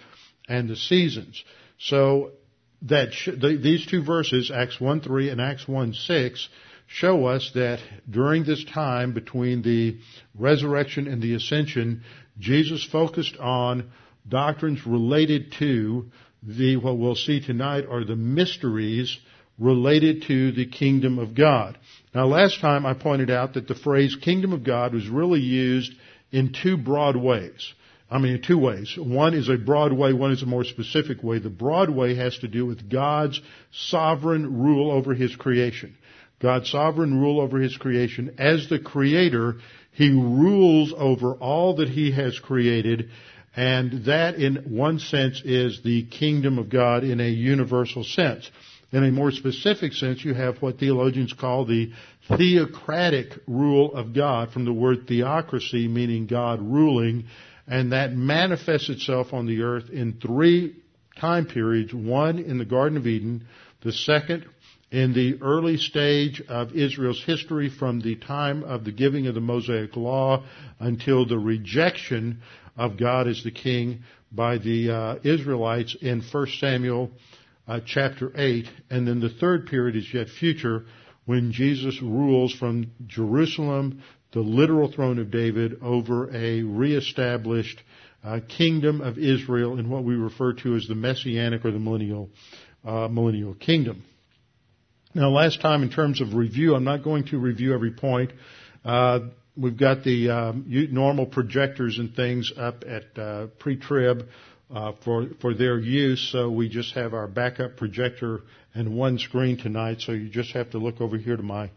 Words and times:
and 0.51 0.69
the 0.69 0.77
seasons. 0.77 1.43
So 1.79 2.33
that 2.83 3.13
sh- 3.13 3.29
the, 3.37 3.59
these 3.63 3.87
two 3.87 4.03
verses, 4.03 4.51
Acts 4.51 4.79
1:3 4.79 5.31
and 5.31 5.41
Acts 5.41 5.65
1:6, 5.65 6.49
show 6.87 7.27
us 7.27 7.51
that 7.55 7.81
during 8.09 8.45
this 8.45 8.65
time 8.65 9.13
between 9.13 9.63
the 9.63 9.99
resurrection 10.39 11.07
and 11.07 11.23
the 11.23 11.35
ascension, 11.35 12.03
Jesus 12.39 12.83
focused 12.85 13.37
on 13.39 13.91
doctrines 14.29 14.87
related 14.87 15.53
to 15.59 16.11
the 16.43 16.77
what 16.77 16.99
we'll 16.99 17.15
see 17.15 17.41
tonight 17.41 17.85
are 17.89 18.05
the 18.05 18.17
mysteries 18.17 19.19
related 19.59 20.23
to 20.23 20.53
the 20.53 20.67
kingdom 20.67 21.19
of 21.19 21.35
God. 21.35 21.79
Now 22.15 22.27
last 22.27 22.61
time 22.61 22.87
I 22.87 22.95
pointed 22.95 23.31
out 23.31 23.55
that 23.55 23.69
the 23.69 23.75
phrase 23.75 24.17
kingdom 24.17 24.53
of 24.53 24.65
God 24.65 24.95
was 24.95 25.07
really 25.07 25.41
used 25.41 25.93
in 26.33 26.53
two 26.53 26.79
broad 26.79 27.17
ways. 27.17 27.75
I 28.11 28.19
mean, 28.19 28.43
two 28.43 28.59
ways. 28.59 28.97
One 28.99 29.35
is 29.35 29.49
a 29.49 29.57
broad 29.57 29.93
way, 29.93 30.13
one 30.13 30.33
is 30.33 30.43
a 30.43 30.47
more 30.47 30.65
specific 30.65 31.23
way. 31.23 31.39
The 31.39 31.49
broad 31.49 31.91
way 31.91 32.17
has 32.17 32.37
to 32.39 32.49
do 32.49 32.67
with 32.67 32.91
God's 32.91 33.41
sovereign 33.71 34.61
rule 34.61 34.91
over 34.91 35.15
His 35.15 35.37
creation. 35.37 35.97
God's 36.41 36.71
sovereign 36.71 37.21
rule 37.21 37.41
over 37.41 37.59
His 37.59 37.77
creation. 37.77 38.35
As 38.39 38.69
the 38.69 38.81
Creator, 38.81 39.57
He 39.93 40.11
rules 40.11 40.93
over 40.97 41.35
all 41.35 41.77
that 41.77 41.89
He 41.89 42.11
has 42.11 42.37
created, 42.41 43.11
and 43.55 44.07
that 44.07 44.35
in 44.35 44.57
one 44.77 44.99
sense 44.99 45.41
is 45.45 45.81
the 45.85 46.05
kingdom 46.07 46.59
of 46.59 46.69
God 46.69 47.05
in 47.05 47.21
a 47.21 47.29
universal 47.29 48.03
sense. 48.03 48.51
In 48.93 49.05
a 49.05 49.13
more 49.13 49.31
specific 49.31 49.93
sense, 49.93 50.25
you 50.25 50.35
have 50.35 50.61
what 50.61 50.81
theologians 50.81 51.33
call 51.33 51.65
the 51.65 51.93
theocratic 52.37 53.39
rule 53.47 53.95
of 53.95 54.13
God 54.13 54.51
from 54.51 54.65
the 54.65 54.73
word 54.73 55.07
theocracy, 55.07 55.87
meaning 55.87 56.27
God 56.27 56.61
ruling, 56.61 57.27
and 57.67 57.93
that 57.93 58.15
manifests 58.15 58.89
itself 58.89 59.33
on 59.33 59.47
the 59.47 59.63
earth 59.63 59.91
in 59.91 60.19
three 60.21 60.77
time 61.19 61.47
periods. 61.47 61.93
One 61.95 62.39
in 62.39 62.59
the 62.59 62.65
Garden 62.65 62.97
of 62.97 63.07
Eden, 63.07 63.47
the 63.83 63.93
second 63.93 64.47
in 64.91 65.13
the 65.13 65.41
early 65.41 65.77
stage 65.77 66.43
of 66.49 66.75
Israel's 66.75 67.23
history 67.25 67.69
from 67.69 68.01
the 68.01 68.17
time 68.17 68.65
of 68.65 68.85
the 68.85 68.93
giving 68.93 69.27
of 69.27 69.35
the 69.35 69.41
Mosaic 69.41 69.97
Law 69.97 70.45
until 70.81 71.27
the 71.27 71.39
rejection 71.39 72.43
of 72.77 72.99
God 72.99 73.29
as 73.29 73.45
the 73.45 73.53
king 73.53 74.03
by 74.33 74.59
the 74.59 74.91
uh, 74.91 75.15
Israelites 75.23 75.97
in 76.01 76.23
1 76.23 76.47
Samuel 76.59 77.11
uh, 77.69 77.81
chapter 77.87 78.33
8. 78.35 78.69
And 78.91 79.07
then 79.07 79.21
the 79.21 79.29
third 79.29 79.67
period 79.67 79.97
is 79.97 80.13
yet 80.13 80.29
future 80.29 80.87
when 81.25 81.53
Jesus 81.53 82.01
rules 82.03 82.53
from 82.53 82.91
Jerusalem, 83.07 84.03
the 84.33 84.41
literal 84.41 84.91
throne 84.91 85.19
of 85.19 85.31
David, 85.31 85.79
over 85.83 86.35
a 86.35 86.63
reestablished 86.63 87.83
uh, 88.23 88.41
kingdom 88.49 89.01
of 89.01 89.19
Israel 89.19 89.79
in 89.79 89.89
what 89.89 90.05
we 90.05 90.15
refer 90.15 90.53
to 90.53 90.77
as 90.77 90.87
the 90.87 90.95
messianic 90.95 91.65
or 91.65 91.71
the 91.71 91.79
millennial, 91.79 92.29
uh, 92.85 93.09
millennial 93.09 93.55
kingdom. 93.55 94.05
Now, 95.15 95.31
last 95.31 95.61
time 95.61 95.83
in 95.83 95.91
terms 95.91 96.21
of 96.21 96.35
review, 96.35 96.75
I'm 96.75 96.85
not 96.85 97.03
going 97.03 97.27
to 97.29 97.39
review 97.39 97.75
every 97.75 97.91
point. 97.91 98.31
Uh, 98.85 99.21
we've 99.57 99.77
got 99.77 100.05
the 100.05 100.31
um, 100.31 100.65
normal 100.93 101.27
projectors 101.27 101.99
and 101.99 102.15
things 102.15 102.53
up 102.57 102.85
at 102.87 103.19
uh, 103.19 103.47
pre-trib 103.59 104.29
uh, 104.73 104.93
for 105.05 105.27
for 105.41 105.53
their 105.53 105.79
use. 105.79 106.31
So 106.31 106.51
we 106.51 106.69
just 106.69 106.95
have 106.95 107.13
our 107.13 107.27
backup 107.27 107.77
projector 107.77 108.43
and 108.73 108.97
one 108.97 109.19
screen 109.19 109.59
tonight. 109.59 110.01
So 110.01 110.13
you 110.13 110.29
just 110.29 110.53
have 110.53 110.71
to 110.71 110.79
look 110.79 111.01
over 111.01 111.17
here 111.17 111.37
to 111.37 111.43
my 111.43 111.71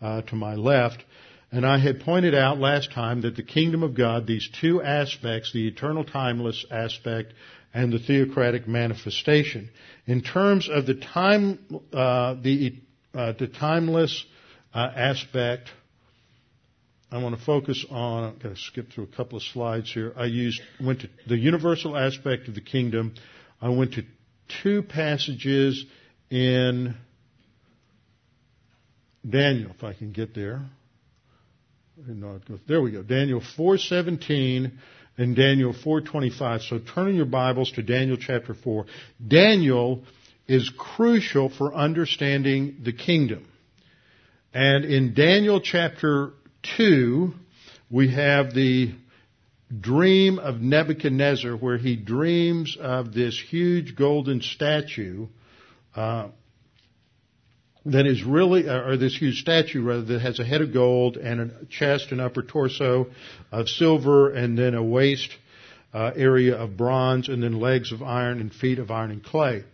uh, 0.00 0.22
to 0.22 0.36
my 0.36 0.54
left. 0.54 1.02
And 1.50 1.64
I 1.64 1.78
had 1.78 2.00
pointed 2.00 2.34
out 2.34 2.58
last 2.58 2.92
time 2.92 3.22
that 3.22 3.36
the 3.36 3.42
kingdom 3.42 3.82
of 3.82 3.94
God, 3.94 4.26
these 4.26 4.48
two 4.60 4.82
aspects, 4.82 5.52
the 5.52 5.66
eternal 5.66 6.04
timeless 6.04 6.66
aspect 6.70 7.32
and 7.72 7.92
the 7.92 7.98
theocratic 7.98 8.68
manifestation, 8.68 9.70
in 10.06 10.22
terms 10.22 10.68
of 10.68 10.86
the 10.86 10.94
time, 10.94 11.58
uh, 11.92 12.34
the 12.34 12.74
uh, 13.14 13.32
the 13.32 13.48
timeless 13.48 14.24
uh, 14.74 14.90
aspect 14.94 15.70
I 17.10 17.22
want 17.22 17.38
to 17.38 17.44
focus 17.44 17.86
on, 17.88 18.24
I'm 18.24 18.38
going 18.38 18.54
to 18.54 18.60
skip 18.60 18.92
through 18.92 19.04
a 19.04 19.16
couple 19.16 19.38
of 19.38 19.42
slides 19.42 19.90
here. 19.90 20.12
I 20.14 20.26
used, 20.26 20.60
went 20.78 21.00
to 21.00 21.08
the 21.26 21.38
universal 21.38 21.96
aspect 21.96 22.48
of 22.48 22.54
the 22.54 22.60
kingdom. 22.60 23.14
I 23.62 23.70
went 23.70 23.94
to 23.94 24.02
two 24.62 24.82
passages 24.82 25.86
in 26.28 26.94
Daniel, 29.28 29.70
if 29.70 29.82
I 29.82 29.94
can 29.94 30.12
get 30.12 30.34
there. 30.34 30.60
There 32.66 32.80
we 32.80 32.92
go. 32.92 33.02
Daniel 33.02 33.40
4:17 33.40 34.70
and 35.16 35.34
Daniel 35.34 35.72
4:25. 35.72 36.62
So 36.62 36.78
turn 36.78 37.08
in 37.08 37.16
your 37.16 37.26
Bibles 37.26 37.72
to 37.72 37.82
Daniel 37.82 38.16
chapter 38.16 38.54
4. 38.54 38.86
Daniel 39.26 40.04
is 40.46 40.70
crucial 40.70 41.48
for 41.48 41.74
understanding 41.74 42.76
the 42.84 42.92
kingdom. 42.92 43.44
And 44.54 44.84
in 44.84 45.14
Daniel 45.14 45.60
chapter 45.60 46.34
2, 46.76 47.34
we 47.90 48.10
have 48.10 48.54
the 48.54 48.92
dream 49.80 50.38
of 50.38 50.60
Nebuchadnezzar 50.60 51.56
where 51.56 51.78
he 51.78 51.96
dreams 51.96 52.76
of 52.80 53.12
this 53.12 53.38
huge 53.40 53.96
golden 53.96 54.40
statue 54.40 55.26
uh, 55.96 56.28
that 57.92 58.06
is 58.06 58.24
really, 58.24 58.68
or 58.68 58.96
this 58.96 59.16
huge 59.16 59.40
statue 59.40 59.82
rather, 59.82 60.02
that 60.02 60.20
has 60.20 60.38
a 60.38 60.44
head 60.44 60.60
of 60.60 60.72
gold 60.72 61.16
and 61.16 61.40
a 61.40 61.66
chest 61.66 62.12
and 62.12 62.20
upper 62.20 62.42
torso 62.42 63.06
of 63.50 63.68
silver 63.68 64.30
and 64.30 64.58
then 64.58 64.74
a 64.74 64.82
waist 64.82 65.30
uh, 65.94 66.12
area 66.14 66.56
of 66.56 66.76
bronze 66.76 67.28
and 67.28 67.42
then 67.42 67.60
legs 67.60 67.92
of 67.92 68.02
iron 68.02 68.40
and 68.40 68.52
feet 68.52 68.78
of 68.78 68.90
iron 68.90 69.10
and 69.10 69.24
clay. 69.24 69.64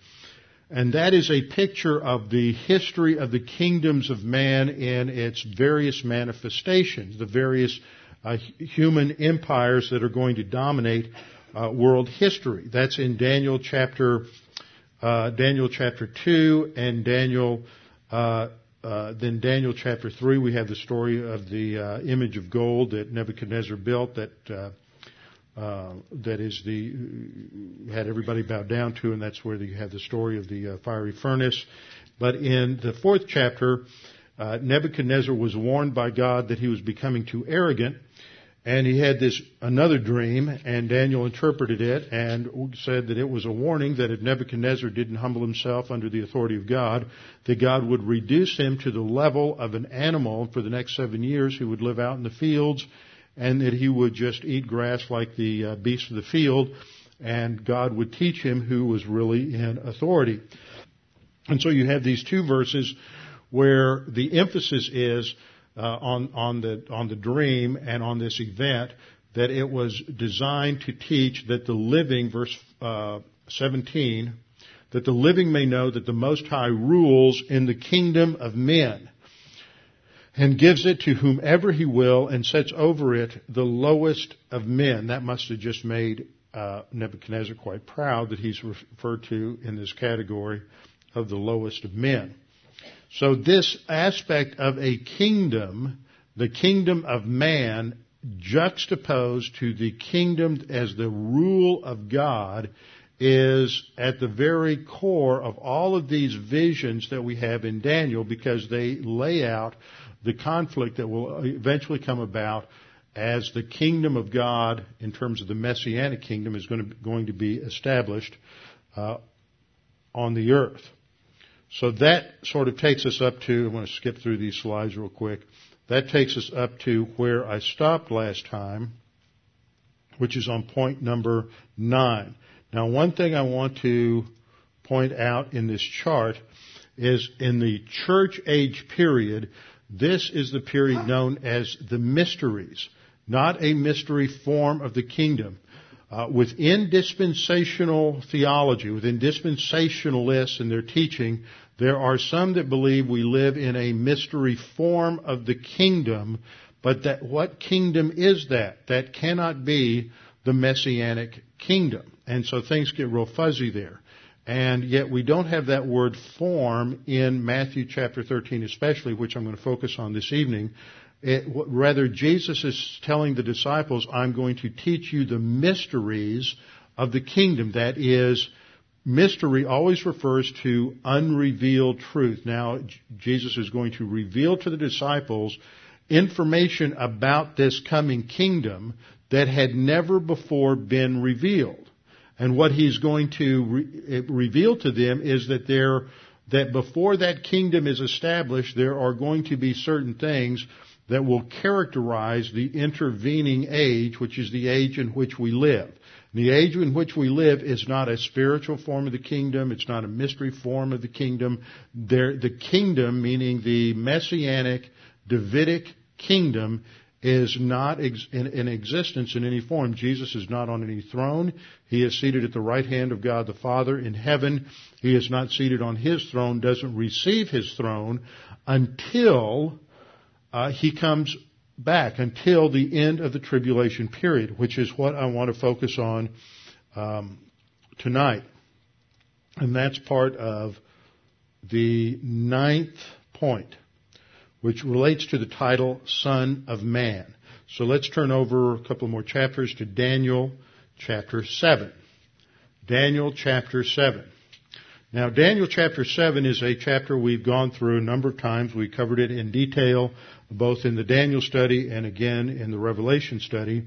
And 0.71 0.94
that 0.94 1.14
is 1.14 1.30
a 1.30 1.42
picture 1.42 2.02
of 2.02 2.30
the 2.30 2.52
history 2.52 3.18
of 3.18 3.30
the 3.30 3.40
kingdoms 3.40 4.11
of 4.11 4.25
man 4.25 4.68
in 4.68 5.09
its 5.09 5.42
various 5.42 6.02
manifestations, 6.04 7.18
the 7.18 7.26
various 7.26 7.78
uh, 8.25 8.38
human 8.59 9.12
empires 9.21 9.90
that 9.90 10.02
are 10.02 10.09
going 10.09 10.37
to 10.37 10.44
dominate 10.44 11.11
uh, 11.54 11.71
world 11.71 12.09
history. 12.09 12.68
That's 12.73 12.99
in 12.99 13.16
Daniel 13.16 13.59
chapter 13.59 14.25
uh, 15.02 15.30
Daniel 15.30 15.68
chapter 15.68 16.09
two 16.25 16.73
and 16.76 17.04
Daniel. 17.04 17.62
Uh, 18.11 18.49
uh, 18.82 19.14
then 19.18 19.40
Daniel 19.40 19.73
chapter 19.73 20.11
three, 20.11 20.37
we 20.37 20.54
have 20.54 20.68
the 20.68 20.76
story 20.76 21.26
of 21.26 21.49
the 21.49 21.78
uh, 21.78 22.00
image 22.00 22.37
of 22.37 22.50
gold 22.50 22.90
that 22.90 23.11
Nebuchadnezzar 23.11 23.76
built 23.76 24.16
that 24.16 24.30
that 25.56 26.40
is 26.40 26.62
the 26.64 26.92
had 27.92 28.06
everybody 28.06 28.42
bow 28.42 28.62
down 28.62 28.94
to, 29.00 29.12
and 29.12 29.23
that's 29.23 29.44
where 29.44 29.56
you 29.56 29.75
have 29.75 29.90
the 29.90 30.00
story 30.00 30.38
of 30.38 30.49
the 30.49 30.78
fiery 30.84 31.12
furnace. 31.12 31.64
But 32.18 32.37
in 32.37 32.78
the 32.82 32.92
fourth 32.92 33.23
chapter, 33.26 33.84
Nebuchadnezzar 34.38 35.34
was 35.34 35.56
warned 35.56 35.94
by 35.94 36.11
God 36.11 36.49
that 36.49 36.58
he 36.58 36.68
was 36.68 36.80
becoming 36.80 37.25
too 37.25 37.44
arrogant 37.49 37.96
and 38.66 38.87
he 38.87 38.99
had 38.99 39.21
this 39.21 39.40
another 39.61 39.99
dream, 39.99 40.49
and 40.49 40.88
Daniel 40.88 41.26
interpreted 41.26 41.83
it 41.83 42.11
and 42.11 42.75
said 42.83 43.09
that 43.09 43.18
it 43.18 43.28
was 43.28 43.44
a 43.44 43.52
warning 43.52 43.97
that 43.97 44.11
if 44.11 44.23
Nebuchadnezzar 44.23 44.88
didn't 44.88 45.16
humble 45.16 45.42
himself 45.42 45.90
under 45.90 46.09
the 46.09 46.23
authority 46.23 46.56
of 46.56 46.66
God, 46.66 47.06
that 47.44 47.61
God 47.61 47.85
would 47.85 48.02
reduce 48.02 48.56
him 48.56 48.78
to 48.78 48.90
the 48.90 49.02
level 49.02 49.59
of 49.59 49.75
an 49.75 49.87
animal 49.92 50.49
for 50.50 50.62
the 50.62 50.71
next 50.71 50.97
seven 50.97 51.23
years 51.23 51.56
He 51.59 51.64
would 51.64 51.83
live 51.83 51.99
out 51.99 52.16
in 52.16 52.23
the 52.23 52.30
fields, 52.30 52.87
and 53.37 53.61
that 53.61 53.75
he 53.75 53.88
would 53.88 54.14
just 54.14 54.44
eat 54.44 54.66
grass 54.66 55.11
like 55.11 55.37
the 55.37 55.64
uh, 55.64 55.76
beasts 55.76 56.09
of 56.09 56.16
the 56.16 56.23
field, 56.23 56.68
and 57.21 57.64
God 57.64 57.94
would 57.94 58.14
teach 58.14 58.42
him 58.42 58.62
who 58.62 58.87
was 58.87 59.04
really 59.04 59.54
in 59.54 59.78
authority. 59.85 60.40
And 61.49 61.61
so 61.61 61.68
you 61.68 61.87
have 61.87 62.02
these 62.02 62.25
two 62.25 62.47
verses 62.47 62.94
where 63.50 64.04
the 64.09 64.38
emphasis 64.38 64.88
is 64.90 65.35
uh, 65.76 65.80
on, 65.80 66.30
on, 66.34 66.60
the, 66.60 66.84
on 66.90 67.08
the 67.08 67.16
dream 67.16 67.76
and 67.76 68.02
on 68.02 68.18
this 68.18 68.40
event 68.40 68.92
that 69.34 69.50
it 69.50 69.68
was 69.68 70.00
designed 70.16 70.82
to 70.82 70.92
teach 70.92 71.44
that 71.48 71.66
the 71.66 71.72
living, 71.72 72.30
verse 72.30 72.56
uh, 72.80 73.18
17, 73.48 74.32
that 74.92 75.04
the 75.04 75.10
living 75.10 75.50
may 75.50 75.66
know 75.66 75.90
that 75.90 76.06
the 76.06 76.12
Most 76.12 76.46
High 76.46 76.68
rules 76.68 77.42
in 77.48 77.66
the 77.66 77.74
kingdom 77.74 78.36
of 78.38 78.54
men 78.54 79.10
and 80.36 80.58
gives 80.58 80.86
it 80.86 81.00
to 81.00 81.14
whomever 81.14 81.72
he 81.72 81.84
will 81.84 82.28
and 82.28 82.44
sets 82.44 82.72
over 82.76 83.14
it 83.14 83.42
the 83.48 83.62
lowest 83.62 84.34
of 84.50 84.66
men. 84.66 85.08
That 85.08 85.22
must 85.22 85.48
have 85.48 85.58
just 85.58 85.84
made 85.84 86.26
uh, 86.52 86.82
Nebuchadnezzar 86.92 87.56
quite 87.56 87.86
proud 87.86 88.30
that 88.30 88.38
he's 88.38 88.62
referred 88.62 89.24
to 89.24 89.58
in 89.62 89.76
this 89.76 89.92
category 89.92 90.62
of 91.14 91.28
the 91.28 91.36
lowest 91.36 91.84
of 91.84 91.92
men. 91.94 92.34
So 93.18 93.37
this 93.37 93.76
aspect 93.88 94.56
of 94.59 94.78
a 94.78 94.99
kingdom, 94.99 96.04
the 96.37 96.49
kingdom 96.49 97.04
of 97.06 97.25
man, 97.25 97.99
juxtaposed 98.38 99.56
to 99.61 99.75
the 99.75 99.92
kingdom 99.92 100.66
as 100.68 100.97
the 100.97 101.09
rule 101.09 101.85
of 101.85 102.09
God, 102.09 102.71
is 103.21 103.88
at 103.97 104.18
the 104.18 104.26
very 104.26 104.85
core 104.85 105.40
of 105.40 105.59
all 105.59 105.94
of 105.94 106.09
these 106.09 106.35
visions 106.35 107.11
that 107.11 107.23
we 107.23 107.37
have 107.37 107.64
in 107.64 107.80
Daniel 107.80 108.25
because 108.25 108.68
they 108.68 108.97
lay 108.97 109.47
out 109.47 109.76
the 110.25 110.35
conflict 110.35 110.97
that 110.97 111.06
will 111.06 111.44
eventually 111.44 112.00
come 112.00 112.18
about 112.18 112.66
as 113.14 113.52
the 113.54 113.62
kingdom 113.62 114.16
of 114.16 114.33
God, 114.33 114.85
in 114.99 115.12
terms 115.12 115.40
of 115.40 115.47
the 115.47 115.54
messianic 115.54 116.23
kingdom, 116.23 116.56
is 116.56 116.66
going 116.66 116.90
to, 116.90 116.97
going 116.97 117.26
to 117.26 117.33
be 117.33 117.59
established 117.59 118.37
uh, 118.97 119.18
on 120.12 120.35
the 120.35 120.50
earth. 120.50 120.83
So 121.80 121.90
that 121.92 122.26
sort 122.44 122.68
of 122.68 122.76
takes 122.76 123.04
us 123.04 123.20
up 123.20 123.40
to, 123.42 123.66
I'm 123.66 123.72
going 123.72 123.86
to 123.86 123.92
skip 123.92 124.18
through 124.18 124.38
these 124.38 124.56
slides 124.56 124.96
real 124.96 125.08
quick. 125.08 125.40
That 125.88 126.08
takes 126.08 126.36
us 126.36 126.50
up 126.54 126.78
to 126.80 127.06
where 127.16 127.44
I 127.44 127.58
stopped 127.58 128.12
last 128.12 128.46
time, 128.46 128.92
which 130.18 130.36
is 130.36 130.48
on 130.48 130.62
point 130.62 131.02
number 131.02 131.46
nine. 131.76 132.36
Now 132.72 132.86
one 132.86 133.12
thing 133.12 133.34
I 133.34 133.42
want 133.42 133.78
to 133.78 134.24
point 134.84 135.12
out 135.12 135.52
in 135.52 135.66
this 135.66 135.82
chart 135.82 136.36
is 136.96 137.28
in 137.40 137.58
the 137.58 137.82
church 138.06 138.40
age 138.46 138.86
period, 138.96 139.50
this 139.90 140.30
is 140.32 140.52
the 140.52 140.60
period 140.60 141.08
known 141.08 141.38
as 141.44 141.76
the 141.90 141.98
mysteries, 141.98 142.88
not 143.26 143.62
a 143.62 143.74
mystery 143.74 144.28
form 144.28 144.80
of 144.80 144.94
the 144.94 145.02
kingdom. 145.02 145.58
Uh, 146.10 146.28
within 146.32 146.90
dispensational 146.90 148.22
theology, 148.30 148.88
within 148.88 149.18
dispensationalists 149.18 150.60
and 150.60 150.70
their 150.70 150.82
teaching, 150.82 151.42
there 151.78 151.98
are 151.98 152.18
some 152.18 152.54
that 152.54 152.68
believe 152.68 153.08
we 153.08 153.24
live 153.24 153.56
in 153.56 153.74
a 153.76 153.92
mystery 153.92 154.56
form 154.76 155.20
of 155.24 155.44
the 155.44 155.56
kingdom, 155.56 156.40
but 156.82 157.02
that 157.04 157.22
what 157.22 157.58
kingdom 157.58 158.12
is 158.16 158.48
that? 158.50 158.86
That 158.88 159.12
cannot 159.12 159.64
be 159.64 160.12
the 160.44 160.52
messianic 160.52 161.42
kingdom. 161.58 162.12
And 162.26 162.46
so 162.46 162.62
things 162.62 162.92
get 162.92 163.08
real 163.08 163.26
fuzzy 163.26 163.70
there. 163.70 164.00
And 164.46 164.84
yet 164.84 165.10
we 165.10 165.22
don't 165.22 165.46
have 165.46 165.66
that 165.66 165.86
word 165.86 166.16
form 166.38 167.02
in 167.06 167.44
Matthew 167.44 167.86
chapter 167.88 168.22
13 168.22 168.62
especially, 168.62 169.14
which 169.14 169.36
I'm 169.36 169.44
going 169.44 169.56
to 169.56 169.62
focus 169.62 169.96
on 169.98 170.12
this 170.12 170.32
evening. 170.32 170.70
It, 171.22 171.44
rather, 171.48 172.06
Jesus 172.08 172.62
is 172.64 173.00
telling 173.02 173.34
the 173.34 173.42
disciples, 173.42 174.06
I'm 174.12 174.34
going 174.34 174.56
to 174.56 174.68
teach 174.68 175.12
you 175.12 175.24
the 175.24 175.38
mysteries 175.38 176.54
of 176.98 177.12
the 177.12 177.22
kingdom. 177.22 177.72
That 177.72 177.96
is, 177.96 178.46
mystery 179.04 179.64
always 179.64 180.06
refers 180.06 180.52
to 180.62 180.96
unrevealed 181.04 182.00
truth. 182.00 182.42
Now, 182.44 182.78
Jesus 183.16 183.56
is 183.56 183.70
going 183.70 183.92
to 183.92 184.06
reveal 184.06 184.56
to 184.58 184.70
the 184.70 184.76
disciples 184.76 185.56
information 186.08 186.94
about 186.94 187.56
this 187.56 187.80
coming 187.88 188.26
kingdom 188.26 188.94
that 189.30 189.49
had 189.49 189.75
never 189.75 190.20
before 190.20 190.76
been 190.76 191.23
revealed. 191.23 191.90
And 192.38 192.56
what 192.56 192.73
he's 192.73 192.99
going 192.99 193.30
to 193.38 193.64
re- 193.64 194.02
eh, 194.08 194.20
reveal 194.28 194.76
to 194.78 194.90
them 194.90 195.23
is 195.23 195.49
that 195.49 195.66
there, 195.66 196.06
that 196.49 196.73
before 196.73 197.16
that 197.18 197.44
kingdom 197.44 197.87
is 197.87 198.00
established, 198.00 198.76
there 198.76 198.99
are 198.99 199.14
going 199.14 199.44
to 199.44 199.56
be 199.56 199.73
certain 199.73 200.14
things 200.14 200.66
that 201.08 201.25
will 201.25 201.42
characterize 201.62 202.50
the 202.52 202.66
intervening 202.66 203.66
age, 203.68 204.18
which 204.18 204.38
is 204.38 204.50
the 204.50 204.68
age 204.68 204.99
in 204.99 205.08
which 205.08 205.38
we 205.38 205.52
live. 205.52 205.92
The 206.34 206.50
age 206.50 206.74
in 206.74 206.94
which 206.94 207.16
we 207.16 207.28
live 207.28 207.60
is 207.60 207.86
not 207.86 208.08
a 208.08 208.18
spiritual 208.18 208.76
form 208.76 209.06
of 209.06 209.12
the 209.12 209.20
kingdom. 209.20 209.70
It's 209.70 209.88
not 209.88 210.04
a 210.04 210.08
mystery 210.08 210.50
form 210.50 210.92
of 210.92 211.00
the 211.00 211.08
kingdom. 211.08 211.62
There, 211.94 212.36
the 212.36 212.50
kingdom, 212.50 213.22
meaning 213.22 213.62
the 213.62 213.94
messianic 213.94 214.90
Davidic 215.28 215.86
kingdom, 216.18 216.84
is 217.22 217.56
not 217.58 218.04
ex- 218.04 218.26
in, 218.32 218.48
in, 218.48 218.68
existence 218.68 219.36
in 219.36 219.46
any 219.46 219.60
form. 219.60 219.94
Jesus 219.94 220.34
is 220.34 220.50
not 220.50 220.68
on 220.68 220.82
any 220.82 221.00
throne. 221.00 221.54
He 221.88 222.04
is 222.04 222.20
seated 222.20 222.44
at 222.44 222.52
the 222.52 222.60
right 222.60 222.84
hand 222.84 223.12
of 223.12 223.22
God 223.22 223.46
the 223.46 223.54
Father 223.54 223.98
in 223.98 224.12
heaven. 224.12 224.66
He 225.00 225.14
is 225.14 225.30
not 225.30 225.50
seated 225.50 225.80
on 225.80 225.96
his 225.96 226.28
throne, 226.30 226.60
doesn't 226.60 226.96
receive 226.96 227.48
his 227.48 227.72
throne 227.74 228.26
until 228.66 229.78
uh, 230.52 230.70
he 230.70 230.94
comes 230.94 231.34
back 231.76 232.18
until 232.18 232.70
the 232.70 233.00
end 233.00 233.20
of 233.20 233.32
the 233.32 233.38
tribulation 233.38 234.08
period, 234.08 234.58
which 234.58 234.78
is 234.78 234.96
what 234.96 235.14
I 235.14 235.26
want 235.26 235.52
to 235.52 235.58
focus 235.58 235.98
on 235.98 236.30
um, 236.94 237.38
tonight. 237.98 238.42
And 239.56 239.74
that's 239.74 239.98
part 239.98 240.36
of 240.36 240.74
the 241.62 242.18
ninth 242.22 242.96
point, 243.32 243.74
which 244.60 244.84
relates 244.84 245.26
to 245.28 245.38
the 245.38 245.46
title 245.46 246.00
Son 246.06 246.64
of 246.68 246.82
Man. 246.82 247.34
So 247.68 247.84
let's 247.84 248.08
turn 248.08 248.30
over 248.30 248.74
a 248.74 248.80
couple 248.80 249.08
more 249.08 249.22
chapters 249.22 249.74
to 249.78 249.84
Daniel 249.84 250.52
chapter 250.98 251.44
7. 251.44 251.92
Daniel 252.86 253.32
chapter 253.32 253.82
7. 253.82 254.24
Now, 255.14 255.30
Daniel 255.30 255.68
chapter 255.68 256.04
7 256.04 256.44
is 256.44 256.61
a 256.61 256.75
chapter 256.75 257.16
we've 257.16 257.44
gone 257.44 257.71
through 257.71 257.99
a 257.99 258.00
number 258.00 258.30
of 258.30 258.37
times. 258.37 258.75
We 258.75 258.88
covered 258.88 259.21
it 259.21 259.30
in 259.30 259.52
detail 259.52 260.11
both 260.50 260.85
in 260.85 260.97
the 260.97 261.04
Daniel 261.04 261.40
study 261.40 261.88
and 261.88 262.04
again 262.04 262.49
in 262.49 262.73
the 262.73 262.78
Revelation 262.80 263.38
study. 263.38 263.85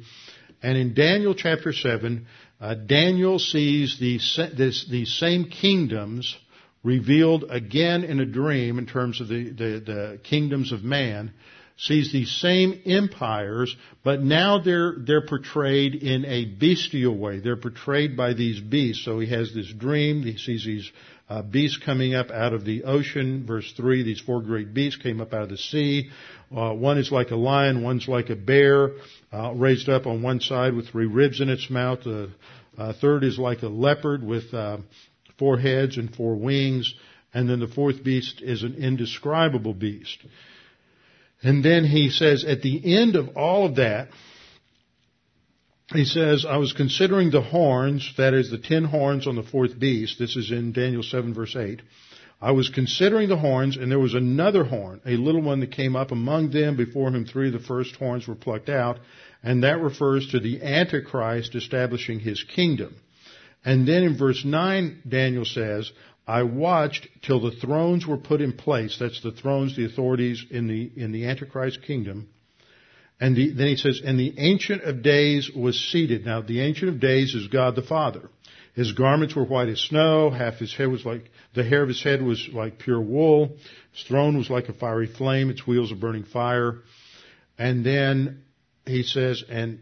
And 0.64 0.78
in 0.78 0.94
Daniel 0.94 1.36
chapter 1.36 1.74
7, 1.74 2.26
uh, 2.62 2.76
Daniel 2.76 3.40
sees 3.40 4.00
these, 4.00 4.40
this, 4.56 4.88
these 4.90 5.18
same 5.20 5.50
kingdoms 5.50 6.34
revealed 6.82 7.44
again 7.50 8.06
in 8.06 8.22
a 8.22 8.26
dream 8.26 8.80
in 8.80 8.86
terms 8.86 9.20
of 9.20 9.28
the, 9.28 9.50
the, 9.50 9.84
the 9.86 10.20
kingdoms 10.24 10.72
of 10.72 10.82
man 10.82 11.34
sees 11.78 12.12
these 12.12 12.32
same 12.32 12.82
empires, 12.86 13.76
but 14.04 14.22
now 14.22 14.60
they're, 14.60 14.96
they're 14.98 15.26
portrayed 15.26 15.94
in 15.94 16.26
a 16.26 16.46
bestial 16.46 17.16
way. 17.16 17.40
They're 17.40 17.56
portrayed 17.56 18.18
by 18.18 18.34
these 18.34 18.60
beasts. 18.60 19.06
So 19.06 19.20
he 19.20 19.30
has 19.30 19.54
this 19.54 19.72
dream, 19.72 20.24
he 20.24 20.38
sees 20.38 20.66
these 20.66 20.92
uh, 21.30 21.44
beasts 21.44 21.78
coming 21.78 22.16
up 22.16 22.32
out 22.32 22.54
of 22.54 22.66
the 22.66 22.84
ocean. 22.84 23.46
Verse 23.46 23.72
3, 23.78 24.04
these 24.04 24.20
four 24.20 24.42
great 24.42 24.74
beasts 24.74 25.02
came 25.02 25.22
up 25.22 25.34
out 25.34 25.44
of 25.44 25.50
the 25.50 25.58
sea. 25.58 26.10
Uh, 26.56 26.74
one 26.74 26.98
is 26.98 27.12
like 27.12 27.30
a 27.30 27.36
lion, 27.36 27.84
one's 27.84 28.08
like 28.08 28.30
a 28.30 28.36
bear, 28.36 28.92
uh, 29.32 29.54
raised 29.54 29.88
up 29.88 30.08
on 30.08 30.24
one 30.24 30.40
side 30.40 30.74
with 30.74 30.90
three 30.90 31.06
ribs 31.06 31.42
in 31.42 31.50
its 31.50 31.70
mouth. 31.70 32.00
The 32.04 32.32
uh, 32.78 32.94
third 33.00 33.24
is 33.24 33.38
like 33.38 33.62
a 33.62 33.68
leopard 33.68 34.24
with 34.24 34.52
uh, 34.54 34.78
four 35.38 35.60
heads 35.60 35.98
and 35.98 36.16
four 36.16 36.36
wings. 36.36 36.96
And 37.34 37.48
then 37.48 37.60
the 37.60 37.68
fourth 37.68 38.04
beast 38.04 38.42
is 38.42 38.64
an 38.64 38.76
indescribable 38.76 39.74
beast. 39.74 40.18
And 41.44 41.64
then 41.64 41.86
he 41.86 42.10
says, 42.10 42.44
at 42.44 42.62
the 42.62 42.98
end 42.98 43.16
of 43.16 43.38
all 43.38 43.66
of 43.66 43.76
that, 43.76 44.10
he 45.94 46.04
says, 46.04 46.46
I 46.48 46.58
was 46.58 46.74
considering 46.74 47.32
the 47.32 47.42
horns, 47.42 48.14
that 48.18 48.34
is 48.34 48.52
the 48.52 48.58
ten 48.58 48.84
horns 48.84 49.28
on 49.28 49.36
the 49.36 49.44
fourth 49.44 49.80
beast. 49.80 50.20
This 50.20 50.36
is 50.36 50.52
in 50.52 50.74
Daniel 50.74 51.04
7 51.04 51.34
verse 51.34 51.56
8. 51.56 51.82
I 52.42 52.52
was 52.52 52.70
considering 52.70 53.30
the 53.30 53.38
horns, 53.38 53.78
and 53.78 53.90
there 53.90 53.98
was 53.98 54.14
another 54.14 54.64
horn, 54.64 55.02
a 55.06 55.16
little 55.16 55.42
one 55.42 55.60
that 55.62 55.72
came 55.72 55.96
up 55.96 56.12
among 56.12 56.52
them, 56.52 56.76
before 56.76 57.10
whom 57.10 57.26
three 57.26 57.48
of 57.48 57.54
the 57.54 57.60
first 57.60 57.96
horns 57.96 58.28
were 58.28 58.36
plucked 58.36 58.70
out, 58.70 59.00
and 59.42 59.64
that 59.64 59.82
refers 59.82 60.28
to 60.32 60.40
the 60.40 60.62
Antichrist 60.62 61.56
establishing 61.56 62.20
his 62.20 62.44
kingdom. 62.44 62.96
And 63.66 63.88
then 63.88 64.04
in 64.04 64.18
verse 64.18 64.44
9, 64.46 65.04
Daniel 65.08 65.46
says, 65.46 65.92
I 66.28 66.44
watched 66.44 67.08
till 67.22 67.40
the 67.40 67.56
thrones 67.56 68.06
were 68.06 68.18
put 68.18 68.42
in 68.42 68.54
place. 68.54 68.98
That's 69.00 69.22
the 69.22 69.32
thrones, 69.32 69.78
the 69.78 69.86
authorities 69.86 70.44
in 70.52 70.68
the, 70.68 70.92
in 70.96 71.14
the 71.14 71.26
Antichrist 71.26 71.82
kingdom. 71.84 72.28
And 73.20 73.36
the, 73.36 73.52
then 73.52 73.68
he 73.68 73.78
says, 73.78 74.02
and 74.04 74.20
the 74.20 74.34
Ancient 74.38 74.84
of 74.84 75.02
Days 75.02 75.50
was 75.56 75.80
seated. 75.80 76.26
Now, 76.26 76.42
the 76.42 76.62
Ancient 76.62 76.90
of 76.90 77.00
Days 77.00 77.34
is 77.34 77.48
God 77.48 77.76
the 77.76 77.82
Father. 77.82 78.30
His 78.76 78.92
garments 78.92 79.36
were 79.36 79.46
white 79.46 79.70
as 79.70 79.80
snow. 79.80 80.30
Half 80.30 80.56
his 80.56 80.76
head 80.76 80.90
was 80.90 81.04
like, 81.04 81.32
the 81.56 81.64
hair 81.64 81.82
of 81.82 81.88
his 81.88 82.04
head 82.04 82.22
was 82.22 82.48
like 82.54 82.78
pure 82.78 83.02
wool. 83.02 83.58
His 83.94 84.04
throne 84.04 84.38
was 84.38 84.52
like 84.52 84.70
a 84.70 84.74
fiery 84.74 85.08
flame. 85.08 85.50
Its 85.50 85.66
wheels 85.66 85.92
a 85.92 85.96
burning 85.96 86.26
fire. 86.26 86.80
And 87.58 87.84
then 87.84 88.44
he 88.86 89.02
says, 89.02 89.44
and 89.50 89.80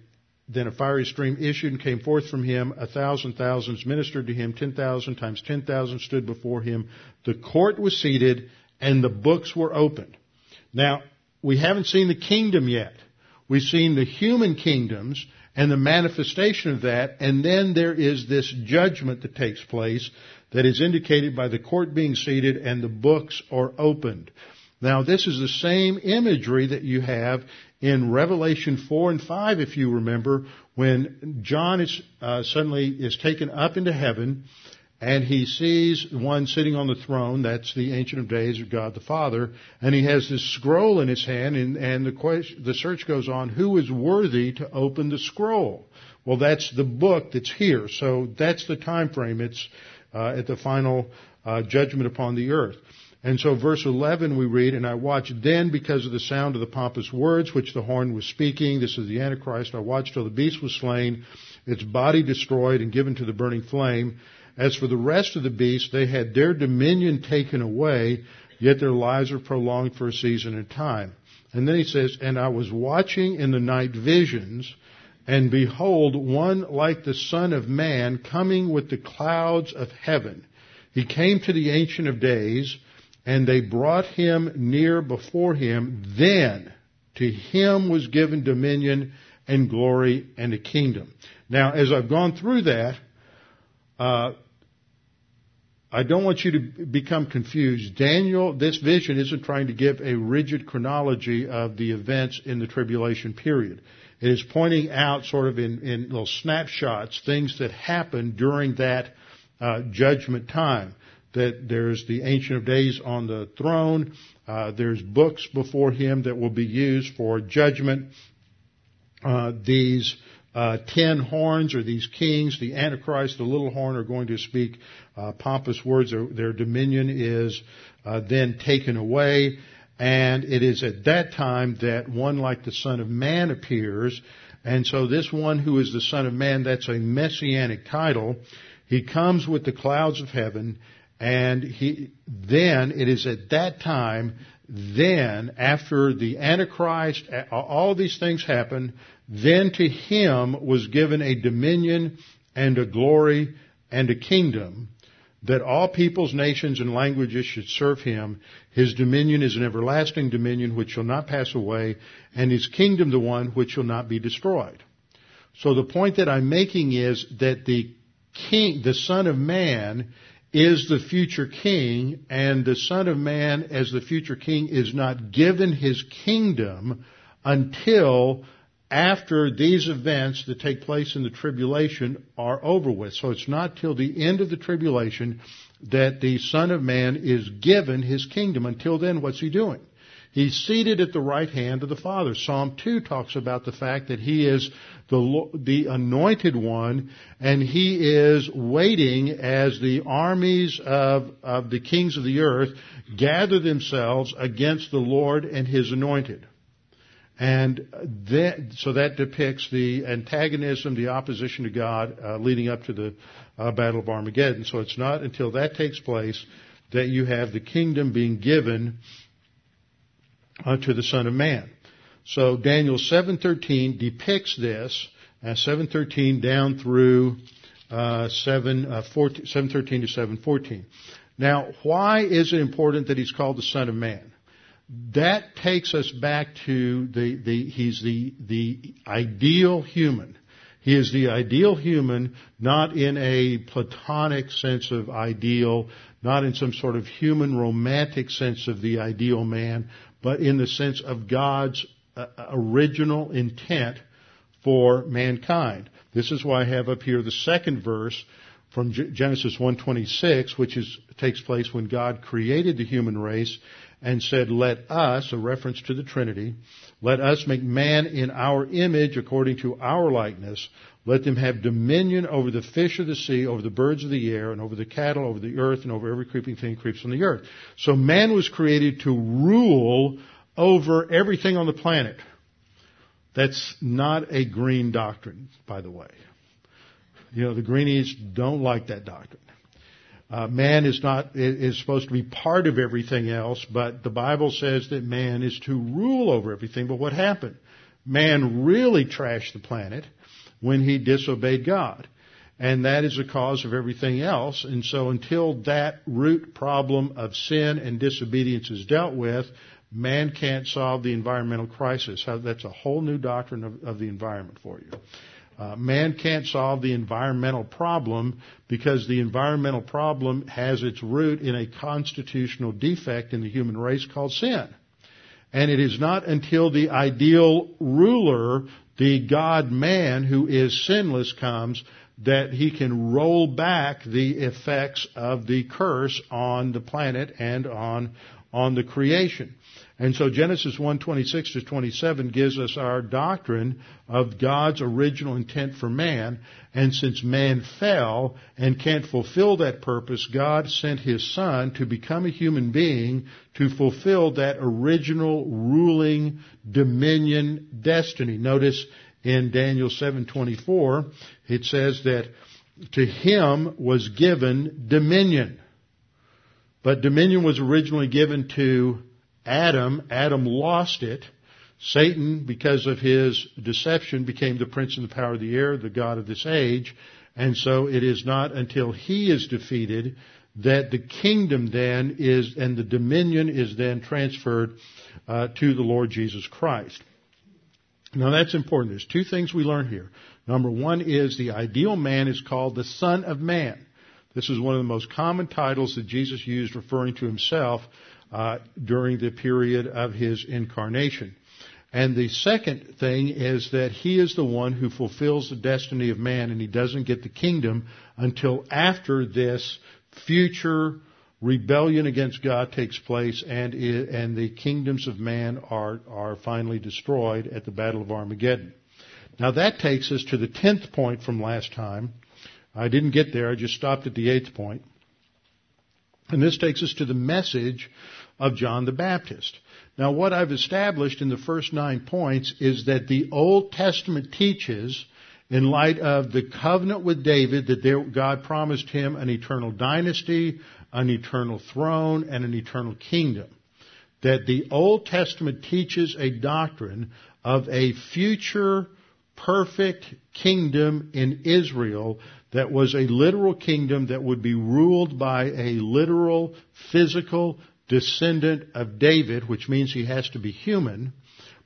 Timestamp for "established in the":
430.51-431.37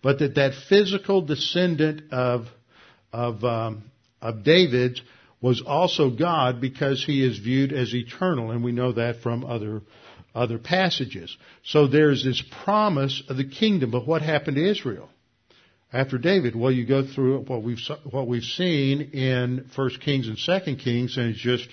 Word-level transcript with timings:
but 0.02 0.20
that 0.20 0.36
that 0.36 0.54
physical 0.68 1.22
descendant 1.22 2.12
of, 2.12 2.48
of, 3.14 3.44
um, 3.44 3.84
of 4.22 4.44
David 4.44 5.00
was 5.42 5.62
also 5.66 6.10
God 6.10 6.60
because 6.60 7.04
he 7.06 7.26
is 7.26 7.40
viewed 7.40 7.72
as 7.72 7.94
eternal, 7.94 8.52
and 8.52 8.64
we 8.64 8.72
know 8.72 8.92
that 8.94 9.22
from 9.22 9.46
other, 9.46 9.82
other 10.36 10.58
passages. 10.58 11.36
So 11.64 11.88
there's 11.88 12.24
this 12.24 12.44
promise 12.64 13.24
of 13.30 13.38
the 13.38 13.48
kingdom, 13.48 13.92
but 13.92 14.08
what 14.08 14.22
happened 14.22 14.58
to 14.58 14.70
Israel? 14.70 15.10
After 15.92 16.18
David? 16.18 16.56
Well, 16.56 16.72
you 16.72 16.86
go 16.86 17.06
through 17.06 17.42
what 17.42 17.64
we've 17.64 17.80
what 18.10 18.28
we've 18.28 18.44
seen 18.44 19.02
in 19.14 19.70
First 19.76 20.02
Kings 20.02 20.28
and 20.28 20.38
Second 20.38 20.78
Kings, 20.78 21.18
and 21.18 21.30
it's 21.30 21.40
just 21.40 21.68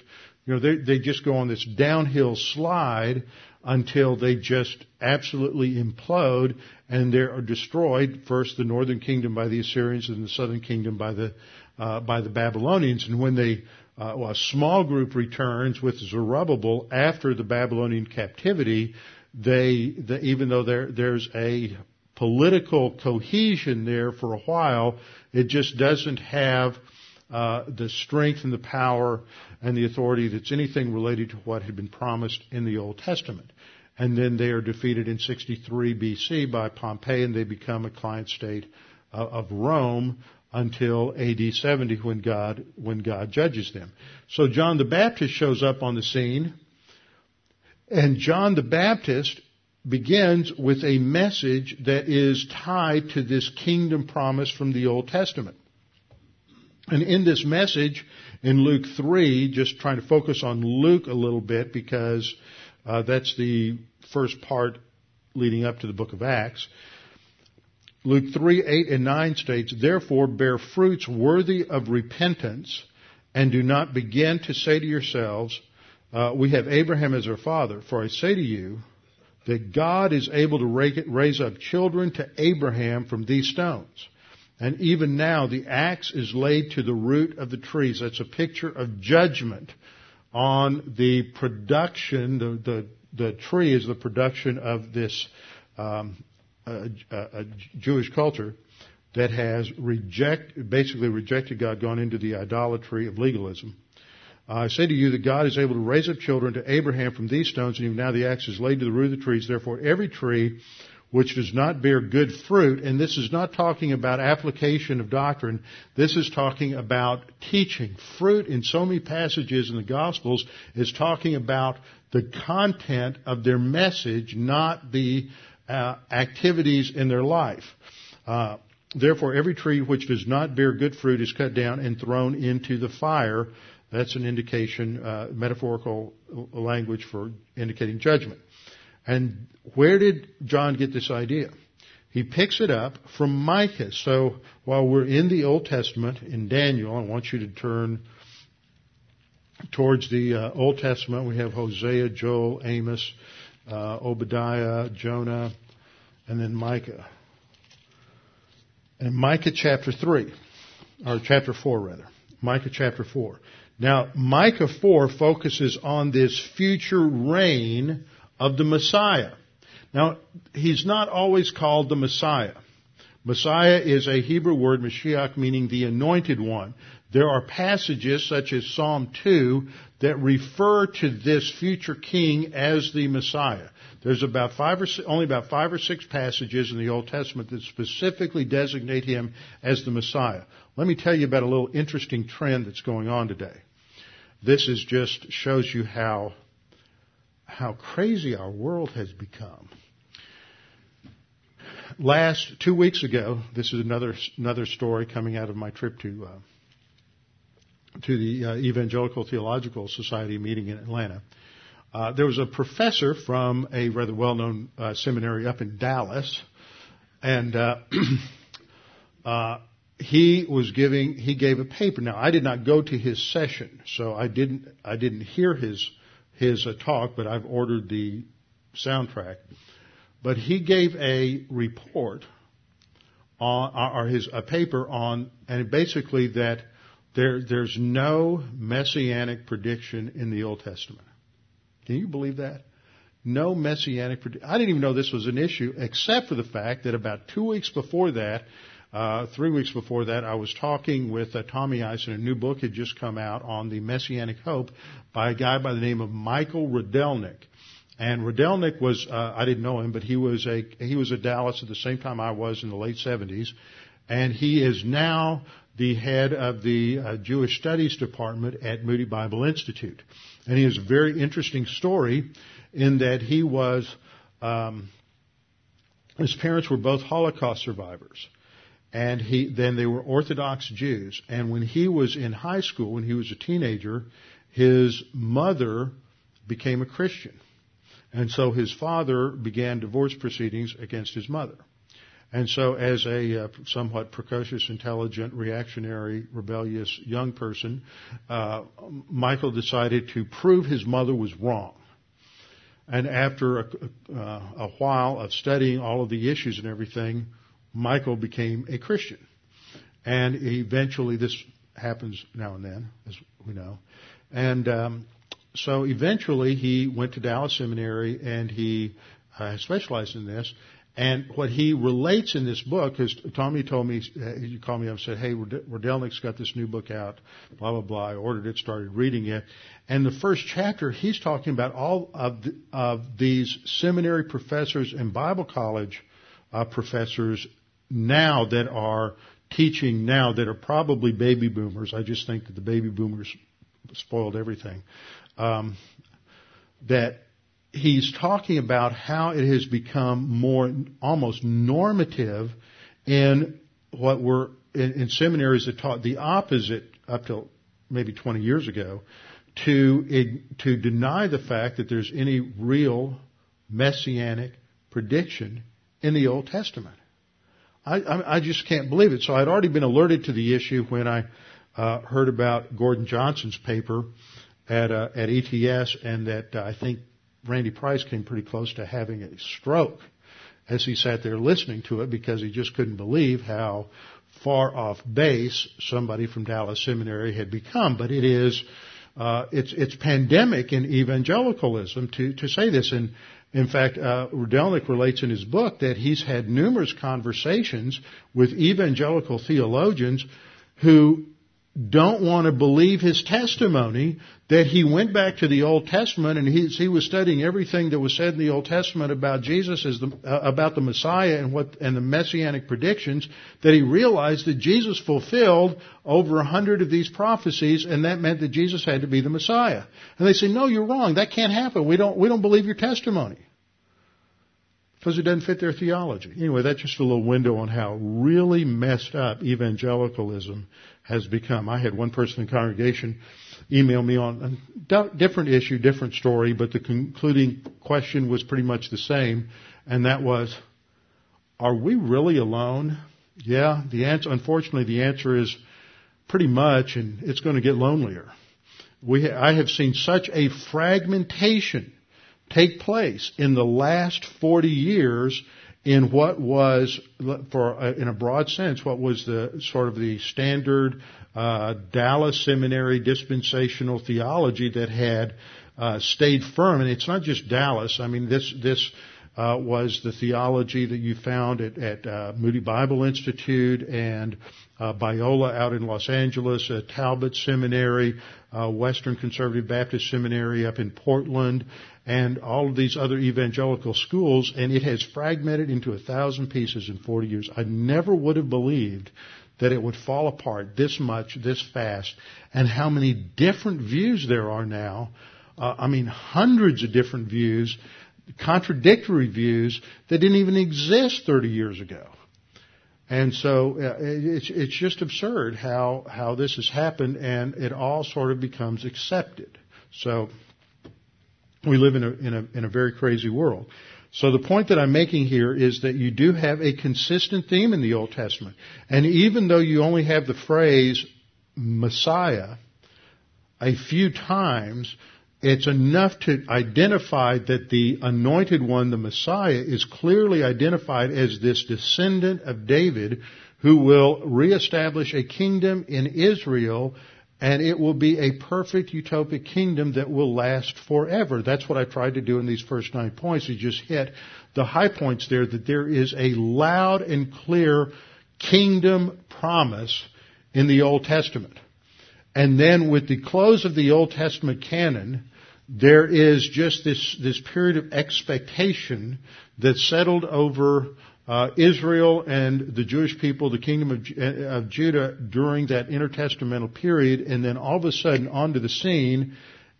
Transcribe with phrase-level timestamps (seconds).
[0.47, 3.25] you know they they just go on this downhill slide
[3.65, 6.57] until they just absolutely implode
[6.89, 8.23] and they are destroyed.
[8.29, 11.35] First, the northern kingdom by the Assyrians, and the southern kingdom by the
[11.79, 13.07] uh, by the Babylonians.
[13.09, 13.65] And when they
[13.99, 18.95] uh, well, a small group returns with Zerubbabel after the Babylonian captivity,
[19.33, 21.77] they, the, even though there, there's a
[22.17, 24.99] political cohesion there for a while.
[25.33, 26.77] It just doesn't have
[27.31, 29.21] uh, the strength and the power
[29.63, 33.53] and the authority that's anything related to what had been promised in the Old Testament.
[33.99, 38.29] And then they are defeated in 63 BC by Pompey and they become a client
[38.29, 38.67] state
[39.13, 40.19] uh, of Rome
[40.53, 43.93] until AD 70 when God, when God judges them.
[44.29, 46.55] So John the Baptist shows up on the scene
[47.89, 49.41] and John the Baptist
[49.89, 55.57] begins with a message that is tied to this kingdom promise from the Old Testament.
[56.89, 58.05] And in this message
[58.43, 62.33] in Luke 3, just trying to focus on Luke a little bit because
[62.85, 63.79] uh, that's the
[64.13, 64.79] first part
[65.35, 66.67] leading up to the book of Acts.
[68.05, 72.85] Luke 3, 8 and 9 states, Therefore bear fruits worthy of repentance
[73.35, 75.61] and do not begin to say to yourselves,
[76.13, 77.83] uh, we have Abraham as our father.
[77.83, 78.79] For I say to you
[79.47, 84.09] that God is able to raise up children to Abraham from these stones.
[84.59, 88.01] And even now the axe is laid to the root of the trees.
[88.01, 89.73] That's a picture of judgment
[90.33, 95.29] on the production, the, the, the tree is the production of this
[95.79, 96.23] um,
[97.79, 98.55] Jewish culture
[99.15, 103.77] that has reject, basically rejected God, gone into the idolatry of legalism.
[104.49, 107.27] I say to you that God is able to raise up children to Abraham from
[107.27, 109.49] these stones, and even now the axe is laid to the root of the trees.
[109.49, 110.61] Therefore, every tree
[111.11, 115.63] which does not bear good fruit, and this is not talking about application of doctrine,
[115.97, 117.97] this is talking about teaching.
[118.19, 121.77] Fruit in so many passages in the Gospels is talking about
[122.13, 125.29] the content of their message, not the
[125.69, 127.65] uh, activities in their life.
[128.27, 128.59] Uh,
[128.95, 132.79] Therefore, every tree which does not bear good fruit is cut down and thrown into
[132.79, 133.49] the fire.
[133.93, 136.13] That's an indication, uh, metaphorical
[136.53, 138.41] language for indicating judgment.
[139.07, 141.51] And where did John get this idea?
[142.11, 143.93] He picks it up from Micah.
[143.93, 148.05] So while we're in the Old Testament, in Daniel, I want you to turn
[149.73, 151.29] towards the uh, Old Testament.
[151.29, 153.13] We have Hosea, Joel, Amos,
[153.71, 155.53] uh, Obadiah, Jonah,
[156.27, 157.07] and then Micah.
[158.99, 160.33] And Micah chapter 3,
[161.07, 162.07] or chapter 4 rather.
[162.41, 163.39] Micah chapter 4.
[163.79, 168.05] Now, Micah 4 focuses on this future reign
[168.41, 169.33] of the Messiah.
[169.93, 170.19] Now,
[170.55, 172.55] he's not always called the Messiah.
[173.25, 176.75] Messiah is a Hebrew word, Mashiach, meaning the anointed one.
[177.13, 179.69] There are passages such as Psalm 2
[180.01, 183.69] that refer to this future king as the Messiah.
[184.03, 187.63] There's about five or only about five or six passages in the Old Testament that
[187.63, 190.43] specifically designate him as the Messiah.
[190.77, 193.63] Let me tell you about a little interesting trend that's going on today.
[194.47, 196.33] This is just shows you how
[197.47, 199.69] how crazy our world has become.
[201.99, 206.29] Last two weeks ago, this is another another story coming out of my trip to
[206.29, 211.23] uh, to the uh, Evangelical Theological Society meeting in Atlanta.
[211.93, 216.41] Uh, there was a professor from a rather well-known uh, seminary up in Dallas,
[217.21, 217.79] and uh,
[219.25, 219.59] uh,
[219.99, 222.01] he was giving he gave a paper.
[222.01, 225.91] Now I did not go to his session, so I didn't I didn't hear his
[226.35, 228.25] his uh, talk, but I've ordered the
[228.75, 229.37] soundtrack.
[230.23, 232.25] But he gave a report
[233.41, 236.61] on, or his a paper on, and basically that
[237.15, 241.07] there there's no messianic prediction in the Old Testament.
[241.87, 242.63] Can you believe that?
[243.25, 244.49] No messianic prediction.
[244.49, 247.45] I didn't even know this was an issue, except for the fact that about two
[247.45, 248.45] weeks before that,
[248.93, 252.13] uh, three weeks before that, I was talking with uh, Tommy Eisen.
[252.13, 254.71] A new book had just come out on the Messianic Hope
[255.13, 257.39] by a guy by the name of Michael Rydelnik.
[257.99, 261.23] And Rydelnik was, uh, I didn't know him, but he was a, he was at
[261.23, 263.49] Dallas at the same time I was in the late 70s.
[264.09, 265.43] And he is now
[265.77, 270.01] the head of the uh, Jewish Studies Department at Moody Bible Institute.
[270.47, 272.31] And he has a very interesting story
[272.73, 273.93] in that he was,
[274.41, 274.91] um,
[276.19, 278.27] his parents were both Holocaust survivors
[278.97, 281.21] and he then they were Orthodox Jews.
[281.29, 284.07] And when he was in high school, when he was a teenager,
[284.53, 285.91] his mother
[286.49, 287.39] became a Christian,
[288.11, 291.59] and so his father began divorce proceedings against his mother.
[292.33, 297.83] And so, as a uh, somewhat precocious, intelligent, reactionary, rebellious young person,
[298.31, 298.63] uh,
[299.11, 301.75] Michael decided to prove his mother was wrong.
[302.89, 303.67] And after a,
[304.15, 307.27] uh, a while of studying all of the issues and everything,
[307.77, 309.19] Michael became a Christian.
[310.07, 311.37] And eventually, this
[311.75, 313.15] happens now and then, as
[313.47, 313.79] we know.
[314.33, 315.07] And um,
[315.55, 318.95] so eventually, he went to Dallas Seminary and he
[319.39, 320.53] uh, specialized in this.
[320.97, 324.01] And what he relates in this book is Tommy told me,
[324.39, 327.21] you called me up and said, hey, Rydelnik's got this new book out,
[327.59, 328.09] blah, blah, blah.
[328.09, 329.45] I ordered it, started reading it.
[329.87, 335.13] And the first chapter, he's talking about all of, the, of these seminary professors and
[335.13, 336.03] Bible college
[336.51, 337.47] uh, professors
[337.91, 339.15] now that are
[339.51, 341.95] teaching now that are probably baby boomers.
[341.95, 343.35] I just think that the baby boomers
[343.95, 344.83] spoiled everything.
[345.39, 345.77] Um,
[346.89, 347.21] that
[347.73, 352.51] he's talking about how it has become more almost normative
[353.07, 357.49] in what were in, in seminaries that taught the opposite up till
[357.89, 359.03] maybe 20 years ago
[359.65, 363.19] to to deny the fact that there's any real
[363.71, 364.53] messianic
[364.91, 365.63] prediction
[366.03, 366.97] in the Old Testament.
[367.87, 369.23] I, I, just can't believe it.
[369.23, 371.25] So I'd already been alerted to the issue when I
[371.77, 374.05] uh, heard about Gordon Johnston's paper
[374.69, 376.99] at uh, at ETS, and that uh, I think
[377.47, 380.01] Randy Price came pretty close to having a stroke
[380.69, 383.87] as he sat there listening to it because he just couldn't believe how
[384.43, 387.97] far off base somebody from Dallas Seminary had become.
[387.97, 388.63] But it is,
[389.17, 392.93] uh, it's, it's pandemic in evangelicalism to, to say this.
[392.93, 393.15] And
[393.57, 394.29] in fact, uh,
[394.87, 397.99] relates in his book that he's had numerous conversations
[398.35, 400.27] with evangelical theologians
[400.83, 401.25] who
[401.77, 406.49] don't want to believe his testimony that he went back to the Old Testament and
[406.49, 410.01] he, he was studying everything that was said in the Old Testament about Jesus as
[410.01, 413.29] the, uh, about the Messiah and what and the messianic predictions
[413.63, 418.41] that he realized that Jesus fulfilled over a hundred of these prophecies and that meant
[418.41, 419.83] that Jesus had to be the Messiah.
[420.19, 421.17] And they say, "No, you're wrong.
[421.17, 421.85] That can't happen.
[421.85, 423.37] We don't we don't believe your testimony."
[425.07, 426.33] Because it doesn't fit their theology.
[426.37, 430.67] Anyway, that's just a little window on how really messed up evangelicalism
[431.05, 431.69] has become.
[431.69, 433.21] I had one person in congregation
[433.71, 434.59] email me on
[434.91, 439.51] a different issue, different story, but the concluding question was pretty much the same,
[439.87, 440.53] and that was,
[441.61, 442.99] are we really alone?
[443.37, 445.57] Yeah, the answer, unfortunately, the answer is
[446.27, 448.27] pretty much, and it's going to get lonelier.
[449.01, 451.93] We, I have seen such a fragmentation
[452.51, 455.43] take place in the last 40 years
[455.85, 456.99] in what was,
[457.53, 461.01] for uh, in a broad sense, what was the sort of the standard
[461.35, 465.35] uh, Dallas Seminary dispensational theology that had
[465.79, 466.81] uh, stayed firm.
[466.81, 468.01] And it's not just Dallas.
[468.01, 468.91] I mean, this this
[469.37, 474.37] uh, was the theology that you found at, at uh, Moody Bible Institute and
[474.79, 478.15] uh, Biola out in Los Angeles, Talbot Seminary,
[478.53, 481.67] uh, Western Conservative Baptist Seminary up in Portland,
[482.07, 486.89] and all of these other evangelical schools, and it has fragmented into a thousand pieces
[486.89, 487.51] in 40 years.
[487.57, 489.11] I never would have believed
[489.59, 492.15] that it would fall apart this much, this fast,
[492.55, 495.11] and how many different views there are now.
[495.59, 497.77] Uh, I mean, hundreds of different views,
[498.39, 502.07] contradictory views that didn't even exist 30 years ago.
[503.09, 508.03] And so uh, it's it's just absurd how how this has happened, and it all
[508.03, 509.59] sort of becomes accepted.
[509.93, 510.29] So
[511.65, 513.67] we live in a, in a, in a very crazy world.
[514.13, 517.73] So the point that I'm making here is that you do have a consistent theme
[517.73, 518.57] in the Old Testament.
[518.89, 521.05] And even though you only have the phrase
[521.55, 522.57] Messiah
[523.61, 524.95] a few times,
[525.47, 531.65] it's enough to identify that the anointed one, the Messiah, is clearly identified as this
[531.65, 533.21] descendant of David
[533.61, 536.97] who will reestablish a kingdom in Israel
[537.41, 541.43] and it will be a perfect utopic kingdom that will last forever.
[541.43, 543.49] That's what I tried to do in these first nine points.
[543.49, 544.15] You just hit
[544.55, 547.93] the high points there that there is a loud and clear
[548.39, 550.03] kingdom promise
[550.55, 551.61] in the Old Testament.
[552.35, 555.31] And then with the close of the Old Testament canon,
[555.69, 559.19] there is just this, this period of expectation
[559.59, 560.89] that settled over
[561.27, 566.73] uh, Israel and the Jewish people, the kingdom of, uh, of, Judah during that intertestamental
[566.73, 569.37] period, and then all of a sudden onto the scene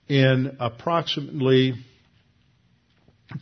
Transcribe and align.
in 0.09 0.57
approximately 0.59 1.75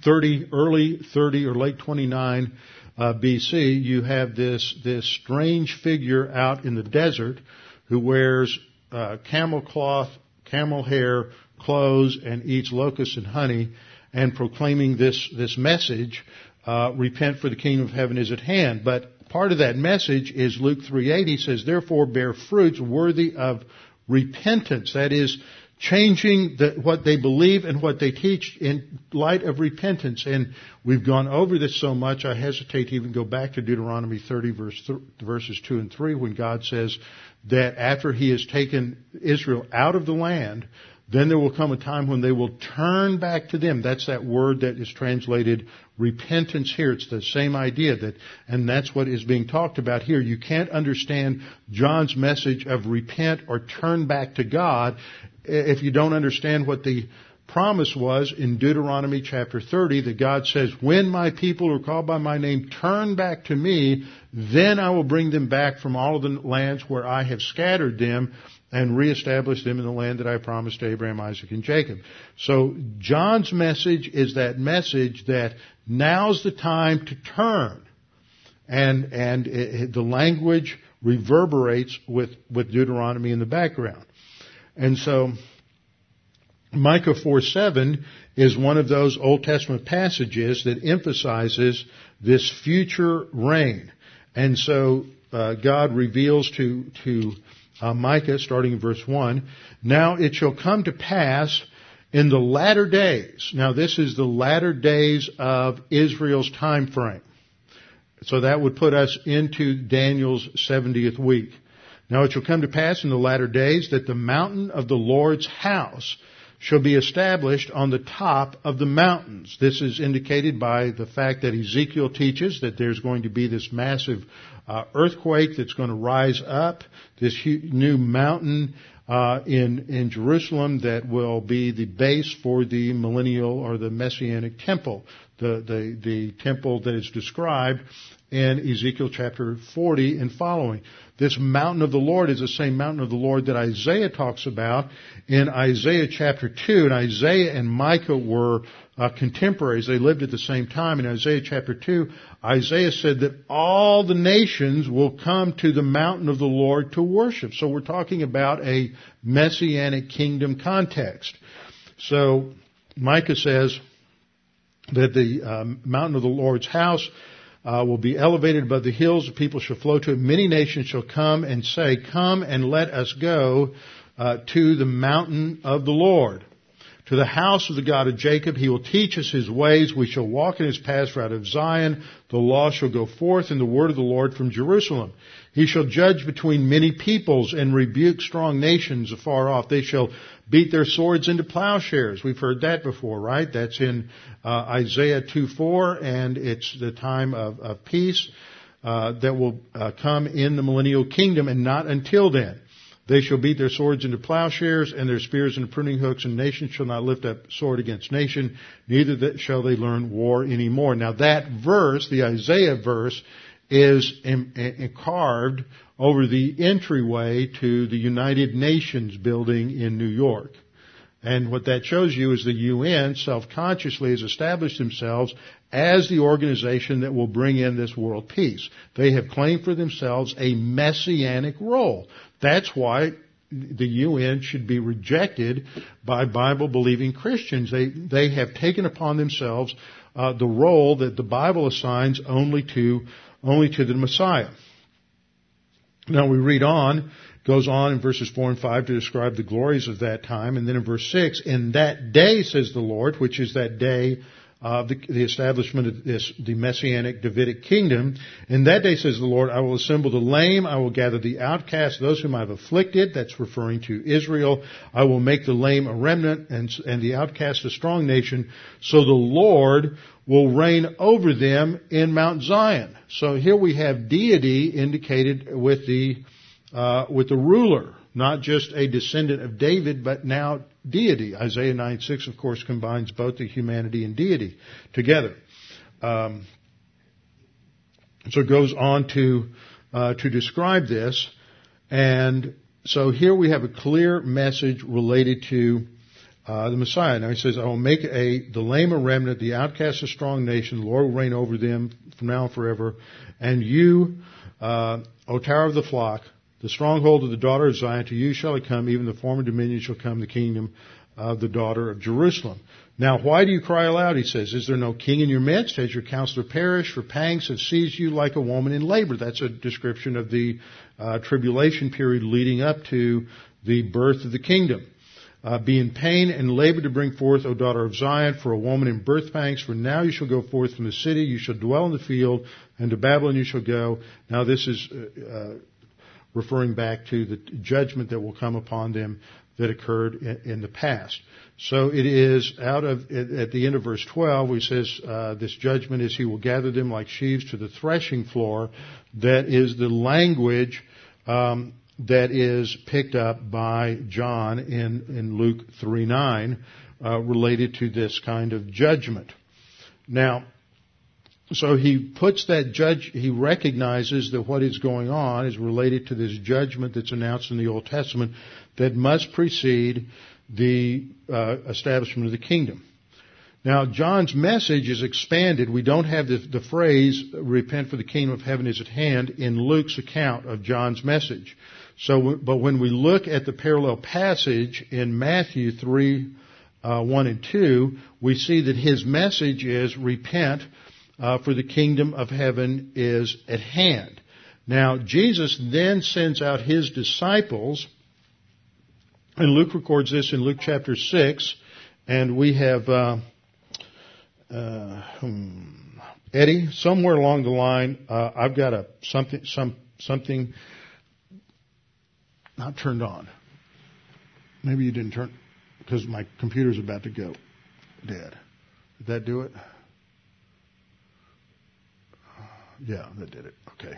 30, 0.04 0.48
early 0.52 1.00
30 1.14 1.46
or 1.46 1.54
late 1.54 1.78
29 1.78 2.52
uh, 2.96 3.14
BC, 3.14 3.82
you 3.82 4.02
have 4.02 4.36
this 4.36 4.74
this 4.84 5.04
strange 5.22 5.80
figure 5.82 6.30
out 6.30 6.64
in 6.64 6.74
the 6.74 6.82
desert 6.82 7.40
who 7.86 7.98
wears 7.98 8.56
uh, 8.92 9.16
camel 9.28 9.60
cloth, 9.60 10.10
camel 10.44 10.82
hair 10.82 11.30
clothes, 11.64 12.18
and 12.24 12.44
eats 12.44 12.72
locusts 12.72 13.16
and 13.16 13.26
honey, 13.26 13.72
and 14.12 14.34
proclaiming 14.34 14.96
this 14.96 15.30
this 15.36 15.58
message 15.58 16.24
uh, 16.66 16.92
repent 16.96 17.38
for 17.38 17.48
the 17.48 17.56
kingdom 17.56 17.86
of 17.86 17.92
heaven 17.92 18.18
is 18.18 18.32
at 18.32 18.40
hand. 18.40 18.82
But 18.84 19.28
part 19.28 19.52
of 19.52 19.58
that 19.58 19.76
message 19.76 20.30
is 20.30 20.58
Luke 20.60 20.80
3.8. 20.80 21.26
He 21.26 21.36
says, 21.36 21.64
therefore 21.66 22.06
bear 22.06 22.32
fruits 22.32 22.80
worthy 22.80 23.34
of 23.36 23.62
repentance. 24.08 24.94
That 24.94 25.12
is, 25.12 25.38
changing 25.78 26.56
the, 26.58 26.80
what 26.82 27.04
they 27.04 27.16
believe 27.16 27.64
and 27.64 27.82
what 27.82 27.98
they 27.98 28.10
teach 28.10 28.56
in 28.60 28.98
light 29.12 29.42
of 29.42 29.60
repentance. 29.60 30.24
And 30.26 30.54
we've 30.84 31.04
gone 31.04 31.28
over 31.28 31.58
this 31.58 31.80
so 31.80 31.94
much, 31.94 32.24
I 32.24 32.34
hesitate 32.34 32.88
to 32.88 32.94
even 32.94 33.12
go 33.12 33.24
back 33.24 33.54
to 33.54 33.62
Deuteronomy 33.62 34.18
30 34.18 34.52
verse 34.52 34.82
th- 34.86 34.98
verses 35.20 35.60
2 35.66 35.78
and 35.78 35.92
3 35.92 36.14
when 36.14 36.34
God 36.34 36.64
says 36.64 36.96
that 37.50 37.76
after 37.76 38.12
He 38.12 38.30
has 38.30 38.46
taken 38.46 39.04
Israel 39.20 39.66
out 39.72 39.94
of 39.94 40.06
the 40.06 40.12
land, 40.12 40.68
Then 41.14 41.28
there 41.28 41.38
will 41.38 41.54
come 41.54 41.70
a 41.70 41.76
time 41.76 42.08
when 42.08 42.22
they 42.22 42.32
will 42.32 42.58
turn 42.76 43.20
back 43.20 43.50
to 43.50 43.58
them. 43.58 43.82
That's 43.82 44.06
that 44.06 44.24
word 44.24 44.62
that 44.62 44.80
is 44.80 44.92
translated 44.92 45.68
repentance 45.96 46.74
here. 46.76 46.90
It's 46.90 47.08
the 47.08 47.22
same 47.22 47.54
idea 47.54 47.94
that, 47.94 48.16
and 48.48 48.68
that's 48.68 48.92
what 48.96 49.06
is 49.06 49.22
being 49.22 49.46
talked 49.46 49.78
about 49.78 50.02
here. 50.02 50.20
You 50.20 50.38
can't 50.38 50.70
understand 50.70 51.42
John's 51.70 52.16
message 52.16 52.66
of 52.66 52.86
repent 52.86 53.42
or 53.46 53.60
turn 53.60 54.08
back 54.08 54.34
to 54.34 54.44
God 54.44 54.96
if 55.44 55.84
you 55.84 55.92
don't 55.92 56.14
understand 56.14 56.66
what 56.66 56.82
the 56.82 57.08
promise 57.46 57.94
was 57.94 58.34
in 58.36 58.58
Deuteronomy 58.58 59.22
chapter 59.22 59.60
30 59.60 60.00
that 60.02 60.18
God 60.18 60.46
says, 60.46 60.70
when 60.80 61.06
my 61.06 61.30
people 61.30 61.72
are 61.72 61.78
called 61.78 62.08
by 62.08 62.18
my 62.18 62.38
name 62.38 62.70
turn 62.80 63.14
back 63.14 63.44
to 63.44 63.54
me, 63.54 64.04
then 64.32 64.80
I 64.80 64.90
will 64.90 65.04
bring 65.04 65.30
them 65.30 65.48
back 65.48 65.78
from 65.78 65.94
all 65.94 66.16
of 66.16 66.22
the 66.22 66.40
lands 66.42 66.82
where 66.88 67.06
I 67.06 67.22
have 67.22 67.40
scattered 67.40 67.98
them 67.98 68.34
and 68.74 68.96
reestablish 68.96 69.62
them 69.62 69.78
in 69.78 69.84
the 69.84 69.92
land 69.92 70.18
that 70.18 70.26
I 70.26 70.36
promised 70.38 70.82
Abraham, 70.82 71.20
Isaac, 71.20 71.52
and 71.52 71.62
Jacob. 71.62 71.98
So 72.36 72.74
John's 72.98 73.52
message 73.52 74.08
is 74.12 74.34
that 74.34 74.58
message 74.58 75.26
that 75.28 75.54
now's 75.86 76.42
the 76.42 76.50
time 76.50 77.06
to 77.06 77.14
turn. 77.36 77.86
And, 78.66 79.12
and 79.12 79.46
it, 79.46 79.92
the 79.92 80.02
language 80.02 80.76
reverberates 81.02 81.96
with, 82.08 82.30
with 82.52 82.72
Deuteronomy 82.72 83.30
in 83.30 83.38
the 83.38 83.46
background. 83.46 84.06
And 84.76 84.98
so, 84.98 85.34
Micah 86.72 87.14
4 87.14 87.42
7 87.42 88.04
is 88.34 88.58
one 88.58 88.76
of 88.76 88.88
those 88.88 89.16
Old 89.16 89.44
Testament 89.44 89.86
passages 89.86 90.64
that 90.64 90.84
emphasizes 90.84 91.84
this 92.20 92.52
future 92.64 93.28
reign. 93.32 93.92
And 94.34 94.58
so, 94.58 95.04
uh, 95.32 95.54
God 95.54 95.94
reveals 95.94 96.50
to, 96.52 96.86
to 97.04 97.34
uh, 97.80 97.94
Micah, 97.94 98.38
starting 98.38 98.72
in 98.72 98.80
verse 98.80 99.02
1, 99.06 99.48
Now 99.82 100.16
it 100.16 100.34
shall 100.34 100.54
come 100.54 100.84
to 100.84 100.92
pass 100.92 101.62
in 102.12 102.28
the 102.28 102.38
latter 102.38 102.88
days. 102.88 103.50
Now 103.54 103.72
this 103.72 103.98
is 103.98 104.16
the 104.16 104.24
latter 104.24 104.72
days 104.72 105.28
of 105.38 105.80
Israel's 105.90 106.50
time 106.50 106.86
frame. 106.86 107.22
So 108.22 108.40
that 108.40 108.60
would 108.60 108.76
put 108.76 108.94
us 108.94 109.18
into 109.26 109.74
Daniel's 109.74 110.48
70th 110.56 111.18
week. 111.18 111.50
Now 112.08 112.22
it 112.22 112.32
shall 112.32 112.44
come 112.44 112.62
to 112.62 112.68
pass 112.68 113.04
in 113.04 113.10
the 113.10 113.16
latter 113.16 113.48
days 113.48 113.90
that 113.90 114.06
the 114.06 114.14
mountain 114.14 114.70
of 114.70 114.88
the 114.88 114.94
Lord's 114.94 115.46
house 115.46 116.16
shall 116.64 116.80
be 116.80 116.94
established 116.94 117.70
on 117.70 117.90
the 117.90 117.98
top 117.98 118.56
of 118.64 118.78
the 118.78 118.86
mountains. 118.86 119.54
This 119.60 119.82
is 119.82 120.00
indicated 120.00 120.58
by 120.58 120.92
the 120.92 121.04
fact 121.04 121.42
that 121.42 121.52
Ezekiel 121.52 122.08
teaches 122.08 122.62
that 122.62 122.78
there's 122.78 123.00
going 123.00 123.24
to 123.24 123.28
be 123.28 123.48
this 123.48 123.68
massive 123.70 124.24
uh, 124.66 124.84
earthquake 124.94 125.50
that's 125.58 125.74
going 125.74 125.90
to 125.90 125.94
rise 125.94 126.40
up, 126.46 126.82
this 127.20 127.38
new 127.44 127.98
mountain 127.98 128.76
uh, 129.08 129.40
in 129.46 129.86
in 129.88 130.10
Jerusalem 130.10 130.80
that 130.80 131.06
will 131.06 131.40
be 131.40 131.72
the 131.72 131.84
base 131.84 132.34
for 132.42 132.64
the 132.64 132.92
millennial 132.92 133.58
or 133.58 133.76
the 133.76 133.90
messianic 133.90 134.58
temple, 134.58 135.04
the 135.38 135.62
the 135.66 135.98
the 136.02 136.32
temple 136.42 136.80
that 136.80 136.94
is 136.94 137.10
described 137.10 137.80
in 138.30 138.58
Ezekiel 138.68 139.10
chapter 139.10 139.56
40 139.74 140.18
and 140.18 140.32
following. 140.32 140.82
This 141.18 141.36
mountain 141.38 141.82
of 141.82 141.92
the 141.92 141.98
Lord 141.98 142.30
is 142.30 142.40
the 142.40 142.48
same 142.48 142.76
mountain 142.76 143.00
of 143.00 143.10
the 143.10 143.16
Lord 143.16 143.46
that 143.46 143.54
Isaiah 143.54 144.08
talks 144.08 144.46
about 144.46 144.90
in 145.28 145.48
Isaiah 145.48 146.08
chapter 146.08 146.48
2. 146.48 146.86
And 146.86 146.92
Isaiah 146.92 147.52
and 147.54 147.70
Micah 147.70 148.18
were 148.18 148.62
uh, 148.96 149.08
contemporaries. 149.08 149.86
They 149.86 149.98
lived 149.98 150.22
at 150.22 150.30
the 150.30 150.38
same 150.38 150.66
time. 150.68 151.00
In 151.00 151.06
Isaiah 151.06 151.40
chapter 151.42 151.74
2, 151.74 152.10
Isaiah 152.44 152.92
said 152.92 153.20
that 153.20 153.44
all 153.48 154.06
the 154.06 154.14
nations 154.14 154.88
will 154.88 155.18
come 155.18 155.54
to 155.58 155.72
the 155.72 155.82
mountain 155.82 156.28
of 156.28 156.38
the 156.38 156.44
Lord 156.44 156.92
to 156.92 157.02
worship. 157.02 157.54
So 157.54 157.68
we're 157.68 157.80
talking 157.80 158.22
about 158.22 158.64
a 158.64 158.92
messianic 159.22 160.10
kingdom 160.10 160.60
context. 160.60 161.36
So 161.98 162.52
Micah 162.96 163.36
says 163.36 163.78
that 164.92 165.14
the 165.14 165.42
uh, 165.42 165.64
mountain 165.84 166.16
of 166.16 166.22
the 166.22 166.28
Lord's 166.28 166.66
house 166.66 167.08
uh, 167.64 167.84
will 167.86 167.98
be 167.98 168.16
elevated 168.16 168.64
above 168.64 168.84
the 168.84 168.92
hills. 168.92 169.26
The 169.26 169.32
people 169.32 169.58
shall 169.58 169.76
flow 169.76 169.98
to 169.98 170.12
it. 170.12 170.18
Many 170.18 170.48
nations 170.48 170.86
shall 170.86 171.02
come 171.02 171.44
and 171.44 171.64
say, 171.64 171.96
Come 172.12 172.42
and 172.42 172.66
let 172.66 172.90
us 172.90 173.14
go 173.18 173.74
uh, 174.18 174.38
to 174.52 174.76
the 174.76 174.84
mountain 174.84 175.62
of 175.64 175.84
the 175.84 175.90
Lord. 175.90 176.44
To 177.06 177.16
the 177.16 177.26
house 177.26 177.68
of 177.68 177.76
the 177.76 177.82
God 177.82 178.08
of 178.08 178.16
Jacob, 178.16 178.56
he 178.56 178.70
will 178.70 178.82
teach 178.82 179.18
us 179.18 179.30
his 179.30 179.50
ways. 179.50 179.94
We 179.94 180.06
shall 180.06 180.26
walk 180.26 180.58
in 180.58 180.64
his 180.64 180.78
paths 180.78 181.10
for 181.10 181.20
out 181.20 181.32
of 181.32 181.46
Zion. 181.46 182.02
The 182.30 182.38
law 182.38 182.70
shall 182.70 182.90
go 182.90 183.04
forth 183.04 183.50
in 183.50 183.58
the 183.58 183.66
word 183.66 183.90
of 183.90 183.96
the 183.96 184.02
Lord 184.02 184.32
from 184.32 184.50
Jerusalem. 184.50 185.12
He 185.52 185.66
shall 185.66 185.84
judge 185.84 186.24
between 186.24 186.70
many 186.70 186.92
peoples 186.92 187.52
and 187.52 187.74
rebuke 187.74 188.22
strong 188.22 188.58
nations 188.58 189.12
afar 189.12 189.50
off. 189.50 189.68
They 189.68 189.82
shall 189.82 190.08
beat 190.48 190.72
their 190.72 190.86
swords 190.86 191.28
into 191.28 191.44
plowshares. 191.44 192.24
We've 192.24 192.38
heard 192.38 192.62
that 192.62 192.82
before, 192.82 193.20
right? 193.20 193.52
That's 193.52 193.80
in 193.80 194.08
uh, 194.42 194.48
Isaiah 194.48 195.20
2:4, 195.20 196.02
and 196.02 196.38
it's 196.38 196.74
the 196.80 196.92
time 196.92 197.34
of, 197.34 197.60
of 197.60 197.84
peace 197.84 198.30
uh, 198.82 199.12
that 199.20 199.34
will 199.34 199.60
uh, 199.74 199.92
come 200.00 200.26
in 200.26 200.56
the 200.56 200.62
millennial 200.62 201.04
kingdom, 201.04 201.48
and 201.48 201.62
not 201.64 201.86
until 201.86 202.30
then. 202.30 202.60
They 203.06 203.20
shall 203.20 203.36
beat 203.36 203.58
their 203.58 203.68
swords 203.68 204.04
into 204.04 204.16
plowshares 204.16 204.92
and 204.92 205.08
their 205.08 205.18
spears 205.20 205.58
into 205.58 205.68
pruning 205.68 205.98
hooks, 205.98 206.24
and 206.24 206.36
nation 206.36 206.68
shall 206.70 206.86
not 206.86 207.02
lift 207.02 207.26
up 207.26 207.50
sword 207.50 207.78
against 207.78 208.10
nation, 208.10 208.56
neither 208.88 209.36
shall 209.36 209.62
they 209.62 209.76
learn 209.76 210.10
war 210.10 210.42
anymore. 210.42 210.94
Now 210.94 211.12
that 211.12 211.48
verse, 211.62 212.08
the 212.08 212.24
Isaiah 212.24 212.76
verse, 212.82 213.22
is 213.68 214.20
carved 215.04 215.64
over 215.98 216.26
the 216.26 216.54
entryway 216.58 217.50
to 217.60 217.86
the 217.86 217.96
United 217.96 218.54
Nations 218.54 219.16
building 219.16 219.78
in 219.78 219.98
New 219.98 220.06
York. 220.06 220.52
And 221.22 221.50
what 221.50 221.64
that 221.66 221.84
shows 221.86 222.14
you 222.14 222.32
is 222.32 222.44
the 222.44 222.52
UN 222.52 223.14
self-consciously 223.14 224.10
has 224.10 224.22
established 224.22 224.76
themselves 224.78 225.34
as 225.74 226.08
the 226.08 226.20
organization 226.20 227.00
that 227.00 227.12
will 227.12 227.26
bring 227.26 227.58
in 227.58 227.76
this 227.76 227.96
world 227.96 228.28
peace. 228.28 228.70
They 228.94 229.12
have 229.12 229.28
claimed 229.28 229.64
for 229.64 229.74
themselves 229.74 230.32
a 230.38 230.54
messianic 230.54 231.56
role. 231.60 232.06
That's 232.40 232.76
why 232.76 233.14
the 233.50 233.86
UN 233.86 234.40
should 234.40 234.68
be 234.68 234.78
rejected 234.78 235.66
by 236.04 236.26
Bible 236.26 236.68
believing 236.68 237.12
Christians. 237.12 237.72
They, 237.72 237.88
they 237.88 238.32
have 238.36 238.54
taken 238.54 238.86
upon 238.86 239.16
themselves 239.16 239.74
uh, 240.14 240.32
the 240.34 240.46
role 240.46 240.98
that 240.98 241.16
the 241.16 241.24
Bible 241.24 241.66
assigns 241.66 242.20
only 242.24 242.62
to, 242.74 243.06
only 243.42 243.68
to 243.70 243.84
the 243.84 243.94
Messiah. 243.94 244.50
Now 246.08 246.28
we 246.28 246.38
read 246.38 246.62
on, 246.62 247.10
goes 247.44 247.66
on 247.66 247.94
in 247.94 248.00
verses 248.00 248.30
4 248.30 248.50
and 248.50 248.58
5 248.58 248.86
to 248.86 248.94
describe 248.94 249.34
the 249.34 249.42
glories 249.42 249.88
of 249.88 250.00
that 250.00 250.22
time, 250.22 250.56
and 250.56 250.68
then 250.68 250.76
in 250.76 250.84
verse 250.84 251.10
6, 251.10 251.42
in 251.44 251.72
that 251.72 252.12
day, 252.12 252.42
says 252.44 252.72
the 252.72 252.80
Lord, 252.80 253.16
which 253.16 253.40
is 253.40 253.54
that 253.54 253.78
day 253.78 254.18
of 254.64 254.88
the, 254.88 254.94
the, 254.94 255.22
establishment 255.22 255.86
of 255.86 256.04
this, 256.04 256.32
the 256.38 256.54
messianic 256.54 257.20
Davidic 257.20 257.64
kingdom. 257.64 258.16
In 258.48 258.64
that 258.64 258.82
day, 258.82 258.96
says 258.96 259.18
the 259.18 259.26
Lord, 259.26 259.50
I 259.50 259.60
will 259.60 259.74
assemble 259.74 260.10
the 260.10 260.16
lame, 260.16 260.66
I 260.66 260.76
will 260.76 260.90
gather 260.90 261.18
the 261.18 261.40
outcast, 261.40 262.00
those 262.00 262.20
whom 262.20 262.34
I 262.34 262.40
have 262.40 262.48
afflicted, 262.48 263.12
that's 263.12 263.38
referring 263.38 263.82
to 263.82 264.02
Israel. 264.06 264.64
I 264.94 265.04
will 265.04 265.20
make 265.20 265.44
the 265.44 265.52
lame 265.52 265.86
a 265.86 265.92
remnant 265.94 266.48
and, 266.48 266.70
and 266.86 267.02
the 267.02 267.14
outcast 267.14 267.66
a 267.66 267.70
strong 267.70 268.06
nation, 268.06 268.50
so 268.80 269.04
the 269.04 269.12
Lord 269.12 269.98
will 270.26 270.54
reign 270.54 270.96
over 270.98 271.34
them 271.34 271.80
in 271.90 272.14
Mount 272.14 272.42
Zion. 272.42 272.96
So 273.08 273.34
here 273.34 273.56
we 273.56 273.76
have 273.76 274.08
deity 274.08 274.68
indicated 274.70 275.54
with 275.54 275.86
the, 275.86 276.24
uh, 276.72 277.04
with 277.10 277.28
the 277.28 277.36
ruler, 277.36 277.92
not 278.14 278.40
just 278.40 278.72
a 278.72 278.86
descendant 278.88 279.42
of 279.42 279.58
David, 279.58 280.02
but 280.02 280.24
now 280.24 280.60
deity. 280.88 281.34
Isaiah 281.36 281.74
9 281.74 282.00
6, 282.00 282.28
of 282.28 282.36
course, 282.36 282.62
combines 282.62 283.10
both 283.12 283.36
the 283.38 283.46
humanity 283.46 284.04
and 284.04 284.16
deity 284.16 284.56
together. 284.92 285.36
Um, 286.02 286.46
so 288.30 288.40
it 288.40 288.48
goes 288.48 288.74
on 288.76 289.08
to 289.08 289.48
uh, 289.92 290.14
to 290.14 290.30
describe 290.30 290.86
this, 290.88 291.28
and 291.90 292.54
so 292.84 293.10
here 293.10 293.34
we 293.34 293.50
have 293.50 293.64
a 293.64 293.68
clear 293.68 294.20
message 294.20 294.82
related 294.82 295.44
to 295.50 295.86
uh, 296.46 296.70
the 296.70 296.76
Messiah. 296.76 297.18
Now 297.18 297.28
he 297.28 297.36
says, 297.36 297.58
"I 297.58 297.64
will 297.64 297.76
make 297.76 298.02
a 298.02 298.50
the 298.50 298.60
lame 298.60 298.92
a 298.92 298.98
remnant, 298.98 299.40
the 299.40 299.54
outcast 299.54 300.02
a 300.02 300.06
strong 300.06 300.44
nation. 300.44 300.80
The 300.80 300.86
Lord 300.86 301.04
will 301.04 301.12
reign 301.12 301.32
over 301.32 301.58
them 301.58 301.90
from 302.18 302.28
now 302.28 302.46
and 302.46 302.54
forever. 302.54 302.96
And 303.40 303.62
you, 303.62 304.18
uh, 304.60 305.00
O 305.28 305.38
tower 305.38 305.66
of 305.66 305.74
the 305.74 305.82
flock, 305.82 306.22
the 306.64 306.70
stronghold 306.70 307.22
of 307.22 307.28
the 307.28 307.36
daughter 307.36 307.66
of 307.66 307.76
Zion, 307.76 308.06
to 308.06 308.14
you 308.14 308.32
shall 308.32 308.54
it 308.54 308.66
come, 308.66 308.88
even 308.88 309.04
the 309.04 309.12
former 309.12 309.42
dominion 309.42 309.80
shall 309.80 309.96
come, 309.96 310.20
the 310.20 310.26
kingdom 310.26 310.72
of 311.14 311.38
the 311.38 311.46
daughter 311.46 311.90
of 311.90 312.00
Jerusalem. 312.00 312.58
Now, 312.96 313.18
why 313.18 313.44
do 313.44 313.50
you 313.50 313.60
cry 313.60 313.84
aloud? 313.84 314.16
He 314.16 314.22
says, 314.22 314.54
Is 314.54 314.66
there 314.66 314.78
no 314.78 314.94
king 314.94 315.20
in 315.20 315.28
your 315.28 315.40
midst? 315.40 315.76
Has 315.76 315.92
your 315.92 316.04
counselor 316.04 316.46
perished? 316.48 316.94
For 316.94 317.02
pangs 317.02 317.48
have 317.48 317.58
seized 317.58 317.98
you 317.98 318.08
like 318.08 318.36
a 318.36 318.40
woman 318.40 318.72
in 318.72 318.80
labor. 318.80 319.18
That's 319.18 319.42
a 319.42 319.50
description 319.50 320.16
of 320.16 320.30
the 320.30 320.58
uh, 320.98 321.18
tribulation 321.18 321.90
period 321.90 322.22
leading 322.22 322.62
up 322.62 322.78
to 322.88 323.26
the 323.62 323.82
birth 323.82 324.24
of 324.24 324.32
the 324.32 324.38
kingdom. 324.38 324.86
Uh, 325.44 325.58
be 325.58 325.78
in 325.78 325.90
pain 325.90 326.30
and 326.30 326.50
labor 326.50 326.80
to 326.80 326.88
bring 326.88 327.12
forth, 327.12 327.44
O 327.44 327.52
daughter 327.52 327.84
of 327.84 327.94
Zion, 327.94 328.38
for 328.42 328.52
a 328.52 328.58
woman 328.58 328.88
in 328.88 329.04
birth 329.04 329.34
pangs. 329.34 329.62
For 329.62 329.74
now 329.74 330.00
you 330.00 330.12
shall 330.12 330.28
go 330.28 330.40
forth 330.40 330.76
from 330.76 330.86
the 330.86 330.92
city, 330.92 331.24
you 331.24 331.36
shall 331.38 331.56
dwell 331.56 331.84
in 331.84 331.92
the 331.92 331.98
field, 331.98 332.46
and 332.78 332.90
to 332.90 332.96
Babylon 332.96 333.36
you 333.36 333.44
shall 333.44 333.60
go. 333.60 333.98
Now 334.30 334.44
this 334.44 334.66
is 334.66 334.88
uh, 334.90 335.30
uh 335.30 335.54
referring 336.34 336.74
back 336.74 337.06
to 337.06 337.24
the 337.24 337.36
judgment 337.36 338.10
that 338.10 338.20
will 338.20 338.34
come 338.34 338.56
upon 338.56 338.92
them 338.92 339.20
that 339.56 339.70
occurred 339.70 340.16
in, 340.44 340.60
the 340.60 340.68
past. 340.68 341.20
So 341.58 341.88
it 341.88 342.04
is 342.06 342.54
out 342.60 342.82
of, 342.82 343.02
at 343.12 343.52
the 343.52 343.66
end 343.66 343.76
of 343.76 343.84
verse 343.84 344.04
12, 344.12 344.48
he 344.48 344.60
says, 344.60 345.00
uh, 345.06 345.34
this 345.34 345.54
judgment 345.54 346.02
is 346.02 346.16
he 346.16 346.24
will 346.24 346.38
gather 346.38 346.72
them 346.72 346.90
like 346.90 347.06
sheaves 347.06 347.50
to 347.52 347.56
the 347.56 347.68
threshing 347.68 348.24
floor. 348.24 348.70
That 349.22 349.46
is 349.46 349.76
the 349.76 349.88
language, 349.88 350.82
um, 351.28 351.74
that 352.00 352.32
is 352.32 352.76
picked 352.86 353.14
up 353.14 353.48
by 353.48 353.98
John 354.08 354.58
in, 354.58 355.04
in 355.08 355.38
Luke 355.38 355.66
3 355.80 356.04
9, 356.04 356.64
uh, 357.04 357.18
related 357.20 357.74
to 357.74 357.90
this 357.90 358.20
kind 358.24 358.52
of 358.52 358.68
judgment. 358.72 359.32
Now, 360.08 360.44
so 361.52 361.76
he 361.76 361.98
puts 361.98 362.46
that 362.46 362.72
judge, 362.72 363.10
he 363.12 363.30
recognizes 363.30 364.30
that 364.32 364.42
what 364.42 364.62
is 364.62 364.78
going 364.78 365.10
on 365.10 365.46
is 365.46 365.58
related 365.58 366.06
to 366.06 366.14
this 366.14 366.36
judgment 366.38 366.94
that's 366.94 367.12
announced 367.12 367.50
in 367.50 367.58
the 367.58 367.68
Old 367.68 367.86
Testament 367.86 368.32
that 368.76 368.96
must 368.96 369.32
precede 369.32 370.06
the 370.48 371.06
uh, 371.30 371.56
establishment 371.68 372.26
of 372.26 372.32
the 372.32 372.38
kingdom. 372.38 372.82
Now, 373.64 373.86
John's 373.86 374.34
message 374.34 374.90
is 374.90 375.02
expanded. 375.02 375.70
We 375.70 375.82
don't 375.82 376.04
have 376.04 376.28
the, 376.28 376.36
the, 376.36 376.60
phrase, 376.60 377.24
repent 377.32 377.88
for 377.88 377.96
the 377.96 378.04
kingdom 378.04 378.34
of 378.34 378.42
heaven 378.42 378.66
is 378.66 378.80
at 378.80 378.88
hand 378.88 379.30
in 379.30 379.58
Luke's 379.58 379.98
account 379.98 380.46
of 380.46 380.62
John's 380.62 381.02
message. 381.02 381.56
So, 381.96 382.36
but 382.36 382.58
when 382.58 382.78
we 382.78 382.90
look 382.90 383.26
at 383.26 383.46
the 383.46 383.52
parallel 383.54 383.96
passage 383.98 384.84
in 384.90 385.18
Matthew 385.18 385.72
3, 385.72 386.34
uh, 386.82 387.02
1 387.02 387.26
and 387.26 387.46
2, 387.50 387.96
we 388.20 388.34
see 388.34 388.62
that 388.62 388.76
his 388.76 389.04
message 389.06 389.64
is 389.64 389.96
repent 389.96 390.62
uh, 391.18 391.38
for 391.38 391.54
the 391.54 391.62
kingdom 391.62 392.14
of 392.14 392.28
heaven 392.28 392.92
is 392.94 393.36
at 393.48 393.60
hand. 393.60 394.20
Now, 394.66 394.96
Jesus 394.98 395.60
then 395.60 396.02
sends 396.02 396.40
out 396.40 396.60
his 396.60 396.90
disciples, 396.90 397.86
and 399.36 399.50
Luke 399.50 399.74
records 399.74 400.10
this 400.10 400.32
in 400.32 400.40
Luke 400.40 400.58
chapter 400.60 400.96
6, 400.96 401.54
and 402.08 402.36
we 402.36 402.54
have, 402.54 402.88
uh, 402.88 403.18
uh, 404.50 405.02
hmm, 405.20 405.98
Eddie, 406.32 406.70
somewhere 406.72 407.14
along 407.14 407.42
the 407.42 407.50
line, 407.50 408.06
uh, 408.08 408.30
I've 408.34 408.56
got 408.56 408.72
a 408.72 408.86
something, 409.02 409.44
some, 409.44 409.76
something 410.00 410.54
not 412.56 412.76
turned 412.78 413.02
on. 413.02 413.28
Maybe 414.62 414.84
you 414.84 414.92
didn't 414.92 415.12
turn, 415.12 415.32
because 415.78 416.06
my 416.06 416.26
computer's 416.40 416.78
about 416.78 417.02
to 417.02 417.10
go 417.10 417.34
dead. 418.06 418.38
Did 418.98 419.06
that 419.08 419.24
do 419.26 419.42
it? 419.42 419.52
Yeah, 422.86 423.08
that 423.18 423.30
did 423.30 423.46
it. 423.46 423.54
Okay. 423.74 423.96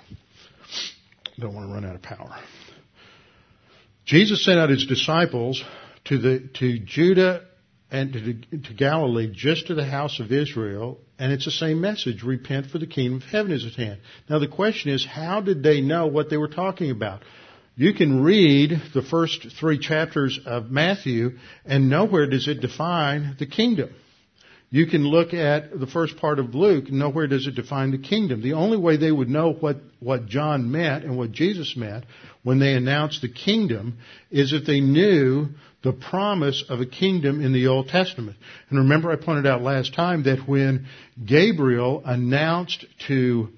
Don't 1.39 1.55
want 1.55 1.69
to 1.69 1.75
run 1.75 1.85
out 1.85 1.97
of 1.97 2.03
power. 2.03 2.37
Jesus 4.05 4.45
sent 4.45 4.61
out 4.61 4.71
his 4.71 4.87
disciples 4.87 5.63
to 6.05 6.19
the 6.19 6.49
to 6.61 6.79
Judah 6.79 7.45
and 7.91 8.13
to, 8.13 8.59
to 8.59 8.75
Galilee, 8.75 9.31
just 9.33 9.67
to 9.69 9.75
the 9.75 9.85
house 9.85 10.21
of 10.21 10.33
Israel, 10.33 10.99
and 11.19 11.33
it's 11.33 11.45
the 11.45 11.51
same 11.51 11.81
message: 11.81 12.23
repent, 12.23 12.67
for 12.67 12.79
the 12.79 12.87
kingdom 12.87 13.17
of 13.17 13.25
heaven 13.25 13.51
is 13.51 13.67
at 13.67 13.75
hand. 13.75 14.01
Now 14.31 14.39
the 14.39 14.49
question 14.49 14.93
is, 14.93 15.05
how 15.05 15.41
did 15.41 15.63
they 15.63 15.81
know 15.81 16.07
what 16.07 16.31
they 16.31 16.37
were 16.37 16.49
talking 16.49 16.91
about? 16.91 17.23
You 17.75 17.93
can 17.93 18.23
read 18.23 18.81
the 18.95 19.03
first 19.03 19.49
three 19.59 19.79
chapters 19.79 20.39
of 20.47 20.71
Matthew, 20.71 21.39
and 21.65 21.91
nowhere 21.91 22.27
does 22.27 22.49
it 22.49 22.61
define 22.61 23.37
the 23.39 23.47
kingdom. 23.47 23.91
You 24.71 24.87
can 24.87 25.07
look 25.07 25.33
at 25.33 25.79
the 25.79 25.87
first 25.87 26.17
part 26.17 26.39
of 26.39 26.55
Luke, 26.55 26.91
nowhere 26.91 27.29
does 27.29 27.47
it 27.47 27.55
define 27.55 27.93
the 27.93 27.99
kingdom. 27.99 28.43
The 28.43 28.55
only 28.55 28.77
way 28.77 28.97
they 28.97 29.13
would 29.13 29.29
know 29.29 29.53
what, 29.53 29.77
what 30.01 30.27
John 30.27 30.71
meant 30.71 31.05
and 31.05 31.17
what 31.17 31.31
Jesus 31.31 31.77
meant 31.77 32.05
when 32.43 32.59
they 32.59 32.75
announced 32.75 33.23
the 33.23 33.29
kingdom 33.29 33.99
is 34.31 34.53
if 34.53 34.67
they 34.67 34.81
knew 34.81 35.49
the 35.83 35.93
promise 35.93 36.65
of 36.69 36.81
a 36.81 36.87
kingdom 36.87 37.41
in 37.45 37.53
the 37.53 37.69
Old 37.69 37.89
Testament. 37.89 38.37
And 38.69 38.81
remember 38.81 39.11
I 39.11 39.17
pointed 39.17 39.47
out 39.47 39.63
last 39.63 39.95
time 39.95 40.25
that 40.25 40.49
when 40.49 40.87
Gabriel 41.25 42.03
announced 42.05 42.85
to 43.07 43.51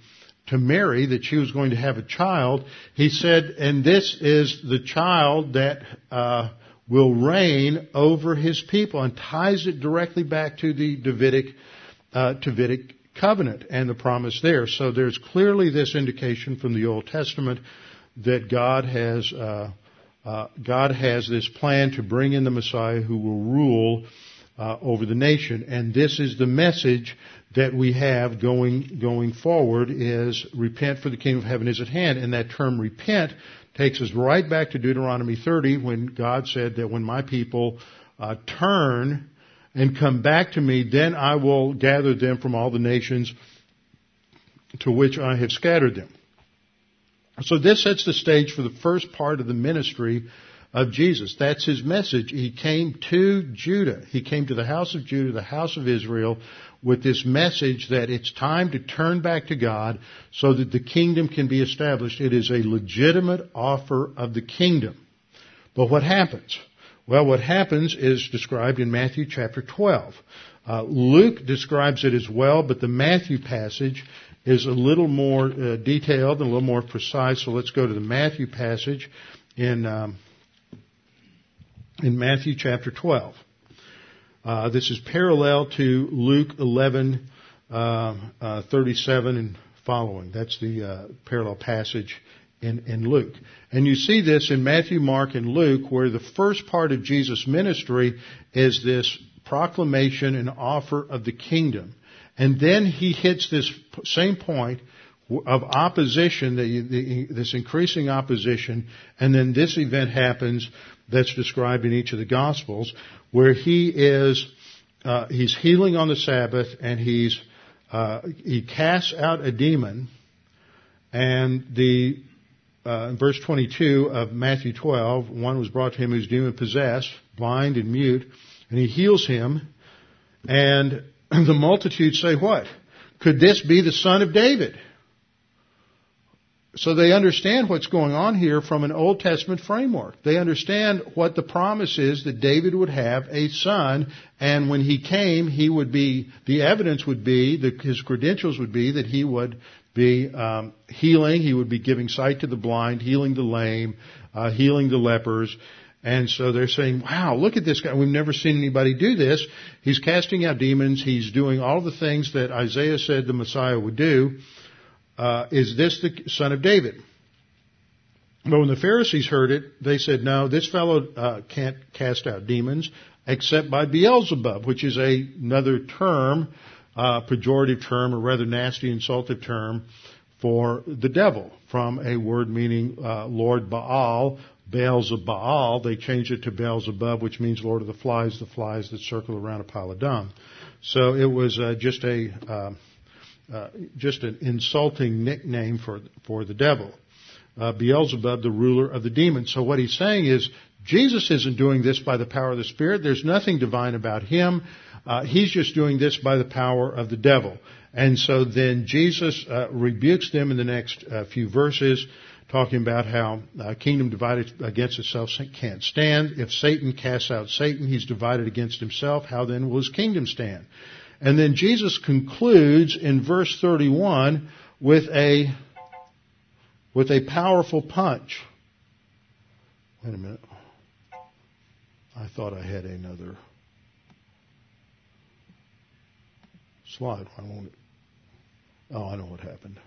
to 0.49 0.59
Mary 0.59 1.07
that 1.07 1.25
she 1.25 1.37
was 1.37 1.53
going 1.53 1.71
to 1.71 1.77
have 1.77 1.99
a 1.99 2.03
child, 2.03 2.65
he 2.95 3.11
said, 3.11 3.45
and 3.59 3.85
this 3.85 4.17
is 4.21 4.63
the 4.67 4.79
child 4.79 5.53
that 5.53 5.83
uh, 6.11 6.51
will 6.89 7.15
reign 7.15 7.89
over 7.95 8.35
his 8.35 8.63
people 8.63 9.03
and 9.03 9.17
ties 9.17 9.67
it 9.67 9.81
directly 9.81 10.23
back 10.23 10.59
to 10.59 10.73
the 10.73 10.97
Davidic, 10.97 11.55
uh, 12.13 12.35
Davidic 12.35 12.95
covenant 13.15 13.65
and 13.69 13.89
the 13.89 13.95
promise 13.95 14.41
there. 14.43 14.67
So 14.67 14.93
there's 14.93 15.19
clearly 15.19 15.71
this 15.71 15.95
indication 15.95 16.57
from 16.57 16.75
the 16.75 16.87
Old 16.87 17.07
Testament 17.07 17.61
that 18.19 18.51
God 18.51 18.85
has, 18.85 19.33
uh, 19.33 19.71
uh, 20.25 20.47
God 20.65 20.93
has 20.93 21.29
this 21.29 21.49
plan 21.49 21.93
to 21.93 22.03
bring 22.03 22.33
in 22.33 22.45
the 22.45 22.51
Messiah 22.51 23.01
who 23.01 23.19
will 23.19 23.41
rule 23.41 24.07
uh, 24.59 24.77
over 24.83 25.07
the 25.07 25.15
nation. 25.15 25.67
And 25.69 25.95
this 25.95 26.19
is 26.19 26.39
the 26.39 26.47
message 26.47 27.17
that 27.55 27.73
we 27.75 27.93
have 27.93 28.41
going, 28.41 28.99
going 29.01 29.33
forward 29.33 29.91
is 29.91 30.47
repent 30.55 30.99
for 31.01 31.11
the 31.11 31.17
kingdom 31.17 31.45
of 31.45 31.51
heaven 31.51 31.69
is 31.69 31.81
at 31.81 31.89
hand. 31.89 32.19
And 32.19 32.33
that 32.33 32.51
term 32.51 32.81
repent 32.81 33.33
takes 33.79 34.01
us 34.01 34.13
right 34.13 34.51
back 34.51 34.73
to 34.73 34.79
Deuteronomy 34.79 35.37
30 35.37 35.79
when 35.79 36.07
God 36.07 36.49
said 36.49 36.77
that 36.77 36.91
when 36.91 37.05
my 37.05 37.23
people 37.23 37.79
uh, 38.19 38.35
turn 38.59 39.31
and 39.73 39.97
come 39.97 40.21
back 40.21 40.53
to 40.53 40.61
me, 40.61 40.89
then 40.91 41.15
I 41.15 41.37
will 41.37 41.75
gather 41.75 42.15
them 42.15 42.39
from 42.39 42.57
all 42.57 42.73
the 42.73 42.81
nations 42.81 43.33
to 44.81 44.91
which 44.91 45.17
I 45.17 45.37
have 45.37 45.53
scattered 45.53 45.95
them. 45.95 46.13
So 47.43 47.59
this 47.59 47.85
sets 47.85 48.05
the 48.05 48.13
stage 48.13 48.53
for 48.53 48.63
the 48.63 48.75
first 48.83 49.13
part 49.13 49.39
of 49.39 49.47
the 49.47 49.55
ministry 49.55 50.25
of 50.75 50.91
Jesus. 50.91 51.37
That's 51.39 51.65
his 51.65 51.85
message. 51.85 52.31
He 52.31 52.51
came 52.51 52.99
to 53.11 53.45
Judah. 53.53 54.03
He 54.11 54.23
came 54.23 54.49
to 54.49 54.57
the 54.57 54.67
house 54.67 54.97
of 54.97 55.05
Judah, 55.05 55.31
the 55.31 55.41
house 55.41 55.77
of 55.77 55.87
Israel, 55.87 56.39
with 56.83 57.03
this 57.03 57.25
message 57.25 57.89
that 57.91 58.11
it's 58.11 58.33
time 58.33 58.71
to 58.71 58.79
turn 58.79 59.21
back 59.21 59.47
to 59.49 59.57
God 59.57 59.99
so 60.33 60.55
that 60.55 60.71
the 60.71 60.81
kingdom 60.81 61.29
can 61.29 61.49
be 61.49 61.61
established. 61.61 62.21
It 62.21 62.33
is 62.33 62.51
a 62.51 62.67
legitimate 62.67 63.51
offer 63.55 64.13
of 64.17 64.35
the 64.35 64.43
kingdom. 64.43 64.97
But 65.75 65.91
what 65.91 66.03
happens? 66.03 66.59
Well, 67.07 67.27
what 67.27 67.41
happens 67.41 67.97
is 67.99 68.29
described 68.31 68.81
in 68.81 68.91
Matthew 68.91 69.27
chapter 69.29 69.63
12. 69.63 70.15
Uh, 70.69 70.83
Luke 70.83 71.47
describes 71.47 72.05
it 72.05 72.15
as 72.15 72.29
well, 72.29 72.63
but 72.63 72.81
the 72.81 72.89
Matthew 72.89 73.41
passage 73.41 74.05
is 74.45 74.67
a 74.67 74.71
little 74.71 75.09
more 75.09 75.47
uh, 75.47 75.77
detailed 75.77 76.41
and 76.41 76.43
a 76.43 76.53
little 76.53 76.61
more 76.61 76.83
precise. 76.83 77.45
So 77.45 77.51
let's 77.53 77.71
go 77.71 77.87
to 77.87 77.95
the 77.95 78.01
Matthew 78.01 78.47
passage 78.47 79.11
in 79.57 79.87
um, 79.87 80.19
in 82.03 82.19
Matthew 82.19 82.55
chapter 82.57 82.91
12. 82.91 83.35
Uh, 84.45 84.69
this 84.69 84.91
is 84.91 85.01
parallel 85.01 85.67
to 85.71 86.09
Luke 86.13 86.55
11, 86.59 87.27
uh, 87.71 88.17
uh, 88.41 88.63
37 88.71 89.37
and 89.37 89.59
following. 89.85 90.31
That's 90.31 90.59
the 90.61 90.85
uh, 90.85 91.09
parallel 91.27 91.57
passage 91.57 92.23
in, 92.63 92.85
in 92.87 93.03
Luke. 93.09 93.35
And 93.73 93.85
you 93.85 93.97
see 93.97 94.23
this 94.23 94.51
in 94.51 94.63
Matthew, 94.63 95.01
Mark, 95.01 95.35
and 95.35 95.47
Luke, 95.49 95.91
where 95.91 96.09
the 96.09 96.21
first 96.21 96.67
part 96.67 96.93
of 96.93 97.03
Jesus' 97.03 97.47
ministry 97.49 98.19
is 98.53 98.83
this 98.85 99.19
proclamation 99.45 100.37
and 100.37 100.51
offer 100.51 101.05
of 101.09 101.25
the 101.25 101.33
kingdom. 101.33 101.95
And 102.37 102.61
then 102.61 102.87
he 102.87 103.13
hits 103.13 103.51
this 103.51 103.71
same 104.05 104.37
point 104.37 104.81
of 105.31 105.63
opposition, 105.63 106.57
the, 106.57 106.81
the, 106.81 107.27
this 107.35 107.55
increasing 107.55 108.09
opposition, 108.09 108.87
and 109.21 109.35
then 109.35 109.53
this 109.53 109.77
event 109.77 110.11
happens 110.11 110.69
that's 111.11 111.35
described 111.35 111.85
in 111.85 111.93
each 111.93 112.13
of 112.13 112.19
the 112.19 112.25
Gospels, 112.25 112.93
where 113.31 113.53
he 113.53 113.91
is 113.91 114.47
uh, 115.05 115.27
he's 115.29 115.57
healing 115.57 115.97
on 115.97 116.09
the 116.09 116.17
Sabbath, 116.17 116.69
and 116.81 116.99
he's 116.99 117.41
uh, 117.93 118.23
he 118.37 118.63
casts 118.63 119.15
out 119.15 119.41
a 119.41 119.53
demon, 119.53 120.09
and 121.13 121.67
the 121.75 122.23
uh, 122.87 123.09
in 123.11 123.19
verse 123.19 123.39
22 123.45 124.11
of 124.11 124.33
Matthew 124.33 124.73
12, 124.73 125.29
one 125.29 125.59
was 125.59 125.69
brought 125.69 125.93
to 125.93 125.99
him 125.99 126.11
who's 126.11 126.27
demon 126.27 126.55
possessed, 126.55 127.11
blind 127.37 127.77
and 127.77 127.93
mute, 127.93 128.27
and 128.71 128.79
he 128.79 128.87
heals 128.87 129.27
him, 129.27 129.75
and 130.49 131.03
the 131.31 131.55
multitude 131.55 132.15
say, 132.15 132.35
"What? 132.35 132.65
Could 133.21 133.41
this 133.41 133.61
be 133.61 133.83
the 133.83 133.93
son 133.93 134.23
of 134.23 134.33
David?" 134.33 134.79
So 136.79 136.95
they 136.95 137.13
understand 137.13 137.69
what's 137.69 137.89
going 137.89 138.13
on 138.13 138.37
here 138.37 138.61
from 138.61 138.85
an 138.85 138.93
Old 138.93 139.19
Testament 139.19 139.61
framework. 139.61 140.23
They 140.23 140.37
understand 140.37 141.03
what 141.15 141.35
the 141.35 141.43
promise 141.43 141.99
is 141.99 142.23
that 142.23 142.41
David 142.41 142.73
would 142.73 142.89
have 142.89 143.25
a 143.31 143.49
son, 143.49 144.13
and 144.39 144.71
when 144.71 144.83
he 144.83 145.03
came, 145.03 145.49
he 145.49 145.69
would 145.69 145.91
be, 145.91 146.29
the 146.47 146.63
evidence 146.63 147.05
would 147.05 147.25
be, 147.25 147.57
the, 147.57 147.77
his 147.83 148.01
credentials 148.03 148.61
would 148.61 148.73
be 148.73 148.93
that 148.93 149.07
he 149.07 149.25
would 149.25 149.59
be 149.93 150.33
um, 150.33 150.73
healing, 150.89 151.43
he 151.43 151.53
would 151.53 151.69
be 151.69 151.81
giving 151.81 152.07
sight 152.07 152.41
to 152.41 152.47
the 152.47 152.57
blind, 152.57 153.03
healing 153.03 153.35
the 153.35 153.43
lame, 153.43 153.97
uh, 154.33 154.53
healing 154.53 154.89
the 154.89 154.99
lepers. 154.99 155.57
And 156.05 156.31
so 156.31 156.53
they're 156.53 156.69
saying, 156.69 157.01
wow, 157.01 157.35
look 157.35 157.57
at 157.57 157.65
this 157.65 157.81
guy. 157.81 157.93
We've 157.93 158.07
never 158.07 158.33
seen 158.33 158.57
anybody 158.57 158.95
do 158.95 159.17
this. 159.17 159.45
He's 159.83 159.99
casting 159.99 160.45
out 160.45 160.59
demons. 160.59 161.03
He's 161.03 161.33
doing 161.33 161.59
all 161.59 161.81
the 161.81 161.91
things 161.91 162.35
that 162.35 162.53
Isaiah 162.53 162.99
said 162.99 163.27
the 163.27 163.33
Messiah 163.33 163.79
would 163.79 163.97
do 163.97 164.39
uh, 165.19 165.47
is 165.51 165.77
this 165.77 166.01
the 166.01 166.31
son 166.31 166.53
of 166.53 166.63
David? 166.63 167.03
But 168.45 168.61
when 168.61 168.69
the 168.69 168.77
Pharisees 168.77 169.27
heard 169.27 169.51
it, 169.51 169.65
they 169.83 169.99
said, 169.99 170.23
no, 170.23 170.49
this 170.49 170.69
fellow 170.69 171.07
uh, 171.15 171.41
can't 171.49 171.77
cast 171.93 172.27
out 172.27 172.47
demons 172.47 172.91
except 173.27 173.71
by 173.71 173.85
Beelzebub, 173.85 174.65
which 174.65 174.85
is 174.85 174.97
a, 174.97 175.29
another 175.39 175.81
term, 175.81 176.49
uh, 176.97 177.21
pejorative 177.29 177.87
term, 177.87 178.15
or 178.15 178.21
rather 178.21 178.47
nasty, 178.47 178.91
insultive 178.91 179.43
term 179.43 179.85
for 180.41 180.83
the 180.87 181.11
devil, 181.11 181.53
from 181.71 181.99
a 181.99 182.17
word 182.17 182.49
meaning 182.49 182.97
uh, 183.05 183.27
Lord 183.27 183.69
Baal, 183.69 184.39
Baal. 184.71 185.81
They 185.81 185.97
changed 185.97 186.31
it 186.31 186.45
to 186.45 186.51
Beelzebub, 186.51 187.23
which 187.23 187.41
means 187.41 187.63
Lord 187.63 187.83
of 187.83 187.89
the 187.89 187.95
Flies, 187.95 188.39
the 188.39 188.47
flies 188.47 188.91
that 188.93 189.01
circle 189.01 189.37
around 189.37 189.61
a 189.61 189.65
pile 189.65 189.91
of 189.91 189.99
dung. 189.99 190.31
So 190.81 191.15
it 191.15 191.27
was 191.27 191.59
uh, 191.59 191.75
just 191.79 192.05
a 192.05 192.31
uh, 193.53 193.57
uh, 193.57 193.71
just 193.97 194.23
an 194.23 194.39
insulting 194.41 195.25
nickname 195.25 195.79
for 195.79 196.01
for 196.27 196.45
the 196.45 196.55
devil. 196.55 196.93
Uh, 197.57 197.73
Beelzebub, 197.73 198.43
the 198.43 198.51
ruler 198.51 198.89
of 198.89 199.03
the 199.03 199.11
demons. 199.11 199.53
So 199.53 199.63
what 199.63 199.79
he's 199.79 199.97
saying 199.97 200.27
is 200.27 200.49
Jesus 200.85 201.31
isn't 201.31 201.59
doing 201.59 201.83
this 201.83 201.99
by 201.99 202.17
the 202.17 202.27
power 202.27 202.53
of 202.53 202.59
the 202.59 202.65
Spirit. 202.65 203.03
There's 203.03 203.25
nothing 203.25 203.59
divine 203.59 203.95
about 203.95 204.23
him. 204.23 204.63
Uh, 205.05 205.25
he's 205.25 205.51
just 205.51 205.75
doing 205.75 205.99
this 205.99 206.17
by 206.17 206.37
the 206.37 206.45
power 206.45 206.91
of 206.91 207.11
the 207.11 207.17
devil. 207.17 207.59
And 207.93 208.19
so 208.19 208.45
then 208.45 208.85
Jesus 208.87 209.45
uh, 209.51 209.69
rebukes 209.71 210.31
them 210.31 210.51
in 210.51 210.57
the 210.57 210.65
next 210.65 211.05
uh, 211.11 211.25
few 211.25 211.49
verses, 211.49 212.07
talking 212.51 212.81
about 212.81 213.07
how 213.07 213.41
a 213.59 213.75
kingdom 213.75 214.11
divided 214.11 214.53
against 214.63 214.99
itself 214.99 215.31
can't 215.59 215.83
stand. 215.83 216.39
If 216.39 216.51
Satan 216.53 216.93
casts 216.93 217.31
out 217.31 217.49
Satan, 217.49 217.89
he's 217.89 218.07
divided 218.07 218.47
against 218.47 218.79
himself. 218.79 219.25
How 219.25 219.47
then 219.47 219.69
will 219.69 219.79
his 219.79 219.89
kingdom 219.89 220.27
stand? 220.27 220.67
And 221.21 221.39
then 221.39 221.55
Jesus 221.57 221.99
concludes 221.99 222.97
in 222.97 223.25
verse 223.25 223.59
31 223.61 224.49
with 224.81 225.05
a 225.09 225.53
with 226.95 227.11
a 227.11 227.25
powerful 227.27 227.83
punch. 227.83 228.41
Wait 230.05 230.15
a 230.15 230.19
minute. 230.19 230.41
I 232.17 232.29
thought 232.35 232.53
I 232.53 232.63
had 232.63 232.85
another 232.85 233.37
slide. 236.97 237.27
Why 237.37 237.49
won't 237.49 237.67
it? 237.67 237.75
Oh, 238.93 239.09
I 239.09 239.17
know 239.17 239.27
what 239.27 239.41
happened. 239.41 239.79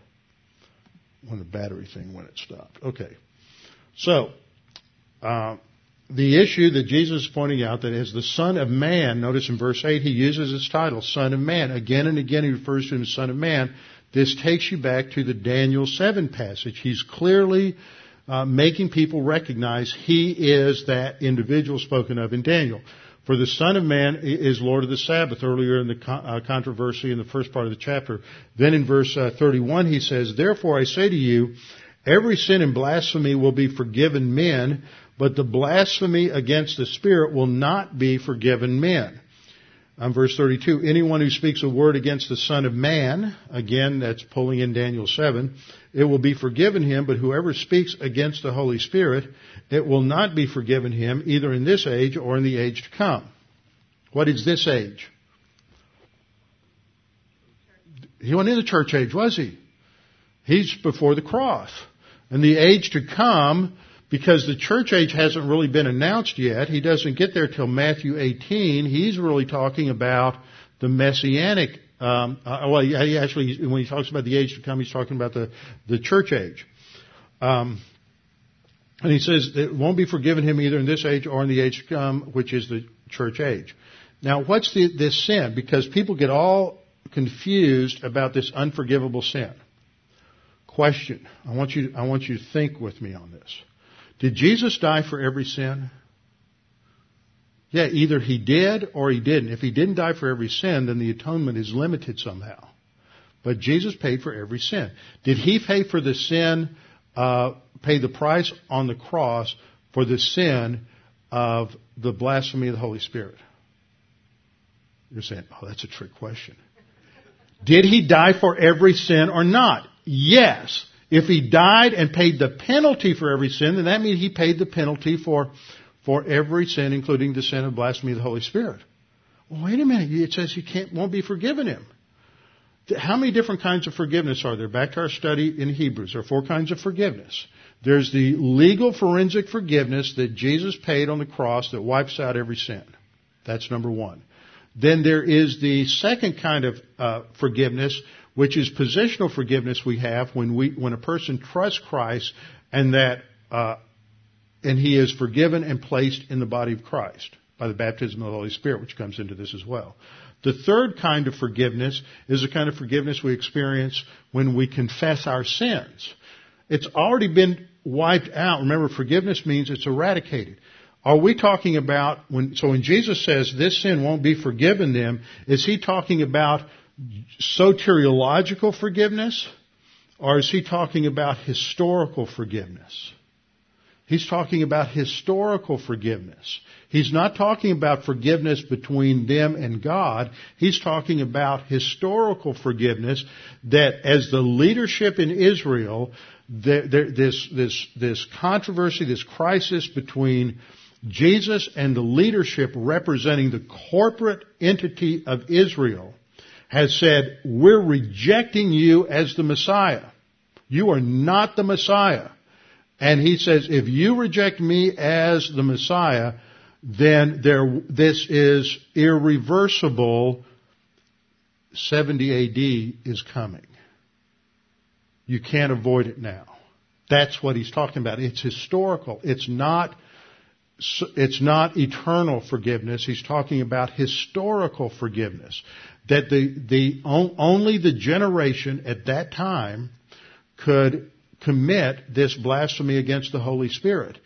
When 1.28 1.40
the 1.40 1.46
battery 1.46 1.88
thing, 1.92 2.14
when 2.14 2.26
it 2.26 2.38
stopped. 2.38 2.78
Okay. 2.84 3.16
So, 3.98 4.32
uh, 5.22 5.58
the 6.16 6.42
issue 6.42 6.72
that 6.72 6.88
Jesus 6.88 7.24
is 7.24 7.28
pointing 7.28 7.64
out 7.64 7.82
that 7.82 7.94
as 7.94 8.14
the 8.14 8.22
Son 8.22 8.58
of 8.58 8.70
Man, 8.70 9.22
notice 9.22 9.50
in 9.50 9.58
verse 9.58 9.84
8, 9.84 10.02
he 10.02 10.10
uses 10.10 10.52
his 10.52 10.70
title, 10.70 11.02
Son 11.02 11.34
of 11.34 11.40
Man. 11.40 11.72
Again 11.72 12.08
and 12.08 12.18
again 12.18 12.44
he 12.44 12.52
refers 12.52 12.90
to 12.90 12.96
him 12.96 13.02
as 13.04 13.14
Son 13.14 13.30
of 13.30 13.36
Man. 13.36 13.74
This 14.14 14.36
takes 14.36 14.72
you 14.72 14.78
back 14.78 15.12
to 15.12 15.24
the 15.24 15.34
Daniel 15.34 15.86
7 15.86 16.30
passage. 16.30 16.80
He's 16.80 17.04
clearly 17.04 17.78
uh, 18.28 18.46
making 18.46 18.90
people 18.90 19.22
recognize 19.22 19.94
he 19.94 20.32
is 20.32 20.86
that 20.88 21.22
individual 21.22 21.80
spoken 21.80 22.18
of 22.18 22.34
in 22.34 22.42
Daniel. 22.42 22.82
For 23.26 23.38
the 23.38 23.48
Son 23.48 23.78
of 23.78 23.84
Man 23.84 24.20
is 24.24 24.62
Lord 24.62 24.84
of 24.84 24.90
the 24.90 24.98
Sabbath, 24.98 25.44
earlier 25.44 25.80
in 25.80 25.88
the 25.88 26.12
uh, 26.12 26.40
controversy 26.46 27.12
in 27.12 27.20
the 27.20 27.24
first 27.24 27.54
part 27.54 27.66
of 27.66 27.72
the 27.72 27.78
chapter. 27.78 28.22
Then 28.58 28.74
in 28.74 28.86
verse 28.86 29.16
uh, 29.16 29.32
31 29.38 29.86
he 29.86 30.00
says, 30.00 30.34
Therefore 30.36 30.80
I 30.80 30.86
say 30.86 31.08
to 31.08 31.16
you, 31.16 31.54
every 32.06 32.36
sin 32.36 32.62
and 32.62 32.74
blasphemy 32.74 33.36
will 33.36 33.52
be 33.52 33.74
forgiven 33.74 34.34
men, 34.34 34.84
but 35.22 35.36
the 35.36 35.44
blasphemy 35.44 36.30
against 36.30 36.78
the 36.78 36.86
Spirit 36.88 37.32
will 37.32 37.46
not 37.46 37.96
be 37.96 38.18
forgiven 38.18 38.82
men. 38.82 39.22
Um, 40.00 40.16
verse 40.16 40.36
32, 40.36 40.82
anyone 40.84 41.22
who 41.22 41.30
speaks 41.30 41.62
a 41.62 41.70
word 41.70 41.96
against 41.96 42.28
the 42.28 42.36
Son 42.36 42.66
of 42.66 42.74
Man, 42.74 43.36
again, 43.52 44.00
that's 44.00 44.24
pulling 44.24 44.58
in 44.58 44.74
Daniel 44.74 45.06
7, 45.06 45.54
it 45.94 46.06
will 46.06 46.18
be 46.18 46.34
forgiven 46.34 46.82
him, 46.82 47.06
but 47.06 47.18
whoever 47.18 47.54
speaks 47.54 47.96
against 48.02 48.42
the 48.42 48.52
Holy 48.52 48.80
Spirit, 48.80 49.26
it 49.70 49.86
will 49.86 50.02
not 50.02 50.34
be 50.34 50.48
forgiven 50.48 50.92
him 50.92 51.22
either 51.28 51.54
in 51.54 51.66
this 51.66 51.86
age 51.86 52.18
or 52.18 52.36
in 52.36 52.44
the 52.44 52.58
age 52.58 52.82
to 52.82 52.98
come. 52.98 53.30
What 54.14 54.28
is 54.28 54.44
this 54.44 54.68
age? 54.68 55.08
He 58.20 58.34
wasn't 58.34 58.54
in 58.54 58.56
the 58.56 58.64
church 58.64 58.96
age, 58.96 59.14
was 59.14 59.38
he? 59.38 59.60
He's 60.46 60.74
before 60.82 61.14
the 61.14 61.22
cross. 61.22 61.70
And 62.32 62.44
the 62.44 62.58
age 62.58 62.90
to 62.94 63.06
come 63.06 63.78
because 64.12 64.46
the 64.46 64.58
church 64.58 64.92
age 64.94 65.14
hasn't 65.14 65.50
really 65.50 65.70
been 65.70 65.88
announced 65.88 66.38
yet. 66.38 66.68
He 66.68 66.82
doesn't 66.82 67.18
get 67.18 67.34
there 67.34 67.48
till 67.48 67.66
Matthew 67.66 68.20
18. 68.20 68.86
He's 68.86 69.18
really 69.18 69.46
talking 69.46 69.90
about 69.90 70.36
the 70.82 70.90
messianic. 70.90 71.80
Um, 72.00 72.40
uh, 72.46 72.68
well, 72.70 72.82
he 72.82 73.18
actually, 73.18 73.58
when 73.66 73.82
he 73.82 73.90
talks 73.90 74.10
about 74.10 74.26
the 74.26 74.38
age 74.38 74.56
to 74.56 74.62
come, 74.62 74.80
he's 74.80 74.92
talking 74.92 75.16
about 75.16 75.34
the 75.34 75.52
the 75.88 75.98
church 75.98 76.34
age. 76.34 76.68
Um, 77.40 77.82
and 79.02 79.12
he 79.12 79.20
says 79.20 79.52
it 79.56 79.74
won't 79.74 79.98
be 79.98 80.06
forgiven 80.06 80.48
him 80.48 80.60
either 80.60 80.78
in 80.78 80.86
this 80.86 81.06
age 81.06 81.26
or 81.26 81.42
in 81.42 81.50
the 81.50 81.62
age 81.62 81.82
to 81.82 81.96
come, 81.96 82.32
which 82.34 82.54
is 82.54 82.70
the 82.70 82.86
church 83.10 83.40
age. 83.40 83.76
Now, 84.22 84.44
what's 84.44 84.74
the, 84.74 84.96
this 84.96 85.26
sin? 85.26 85.56
Because 85.56 85.88
people 85.88 86.16
get 86.16 86.30
all 86.30 86.78
confused 87.12 88.04
about 88.04 88.34
this 88.34 88.52
unforgivable 88.54 89.24
sin. 89.24 89.54
Question. 90.68 91.28
I 91.48 91.56
want 91.56 91.72
you, 91.72 91.94
I 91.96 92.06
want 92.06 92.24
you 92.24 92.38
to 92.38 92.44
think 92.54 92.80
with 92.80 93.02
me 93.02 93.16
on 93.16 93.32
this. 93.32 93.62
Did 94.22 94.36
Jesus 94.36 94.78
die 94.78 95.02
for 95.02 95.20
every 95.20 95.46
sin? 95.46 95.90
Yeah, 97.72 97.88
either 97.88 98.20
he 98.20 98.38
did 98.38 98.90
or 98.94 99.10
he 99.10 99.20
didn't. 99.20 99.52
If 99.52 99.62
he 99.62 99.72
didn't 99.72 99.96
die 99.96 100.14
for 100.14 100.30
every 100.30 100.48
sin, 100.48 100.86
then 100.86 101.00
the 101.00 101.10
atonement 101.10 101.58
is 101.58 101.74
limited 101.74 102.20
somehow. 102.20 102.68
But 103.44 103.60
Jesus 103.60 103.96
paid 103.96 104.22
for 104.22 104.32
every 104.32 104.60
sin. 104.60 104.92
Did 105.24 105.38
he 105.38 105.58
pay 105.58 105.84
for 105.84 106.00
the 106.00 106.14
sin, 106.14 106.76
uh, 107.16 107.54
pay 107.82 107.98
the 107.98 108.10
price 108.10 108.54
on 108.70 108.86
the 108.86 108.94
cross 108.94 109.56
for 109.92 110.06
the 110.06 110.20
sin 110.20 110.86
of 111.32 111.72
the 111.98 112.12
blasphemy 112.12 112.68
of 112.68 112.76
the 112.76 112.80
Holy 112.80 113.00
Spirit? 113.00 113.38
You're 115.10 115.24
saying, 115.24 115.46
oh, 115.52 115.68
that's 115.68 115.84
a 115.84 115.88
trick 115.88 116.14
question. 116.14 116.58
Did 117.64 117.86
he 117.86 118.08
die 118.08 118.34
for 118.40 118.56
every 118.56 118.94
sin 118.94 119.32
or 119.32 119.44
not? 119.44 119.88
Yes. 120.06 120.86
If 121.12 121.26
he 121.26 121.50
died 121.50 121.94
and 121.94 122.14
paid 122.14 122.40
the 122.40 122.50
penalty 122.50 123.14
for 123.14 123.32
every 123.32 123.50
sin, 123.50 123.76
then 123.76 123.86
that 123.86 124.02
means 124.02 124.20
he 124.20 124.30
paid 124.30 124.58
the 124.58 124.66
penalty 124.66 125.18
for, 125.18 125.52
for 126.06 126.26
every 126.26 126.66
sin, 126.66 126.94
including 126.94 127.34
the 127.34 127.42
sin 127.42 127.66
of 127.66 127.76
blasphemy 127.76 128.14
of 128.14 128.18
the 128.18 128.24
Holy 128.24 128.40
Spirit. 128.40 128.80
Well, 129.50 129.66
wait 129.66 129.82
a 129.82 129.86
minute. 129.86 130.10
It 130.10 130.32
says 130.32 130.54
he 130.54 130.64
can't, 130.64 130.94
won't 130.94 131.12
be 131.12 131.22
forgiven 131.22 131.68
him. 131.68 131.86
How 132.98 133.18
many 133.18 133.34
different 133.34 133.62
kinds 133.62 133.88
of 133.88 133.94
forgiveness 133.94 134.44
are 134.46 134.56
there? 134.56 134.70
Back 134.70 134.94
to 134.94 135.02
our 135.02 135.10
study 135.10 135.54
in 135.62 135.70
Hebrews. 135.74 136.14
There 136.14 136.22
are 136.22 136.26
four 136.26 136.46
kinds 136.46 136.72
of 136.72 136.80
forgiveness. 136.80 137.46
There's 137.84 138.12
the 138.12 138.36
legal 138.38 138.94
forensic 138.94 139.50
forgiveness 139.50 140.14
that 140.16 140.36
Jesus 140.36 140.78
paid 140.78 141.10
on 141.10 141.20
the 141.20 141.26
cross 141.26 141.72
that 141.72 141.82
wipes 141.82 142.20
out 142.20 142.38
every 142.38 142.56
sin. 142.56 142.84
That's 143.46 143.70
number 143.70 143.92
one. 143.92 144.24
Then 144.76 145.04
there 145.04 145.24
is 145.24 145.60
the 145.60 145.86
second 145.86 146.40
kind 146.42 146.64
of 146.64 146.76
uh, 146.98 147.24
forgiveness, 147.40 148.00
which 148.36 148.58
is 148.58 148.72
positional 148.72 149.34
forgiveness 149.34 149.82
we 149.86 150.00
have 150.00 150.30
when 150.34 150.56
we 150.56 150.72
when 150.72 150.94
a 150.94 150.98
person 150.98 151.40
trusts 151.40 151.80
Christ 151.80 152.34
and 152.72 152.94
that 152.94 153.20
uh, 153.52 153.76
and 154.64 154.78
he 154.78 154.98
is 154.98 155.12
forgiven 155.12 155.64
and 155.64 155.82
placed 155.82 156.30
in 156.30 156.40
the 156.40 156.46
body 156.46 156.74
of 156.74 156.84
Christ 156.84 157.36
by 157.58 157.68
the 157.68 157.74
baptism 157.74 158.22
of 158.22 158.28
the 158.28 158.38
Holy 158.38 158.50
Spirit, 158.50 158.82
which 158.82 158.98
comes 158.98 159.20
into 159.20 159.36
this 159.36 159.54
as 159.54 159.66
well. 159.66 159.96
The 160.44 160.54
third 160.54 160.98
kind 161.00 161.28
of 161.28 161.36
forgiveness 161.36 162.02
is 162.28 162.42
the 162.42 162.48
kind 162.48 162.68
of 162.68 162.76
forgiveness 162.76 163.22
we 163.24 163.34
experience 163.34 164.04
when 164.32 164.56
we 164.56 164.68
confess 164.68 165.28
our 165.28 165.44
sins. 165.44 166.14
It's 166.70 166.88
already 166.96 167.28
been 167.28 167.68
wiped 167.84 168.30
out. 168.34 168.62
Remember, 168.62 168.90
forgiveness 168.90 169.46
means 169.46 169.70
it's 169.70 169.86
eradicated. 169.86 170.58
Are 171.04 171.18
we 171.18 171.36
talking 171.36 171.78
about 171.78 172.20
when, 172.30 172.56
so 172.56 172.70
when 172.70 172.82
Jesus 172.82 173.24
says 173.26 173.54
this 173.56 173.82
sin 173.82 174.04
won't 174.04 174.24
be 174.24 174.40
forgiven 174.42 174.94
them, 174.94 175.22
is 175.48 175.66
he 175.66 175.80
talking 175.80 176.22
about 176.22 176.62
soteriological 177.40 178.78
forgiveness 178.78 179.48
or 180.20 180.38
is 180.38 180.50
he 180.50 180.64
talking 180.64 181.08
about 181.08 181.38
historical 181.38 182.28
forgiveness? 182.28 183.14
He's 184.06 184.28
talking 184.28 184.62
about 184.62 184.90
historical 184.90 185.78
forgiveness. 185.78 186.60
He's 186.90 187.14
not 187.14 187.38
talking 187.38 187.72
about 187.72 188.04
forgiveness 188.04 188.62
between 188.62 189.26
them 189.26 189.56
and 189.56 189.82
God. 189.82 190.32
He's 190.58 190.82
talking 190.82 191.22
about 191.22 191.68
historical 191.68 192.54
forgiveness 192.54 193.24
that 193.64 194.06
as 194.06 194.30
the 194.30 194.42
leadership 194.42 195.18
in 195.18 195.32
Israel, 195.32 196.12
this, 196.50 197.50
this, 197.54 197.88
this 197.96 198.28
controversy, 198.40 199.06
this 199.06 199.24
crisis 199.24 199.88
between 199.88 200.60
Jesus 201.08 201.70
and 201.76 201.96
the 201.96 202.02
leadership 202.02 202.74
representing 202.76 203.50
the 203.50 203.66
corporate 203.90 204.44
entity 204.60 205.24
of 205.26 205.50
Israel 205.50 206.14
has 206.72 206.98
said, 206.98 207.40
we're 207.44 207.82
rejecting 207.82 208.72
you 208.72 209.06
as 209.06 209.36
the 209.36 209.44
Messiah. 209.44 210.06
You 210.70 210.92
are 210.92 211.02
not 211.02 211.58
the 211.58 211.64
Messiah. 211.64 212.30
And 212.98 213.20
he 213.20 213.36
says, 213.36 213.68
if 213.70 213.90
you 213.90 214.16
reject 214.16 214.62
me 214.62 214.96
as 214.98 215.52
the 215.54 215.64
Messiah, 215.64 216.36
then 216.82 217.42
there, 217.44 217.82
this 217.90 218.26
is 218.30 218.78
irreversible. 218.96 220.46
70 221.74 222.32
AD 222.32 223.12
is 223.12 223.22
coming. 223.22 223.68
You 225.26 225.42
can't 225.42 225.74
avoid 225.74 226.08
it 226.08 226.20
now. 226.20 226.46
That's 227.10 227.44
what 227.44 227.58
he's 227.58 227.72
talking 227.72 227.98
about. 227.98 228.20
It's 228.22 228.42
historical. 228.42 229.20
It's 229.24 229.50
not 229.50 229.94
it's 231.16 231.42
not 231.42 231.78
eternal 231.78 232.42
forgiveness. 232.42 233.06
He's 233.06 233.22
talking 233.22 233.62
about 233.62 233.92
historical 233.92 234.90
forgiveness. 234.90 235.62
That 236.10 236.30
the, 236.30 236.56
the, 236.68 237.02
only 237.06 237.78
the 237.78 237.94
generation 237.94 238.84
at 238.88 239.06
that 239.06 239.32
time 239.32 239.92
could 240.58 241.12
commit 241.42 242.14
this 242.14 242.34
blasphemy 242.34 242.98
against 242.98 243.32
the 243.32 243.40
Holy 243.40 243.70
Spirit. 243.70 244.18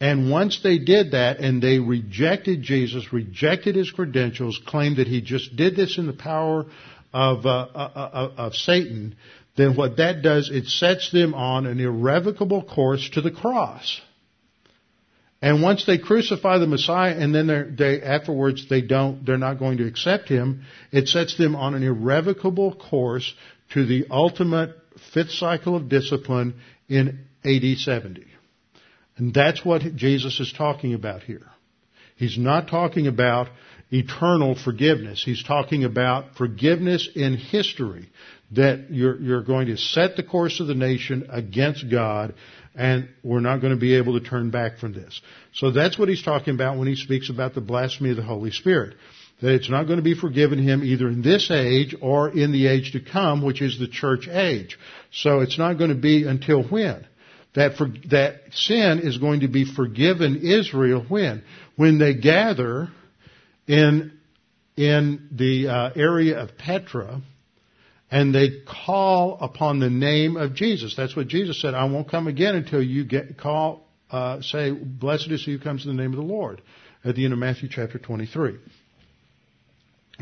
And 0.00 0.30
once 0.30 0.60
they 0.62 0.78
did 0.78 1.12
that 1.12 1.38
and 1.38 1.62
they 1.62 1.78
rejected 1.78 2.62
Jesus, 2.62 3.12
rejected 3.12 3.76
his 3.76 3.90
credentials, 3.90 4.60
claimed 4.66 4.96
that 4.96 5.06
he 5.06 5.20
just 5.20 5.54
did 5.56 5.76
this 5.76 5.98
in 5.98 6.06
the 6.06 6.12
power 6.12 6.66
of, 7.12 7.44
uh, 7.44 7.48
uh, 7.48 7.90
uh, 7.94 8.32
of 8.36 8.54
Satan, 8.54 9.16
then 9.56 9.76
what 9.76 9.98
that 9.98 10.22
does, 10.22 10.50
it 10.50 10.66
sets 10.66 11.12
them 11.12 11.34
on 11.34 11.66
an 11.66 11.80
irrevocable 11.80 12.62
course 12.62 13.10
to 13.10 13.20
the 13.20 13.30
cross. 13.30 14.00
And 15.42 15.62
once 15.62 15.86
they 15.86 15.96
crucify 15.96 16.58
the 16.58 16.66
Messiah 16.66 17.14
and 17.16 17.34
then 17.34 17.74
they, 17.78 18.02
afterwards 18.02 18.68
they 18.68 18.82
don't, 18.82 19.24
they're 19.24 19.38
not 19.38 19.58
going 19.58 19.78
to 19.78 19.86
accept 19.86 20.28
him, 20.28 20.64
it 20.92 21.08
sets 21.08 21.36
them 21.38 21.56
on 21.56 21.74
an 21.74 21.82
irrevocable 21.82 22.74
course 22.74 23.32
to 23.72 23.86
the 23.86 24.06
ultimate 24.10 24.76
fifth 25.14 25.30
cycle 25.30 25.76
of 25.76 25.88
discipline 25.88 26.54
in 26.88 27.20
AD 27.44 27.78
70. 27.78 28.26
And 29.16 29.32
that's 29.32 29.64
what 29.64 29.82
Jesus 29.96 30.40
is 30.40 30.52
talking 30.52 30.92
about 30.92 31.22
here. 31.22 31.46
He's 32.16 32.36
not 32.36 32.68
talking 32.68 33.06
about 33.06 33.48
eternal 33.90 34.54
forgiveness. 34.54 35.22
He's 35.24 35.42
talking 35.42 35.84
about 35.84 36.36
forgiveness 36.36 37.08
in 37.14 37.36
history. 37.36 38.10
That 38.52 38.90
you're, 38.90 39.18
you're 39.20 39.42
going 39.42 39.68
to 39.68 39.76
set 39.76 40.16
the 40.16 40.22
course 40.22 40.60
of 40.60 40.66
the 40.66 40.74
nation 40.74 41.28
against 41.30 41.88
God 41.90 42.34
and 42.74 43.08
we're 43.22 43.40
not 43.40 43.60
going 43.60 43.72
to 43.72 43.78
be 43.78 43.96
able 43.96 44.18
to 44.18 44.26
turn 44.26 44.50
back 44.50 44.78
from 44.78 44.92
this. 44.92 45.20
So 45.54 45.70
that's 45.70 45.98
what 45.98 46.08
he's 46.08 46.22
talking 46.22 46.54
about 46.54 46.78
when 46.78 46.88
he 46.88 46.96
speaks 46.96 47.30
about 47.30 47.54
the 47.54 47.60
blasphemy 47.60 48.10
of 48.10 48.16
the 48.16 48.22
Holy 48.22 48.50
Spirit. 48.50 48.94
That 49.42 49.54
it's 49.54 49.70
not 49.70 49.84
going 49.84 49.96
to 49.96 50.02
be 50.02 50.14
forgiven 50.14 50.58
him 50.58 50.84
either 50.84 51.08
in 51.08 51.22
this 51.22 51.50
age 51.50 51.96
or 52.00 52.28
in 52.28 52.52
the 52.52 52.66
age 52.66 52.92
to 52.92 53.00
come, 53.00 53.42
which 53.42 53.62
is 53.62 53.78
the 53.78 53.88
church 53.88 54.28
age. 54.28 54.78
So 55.12 55.40
it's 55.40 55.58
not 55.58 55.78
going 55.78 55.90
to 55.90 55.96
be 55.96 56.26
until 56.26 56.62
when? 56.62 57.06
That, 57.54 57.76
for, 57.76 57.88
that 58.10 58.42
sin 58.52 59.00
is 59.00 59.18
going 59.18 59.40
to 59.40 59.48
be 59.48 59.64
forgiven 59.64 60.42
Israel 60.42 61.04
when? 61.08 61.42
When 61.74 61.98
they 61.98 62.14
gather 62.14 62.88
in, 63.66 64.12
in 64.76 65.28
the 65.32 65.68
uh, 65.68 65.90
area 65.96 66.38
of 66.38 66.56
Petra 66.56 67.22
and 68.10 68.34
they 68.34 68.62
call 68.66 69.38
upon 69.40 69.78
the 69.78 69.90
name 69.90 70.36
of 70.36 70.54
Jesus. 70.54 70.94
That's 70.96 71.14
what 71.14 71.28
Jesus 71.28 71.60
said. 71.60 71.74
I 71.74 71.84
won't 71.84 72.10
come 72.10 72.26
again 72.26 72.56
until 72.56 72.82
you 72.82 73.04
get 73.04 73.38
call, 73.38 73.86
uh, 74.10 74.40
say, 74.42 74.72
blessed 74.72 75.28
is 75.30 75.44
he 75.44 75.52
who 75.52 75.58
comes 75.58 75.86
in 75.86 75.96
the 75.96 76.02
name 76.02 76.12
of 76.12 76.16
the 76.18 76.32
Lord 76.32 76.60
at 77.04 77.14
the 77.14 77.24
end 77.24 77.32
of 77.32 77.38
Matthew 77.38 77.68
chapter 77.70 77.98
23. 77.98 78.58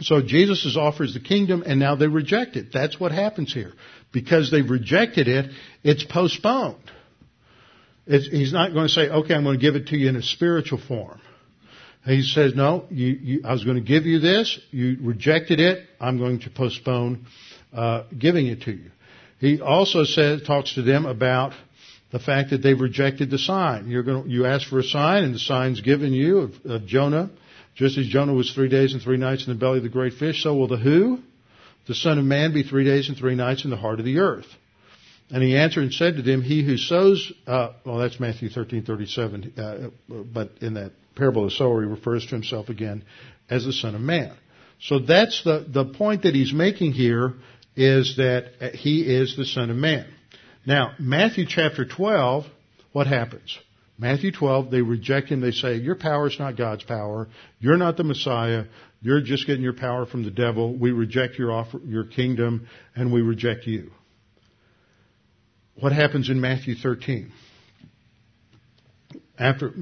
So 0.01 0.23
Jesus 0.23 0.77
offers 0.79 1.15
the 1.15 1.21
kingdom 1.21 1.65
and 1.67 1.81
now 1.81 1.97
they 1.97 2.07
reject 2.07 2.57
it. 2.57 2.67
That's 2.73 3.01
what 3.01 3.11
happens 3.11 3.53
here. 3.53 3.73
Because 4.13 4.51
they've 4.51 4.69
rejected 4.69 5.27
it, 5.27 5.51
it's 5.83 6.05
postponed. 6.05 6.77
It's, 8.07 8.29
he's 8.29 8.53
not 8.53 8.73
going 8.73 8.87
to 8.87 8.93
say, 8.93 9.09
okay, 9.09 9.35
I'm 9.35 9.45
going 9.45 9.59
to 9.59 9.63
give 9.63 9.77
it 9.77 9.89
to 9.89 9.97
you 9.97 10.09
in 10.09 10.17
a 10.17 10.23
spiritual 10.23 10.81
form. 10.87 11.21
He 12.05 12.23
says, 12.23 12.55
no, 12.55 12.87
you, 12.91 13.07
you, 13.09 13.41
I 13.45 13.53
was 13.53 13.65
going 13.65 13.77
to 13.77 13.83
give 13.83 14.07
you 14.07 14.19
this. 14.19 14.59
You 14.71 14.97
rejected 15.03 15.61
it. 15.61 15.87
I'm 16.01 16.17
going 16.17 16.41
to 16.41 16.51
postpone 16.51 17.27
uh, 17.73 18.05
giving 18.17 18.47
it 18.47 18.63
to 18.63 18.73
you. 18.73 18.91
He 19.41 19.61
also 19.61 20.05
says, 20.05 20.43
talks 20.43 20.75
to 20.75 20.83
them 20.83 21.07
about 21.07 21.53
the 22.11 22.19
fact 22.19 22.51
that 22.51 22.59
they've 22.59 22.81
rejected 22.81 23.31
the 23.31 23.39
sign. 23.39 23.89
You're 23.89 24.03
going 24.03 24.25
to, 24.25 24.29
you 24.29 24.47
ask 24.47 24.69
for 24.69 24.79
a 24.79 24.85
sign, 24.85 25.25
and 25.25 25.35
the 25.35 25.39
sign's 25.39 25.81
given 25.81 26.13
you 26.13 26.39
of, 26.39 26.53
of 26.65 26.87
Jonah. 26.87 27.31
Just 27.77 27.99
as 27.99 28.07
Jonah 28.07 28.35
was 28.35 28.53
three 28.53 28.69
days 28.69 28.95
and 28.95 29.03
three 29.03 29.19
nights 29.19 29.47
in 29.47 29.53
the 29.53 29.59
belly 29.59 29.79
of 29.79 29.85
the 29.85 29.89
great 29.89 30.15
fish, 30.15 30.43
so 30.43 30.57
will 30.57 30.67
the 30.67 30.77
who? 30.77 31.21
The 31.87 31.95
Son 31.95 32.19
of 32.19 32.25
Man 32.25 32.53
be 32.53 32.63
three 32.63 32.85
days 32.85 33.09
and 33.09 33.17
three 33.17 33.35
nights 33.35 33.65
in 33.65 33.71
the 33.71 33.77
heart 33.77 34.01
of 34.01 34.05
the 34.05 34.19
earth. 34.19 34.47
And 35.31 35.43
he 35.43 35.57
answered 35.57 35.83
and 35.83 35.93
said 35.93 36.17
to 36.17 36.23
them, 36.23 36.43
He 36.43 36.65
who 36.65 36.77
sows, 36.77 37.33
uh, 37.47 37.75
well, 37.85 37.99
that's 37.99 38.19
Matthew 38.19 38.49
thirteen 38.49 38.85
thirty 38.85 39.07
seven, 39.07 39.53
uh, 39.57 39.91
but 40.09 40.53
in 40.61 40.75
that 40.75 40.93
parable 41.15 41.45
of 41.45 41.51
the 41.51 41.57
sower, 41.57 41.83
he 41.83 41.89
refers 41.89 42.25
to 42.25 42.31
himself 42.31 42.69
again 42.69 43.05
as 43.49 43.65
the 43.65 43.73
Son 43.73 43.95
of 43.95 44.01
Man. 44.01 44.35
So 44.81 45.01
that's 45.01 45.45
the, 45.45 45.67
the 45.69 45.85
point 45.85 46.23
that 46.23 46.35
he's 46.35 46.53
making 46.53 46.93
here 46.93 47.35
is 47.79 48.17
that 48.17 48.51
uh, 48.61 48.71
he 48.75 49.03
is 49.03 49.37
the 49.37 49.45
Son 49.45 49.71
of 49.71 49.77
Man. 49.77 50.05
Now, 50.67 50.95
Matthew 50.99 51.47
chapter 51.49 51.85
12, 51.85 52.45
what 52.93 53.07
happens? 53.07 53.57
Matthew 53.97 54.33
12, 54.33 54.73
they 54.73 54.83
reject 54.83 55.29
him. 55.29 55.41
They 55.41 55.53
say, 55.53 55.77
your 55.77 55.95
power 55.95 56.27
is 56.27 56.39
not 56.41 56.57
God's 56.57 56.83
power. 56.83 57.29
You're 57.61 57.77
not 57.77 57.97
the 57.97 58.03
Messiah. 58.03 58.65
You're 59.01 59.21
just 59.21 59.47
getting 59.47 59.63
your 59.63 59.75
power 59.75 60.07
from 60.07 60.25
the 60.25 60.31
devil. 60.33 60.77
We 60.77 60.91
reject 60.91 61.39
your 61.39 61.53
offer, 61.53 61.79
your 61.79 62.05
kingdom, 62.05 62.67
and 62.97 63.13
we 63.13 63.23
reject 63.23 63.67
you. 63.69 63.93
What 65.79 65.93
happens 65.93 66.29
in 66.29 66.41
Matthew 66.41 66.75
13? 66.75 67.33
After 69.39 69.73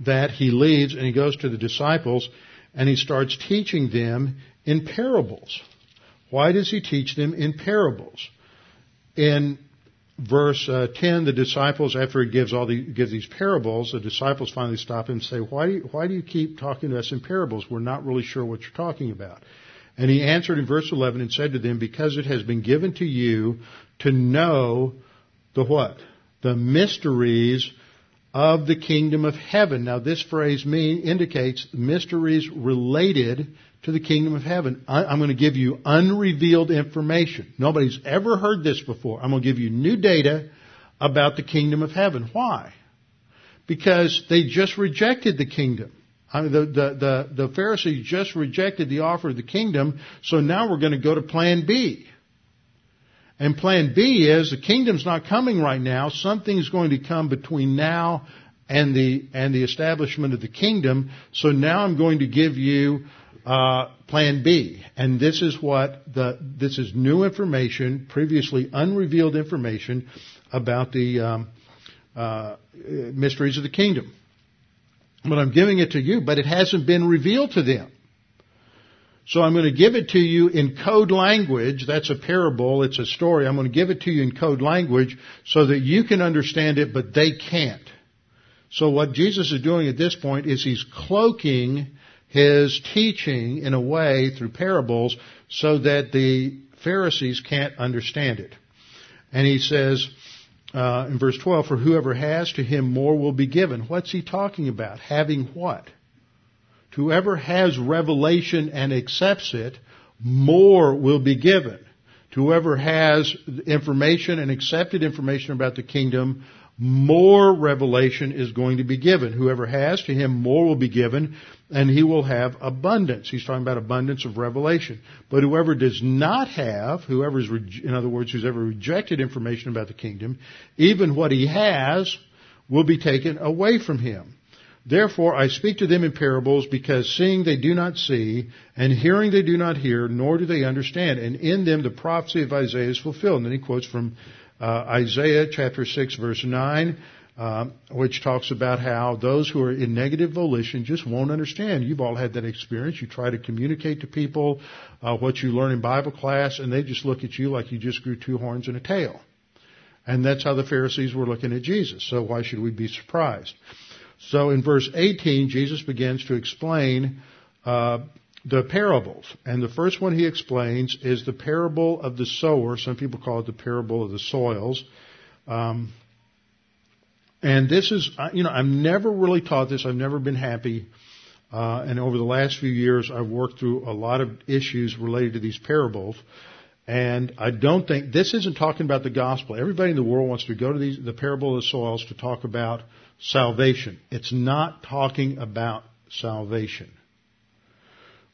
that, 0.00 0.30
he 0.30 0.50
leaves 0.50 0.94
and 0.94 1.06
he 1.06 1.12
goes 1.12 1.36
to 1.36 1.48
the 1.48 1.58
disciples 1.58 2.28
and 2.74 2.88
he 2.88 2.96
starts 2.96 3.38
teaching 3.48 3.88
them 3.90 4.38
in 4.64 4.84
parables. 4.84 5.60
Why 6.30 6.52
does 6.52 6.70
he 6.70 6.80
teach 6.80 7.16
them 7.16 7.34
in 7.34 7.54
parables? 7.54 8.28
In 9.16 9.58
verse 10.18 10.68
uh, 10.68 10.88
10, 10.94 11.24
the 11.24 11.32
disciples, 11.32 11.96
after 11.96 12.22
he 12.22 12.30
gives 12.30 12.52
all 12.52 12.66
the, 12.66 12.82
gives 12.82 13.10
these 13.10 13.26
parables, 13.26 13.92
the 13.92 14.00
disciples 14.00 14.50
finally 14.50 14.76
stop 14.76 15.08
him 15.08 15.14
and 15.14 15.22
say, 15.22 15.38
why 15.38 15.66
do, 15.66 15.72
you, 15.72 15.88
why 15.90 16.06
do 16.06 16.14
you 16.14 16.22
keep 16.22 16.58
talking 16.58 16.90
to 16.90 16.98
us 16.98 17.12
in 17.12 17.20
parables? 17.20 17.66
We're 17.70 17.78
not 17.80 18.04
really 18.04 18.22
sure 18.22 18.44
what 18.44 18.62
you're 18.62 18.70
talking 18.72 19.10
about. 19.10 19.42
And 19.98 20.10
he 20.10 20.22
answered 20.22 20.58
in 20.58 20.66
verse 20.66 20.90
11 20.92 21.20
and 21.20 21.32
said 21.32 21.52
to 21.52 21.58
them, 21.58 21.78
because 21.78 22.16
it 22.16 22.26
has 22.26 22.42
been 22.42 22.62
given 22.62 22.94
to 22.94 23.04
you 23.04 23.60
to 24.00 24.12
know 24.12 24.94
the 25.54 25.64
what? 25.64 25.96
The 26.42 26.54
mysteries 26.54 27.70
of 28.34 28.66
the 28.66 28.76
kingdom 28.76 29.24
of 29.24 29.34
heaven. 29.34 29.84
Now 29.84 29.98
this 29.98 30.22
phrase 30.22 30.66
mean, 30.66 31.02
indicates 31.02 31.66
mysteries 31.72 32.50
related 32.50 33.56
to 33.82 33.92
the 33.92 34.00
kingdom 34.00 34.34
of 34.34 34.42
heaven. 34.42 34.84
I'm 34.88 35.18
going 35.18 35.28
to 35.28 35.34
give 35.34 35.56
you 35.56 35.78
unrevealed 35.84 36.70
information. 36.70 37.52
Nobody's 37.58 37.98
ever 38.04 38.36
heard 38.36 38.64
this 38.64 38.80
before. 38.80 39.22
I'm 39.22 39.30
going 39.30 39.42
to 39.42 39.48
give 39.48 39.58
you 39.58 39.70
new 39.70 39.96
data 39.96 40.50
about 41.00 41.36
the 41.36 41.42
kingdom 41.42 41.82
of 41.82 41.92
heaven. 41.92 42.28
Why? 42.32 42.72
Because 43.66 44.24
they 44.28 44.44
just 44.44 44.78
rejected 44.78 45.38
the 45.38 45.46
kingdom. 45.46 45.92
I 46.32 46.42
mean, 46.42 46.52
the, 46.52 46.60
the, 46.60 47.26
the, 47.34 47.46
the 47.46 47.54
Pharisees 47.54 48.04
just 48.06 48.34
rejected 48.34 48.88
the 48.88 49.00
offer 49.00 49.30
of 49.30 49.36
the 49.36 49.42
kingdom, 49.42 50.00
so 50.22 50.40
now 50.40 50.68
we're 50.68 50.80
going 50.80 50.92
to 50.92 50.98
go 50.98 51.14
to 51.14 51.22
plan 51.22 51.66
B. 51.66 52.06
And 53.38 53.56
plan 53.56 53.92
B 53.94 54.28
is 54.28 54.50
the 54.50 54.56
kingdom's 54.56 55.04
not 55.04 55.26
coming 55.26 55.60
right 55.60 55.80
now. 55.80 56.08
Something's 56.08 56.70
going 56.70 56.90
to 56.90 56.98
come 56.98 57.28
between 57.28 57.76
now 57.76 58.26
and 58.68 58.94
the, 58.94 59.28
and 59.34 59.54
the 59.54 59.62
establishment 59.62 60.34
of 60.34 60.40
the 60.40 60.48
kingdom. 60.48 61.10
So 61.32 61.50
now 61.50 61.80
I'm 61.84 61.96
going 61.96 62.20
to 62.20 62.26
give 62.26 62.56
you 62.56 63.04
uh, 63.46 63.90
plan 64.08 64.42
B. 64.42 64.82
And 64.96 65.20
this 65.20 65.40
is 65.40 65.60
what 65.62 66.02
the, 66.12 66.38
this 66.40 66.78
is 66.78 66.92
new 66.94 67.24
information, 67.24 68.06
previously 68.10 68.68
unrevealed 68.72 69.36
information 69.36 70.08
about 70.52 70.92
the 70.92 71.20
um, 71.20 71.48
uh, 72.14 72.56
mysteries 72.74 73.56
of 73.56 73.62
the 73.62 73.70
kingdom. 73.70 74.12
But 75.24 75.38
I'm 75.38 75.52
giving 75.52 75.78
it 75.78 75.92
to 75.92 76.00
you, 76.00 76.20
but 76.20 76.38
it 76.38 76.46
hasn't 76.46 76.86
been 76.86 77.06
revealed 77.06 77.52
to 77.52 77.62
them. 77.62 77.92
So 79.28 79.42
I'm 79.42 79.54
going 79.54 79.64
to 79.64 79.72
give 79.72 79.96
it 79.96 80.10
to 80.10 80.18
you 80.18 80.48
in 80.48 80.76
code 80.84 81.10
language. 81.10 81.84
That's 81.86 82.10
a 82.10 82.14
parable. 82.14 82.84
It's 82.84 83.00
a 83.00 83.06
story. 83.06 83.46
I'm 83.46 83.56
going 83.56 83.66
to 83.66 83.74
give 83.74 83.90
it 83.90 84.02
to 84.02 84.10
you 84.10 84.22
in 84.22 84.36
code 84.36 84.62
language 84.62 85.18
so 85.44 85.66
that 85.66 85.80
you 85.80 86.04
can 86.04 86.22
understand 86.22 86.78
it, 86.78 86.94
but 86.94 87.12
they 87.12 87.32
can't. 87.32 87.82
So 88.70 88.90
what 88.90 89.12
Jesus 89.12 89.50
is 89.50 89.62
doing 89.62 89.88
at 89.88 89.96
this 89.96 90.14
point 90.14 90.46
is 90.46 90.62
he's 90.62 90.84
cloaking 90.92 91.96
his 92.28 92.80
teaching 92.92 93.58
in 93.58 93.74
a 93.74 93.80
way 93.80 94.30
through 94.30 94.50
parables 94.50 95.16
so 95.48 95.78
that 95.78 96.12
the 96.12 96.58
Pharisees 96.82 97.40
can't 97.40 97.76
understand 97.78 98.40
it. 98.40 98.54
And 99.32 99.46
he 99.46 99.58
says 99.58 100.08
uh, 100.74 101.06
in 101.08 101.18
verse 101.18 101.38
12, 101.38 101.66
For 101.66 101.76
whoever 101.76 102.14
has 102.14 102.52
to 102.54 102.62
him 102.62 102.92
more 102.92 103.16
will 103.18 103.32
be 103.32 103.46
given. 103.46 103.82
What's 103.82 104.12
he 104.12 104.22
talking 104.22 104.68
about? 104.68 104.98
Having 104.98 105.46
what? 105.54 105.88
Whoever 106.94 107.36
has 107.36 107.78
revelation 107.78 108.70
and 108.70 108.92
accepts 108.92 109.52
it, 109.52 109.78
more 110.18 110.94
will 110.94 111.18
be 111.18 111.36
given. 111.36 111.78
To 112.32 112.46
whoever 112.46 112.76
has 112.76 113.34
information 113.66 114.38
and 114.38 114.50
accepted 114.50 115.02
information 115.02 115.52
about 115.52 115.74
the 115.74 115.82
kingdom, 115.82 116.44
more 116.78 117.54
revelation 117.54 118.32
is 118.32 118.52
going 118.52 118.78
to 118.78 118.84
be 118.84 118.98
given. 118.98 119.32
Whoever 119.32 119.66
has 119.66 120.02
to 120.04 120.14
him 120.14 120.42
more 120.42 120.64
will 120.64 120.76
be 120.76 120.88
given 120.88 121.36
and 121.70 121.90
he 121.90 122.02
will 122.02 122.22
have 122.22 122.56
abundance. 122.60 123.28
He's 123.28 123.44
talking 123.44 123.62
about 123.62 123.76
abundance 123.76 124.24
of 124.24 124.38
revelation. 124.38 125.00
But 125.30 125.42
whoever 125.42 125.74
does 125.74 126.00
not 126.02 126.48
have, 126.48 127.00
whoever 127.02 127.40
is, 127.40 127.48
in 127.82 127.92
other 127.92 128.08
words, 128.08 128.32
who's 128.32 128.44
ever 128.44 128.60
rejected 128.60 129.20
information 129.20 129.70
about 129.70 129.88
the 129.88 129.94
kingdom, 129.94 130.38
even 130.76 131.16
what 131.16 131.32
he 131.32 131.46
has 131.46 132.16
will 132.68 132.84
be 132.84 132.98
taken 132.98 133.38
away 133.38 133.78
from 133.78 133.98
him. 133.98 134.34
Therefore 134.88 135.34
I 135.34 135.48
speak 135.48 135.78
to 135.78 135.88
them 135.88 136.04
in 136.04 136.12
parables 136.12 136.66
because 136.66 137.12
seeing 137.16 137.42
they 137.42 137.56
do 137.56 137.74
not 137.74 137.96
see 137.96 138.50
and 138.76 138.92
hearing 138.92 139.32
they 139.32 139.42
do 139.42 139.56
not 139.56 139.76
hear, 139.76 140.06
nor 140.06 140.38
do 140.38 140.46
they 140.46 140.62
understand. 140.62 141.18
And 141.18 141.34
in 141.36 141.64
them 141.64 141.82
the 141.82 141.90
prophecy 141.90 142.44
of 142.44 142.52
Isaiah 142.52 142.90
is 142.90 142.98
fulfilled. 142.98 143.38
And 143.38 143.46
then 143.46 143.52
he 143.52 143.58
quotes 143.58 143.86
from 143.86 144.16
uh, 144.60 144.64
Isaiah 144.64 145.48
chapter 145.50 145.84
6 145.84 146.14
verse 146.14 146.44
9, 146.44 146.96
uh, 147.38 147.66
which 147.90 148.22
talks 148.22 148.50
about 148.50 148.80
how 148.80 149.16
those 149.16 149.48
who 149.50 149.62
are 149.62 149.72
in 149.72 149.94
negative 149.94 150.32
volition 150.32 150.84
just 150.84 151.06
won't 151.06 151.30
understand. 151.30 151.84
You've 151.84 152.00
all 152.00 152.16
had 152.16 152.32
that 152.34 152.46
experience. 152.46 153.00
You 153.00 153.08
try 153.08 153.28
to 153.28 153.38
communicate 153.38 154.00
to 154.00 154.06
people 154.06 154.60
uh, 155.02 155.16
what 155.18 155.38
you 155.38 155.50
learn 155.50 155.72
in 155.72 155.82
Bible 155.82 156.12
class 156.12 156.58
and 156.58 156.72
they 156.72 156.82
just 156.82 157.04
look 157.04 157.24
at 157.24 157.34
you 157.34 157.50
like 157.50 157.72
you 157.72 157.78
just 157.78 158.02
grew 158.02 158.16
two 158.16 158.38
horns 158.38 158.68
and 158.68 158.76
a 158.76 158.80
tail. 158.80 159.20
And 160.06 160.24
that's 160.24 160.44
how 160.44 160.54
the 160.54 160.64
Pharisees 160.64 161.14
were 161.14 161.26
looking 161.26 161.52
at 161.52 161.62
Jesus. 161.62 162.08
So 162.08 162.22
why 162.22 162.42
should 162.42 162.60
we 162.60 162.70
be 162.70 162.88
surprised? 162.88 163.54
So 164.18 164.50
in 164.50 164.62
verse 164.62 164.88
18, 164.94 165.50
Jesus 165.50 165.82
begins 165.82 166.24
to 166.26 166.34
explain 166.34 167.20
uh, 167.66 167.98
the 168.46 168.62
parables. 168.62 169.26
And 169.44 169.62
the 169.62 169.68
first 169.68 170.00
one 170.00 170.16
he 170.16 170.24
explains 170.24 170.96
is 171.02 171.26
the 171.26 171.32
parable 171.32 172.00
of 172.00 172.16
the 172.16 172.24
sower. 172.24 172.78
Some 172.78 172.96
people 172.96 173.20
call 173.20 173.40
it 173.40 173.46
the 173.46 173.52
parable 173.52 174.04
of 174.04 174.10
the 174.10 174.18
soils. 174.18 174.82
Um, 175.46 175.92
and 177.46 177.68
this 177.68 177.92
is, 177.92 178.10
you 178.32 178.42
know, 178.42 178.50
I've 178.50 178.66
never 178.66 179.08
really 179.08 179.40
taught 179.40 179.68
this. 179.68 179.86
I've 179.86 179.94
never 179.94 180.18
been 180.18 180.34
happy. 180.34 180.88
Uh, 181.52 181.84
and 181.86 182.00
over 182.00 182.18
the 182.18 182.24
last 182.24 182.58
few 182.58 182.68
years, 182.68 183.08
I've 183.08 183.28
worked 183.28 183.60
through 183.60 183.88
a 183.88 183.94
lot 183.94 184.20
of 184.20 184.30
issues 184.48 184.98
related 184.98 185.34
to 185.34 185.38
these 185.38 185.56
parables. 185.56 186.16
And 186.88 187.34
I 187.38 187.52
don't 187.52 187.86
think 187.86 188.12
this 188.12 188.34
isn't 188.34 188.56
talking 188.56 188.84
about 188.84 189.04
the 189.04 189.10
gospel. 189.10 189.54
Everybody 189.54 189.90
in 189.90 189.96
the 189.96 190.02
world 190.02 190.28
wants 190.28 190.46
to 190.46 190.56
go 190.56 190.72
to 190.72 190.78
these, 190.80 190.98
the 191.00 191.12
parable 191.12 191.56
of 191.56 191.62
the 191.62 191.68
soils 191.68 192.04
to 192.06 192.14
talk 192.14 192.42
about 192.42 192.82
salvation. 193.20 194.00
It's 194.10 194.32
not 194.32 194.82
talking 194.82 195.38
about 195.38 195.84
salvation. 196.10 196.90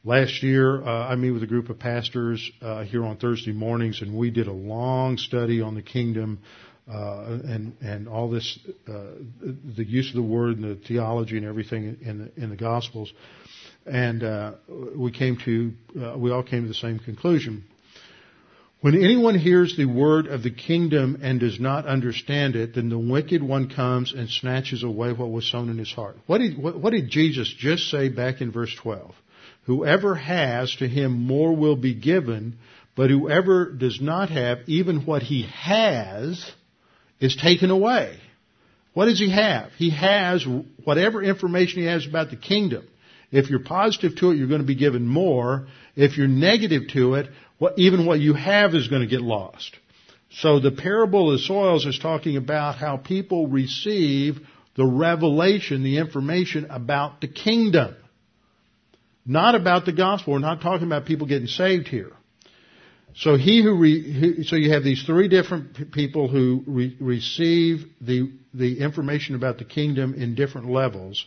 Last 0.03 0.41
year, 0.41 0.83
uh, 0.83 1.07
I 1.07 1.13
meet 1.17 1.31
with 1.31 1.43
a 1.43 1.47
group 1.47 1.69
of 1.69 1.77
pastors 1.77 2.51
uh, 2.63 2.81
here 2.83 3.05
on 3.05 3.17
Thursday 3.17 3.51
mornings, 3.51 4.01
and 4.01 4.17
we 4.17 4.31
did 4.31 4.47
a 4.47 4.51
long 4.53 5.17
study 5.17 5.61
on 5.61 5.75
the 5.75 5.83
kingdom 5.83 6.39
uh, 6.91 7.39
and 7.45 7.75
and 7.81 8.07
all 8.07 8.29
this, 8.29 8.59
uh, 8.87 9.03
the 9.41 9.85
use 9.85 10.09
of 10.09 10.15
the 10.15 10.21
word 10.21 10.57
and 10.57 10.63
the 10.63 10.87
theology 10.87 11.37
and 11.37 11.45
everything 11.45 11.97
in 12.01 12.17
the 12.19 12.43
in 12.43 12.49
the 12.49 12.55
Gospels, 12.55 13.11
and 13.85 14.23
uh, 14.23 14.53
we 14.95 15.11
came 15.11 15.37
to 15.45 15.73
uh, 16.01 16.17
we 16.17 16.31
all 16.31 16.43
came 16.43 16.63
to 16.63 16.67
the 16.67 16.73
same 16.73 16.99
conclusion. 16.99 17.63
When 18.83 19.01
anyone 19.01 19.39
hears 19.39 19.77
the 19.77 19.85
word 19.85 20.27
of 20.27 20.43
the 20.43 20.51
kingdom 20.51 21.19
and 21.23 21.39
does 21.39 21.57
not 21.57 21.85
understand 21.85 22.57
it, 22.57 22.75
then 22.75 22.89
the 22.89 22.99
wicked 22.99 23.41
one 23.41 23.69
comes 23.69 24.11
and 24.11 24.29
snatches 24.29 24.83
away 24.83 25.13
what 25.13 25.31
was 25.31 25.49
sown 25.49 25.69
in 25.69 25.77
his 25.77 25.93
heart. 25.93 26.17
What 26.25 26.39
did, 26.39 26.61
what, 26.61 26.77
what 26.77 26.91
did 26.91 27.09
Jesus 27.09 27.47
just 27.57 27.89
say 27.89 28.09
back 28.09 28.41
in 28.41 28.51
verse 28.51 28.75
12? 28.75 29.15
Whoever 29.67 30.15
has, 30.15 30.75
to 30.79 30.87
him 30.89 31.13
more 31.13 31.55
will 31.55 31.77
be 31.77 31.93
given, 31.93 32.57
but 32.93 33.09
whoever 33.09 33.71
does 33.71 34.01
not 34.01 34.29
have, 34.29 34.57
even 34.67 35.05
what 35.05 35.23
he 35.23 35.43
has, 35.43 36.51
is 37.19 37.35
taken 37.35 37.69
away. 37.71 38.19
What 38.93 39.05
does 39.05 39.19
he 39.19 39.31
have? 39.31 39.71
He 39.77 39.89
has 39.89 40.45
whatever 40.83 41.23
information 41.23 41.81
he 41.81 41.87
has 41.87 42.05
about 42.05 42.29
the 42.29 42.35
kingdom. 42.35 42.87
If 43.31 43.49
you're 43.49 43.63
positive 43.63 44.15
to 44.17 44.31
it, 44.31 44.37
you're 44.37 44.47
going 44.47 44.61
to 44.61 44.67
be 44.67 44.75
given 44.75 45.07
more. 45.07 45.67
If 45.95 46.17
you're 46.17 46.27
negative 46.27 46.83
to 46.93 47.15
it, 47.15 47.27
what, 47.57 47.79
even 47.79 48.05
what 48.05 48.19
you 48.19 48.33
have 48.33 48.75
is 48.75 48.87
going 48.87 49.01
to 49.01 49.07
get 49.07 49.21
lost. 49.21 49.75
So 50.29 50.59
the 50.59 50.71
parable 50.71 51.31
of 51.31 51.39
the 51.39 51.43
soils 51.45 51.85
is 51.85 51.97
talking 51.97 52.37
about 52.37 52.75
how 52.75 52.97
people 52.97 53.47
receive 53.47 54.39
the 54.75 54.85
revelation, 54.85 55.83
the 55.83 55.97
information 55.97 56.67
about 56.69 57.21
the 57.21 57.27
kingdom. 57.27 57.95
Not 59.25 59.55
about 59.55 59.85
the 59.85 59.93
gospel. 59.93 60.33
We're 60.33 60.39
not 60.39 60.61
talking 60.61 60.87
about 60.87 61.05
people 61.05 61.27
getting 61.27 61.47
saved 61.47 61.87
here. 61.87 62.11
So 63.15 63.35
he 63.35 63.61
who, 63.61 63.75
re, 63.75 64.43
so 64.43 64.55
you 64.55 64.71
have 64.71 64.83
these 64.83 65.03
three 65.03 65.27
different 65.27 65.91
people 65.91 66.27
who 66.27 66.63
re, 66.65 66.97
receive 66.99 67.85
the 68.01 68.31
the 68.53 68.79
information 68.79 69.35
about 69.35 69.57
the 69.57 69.65
kingdom 69.65 70.13
in 70.13 70.35
different 70.35 70.69
levels, 70.69 71.25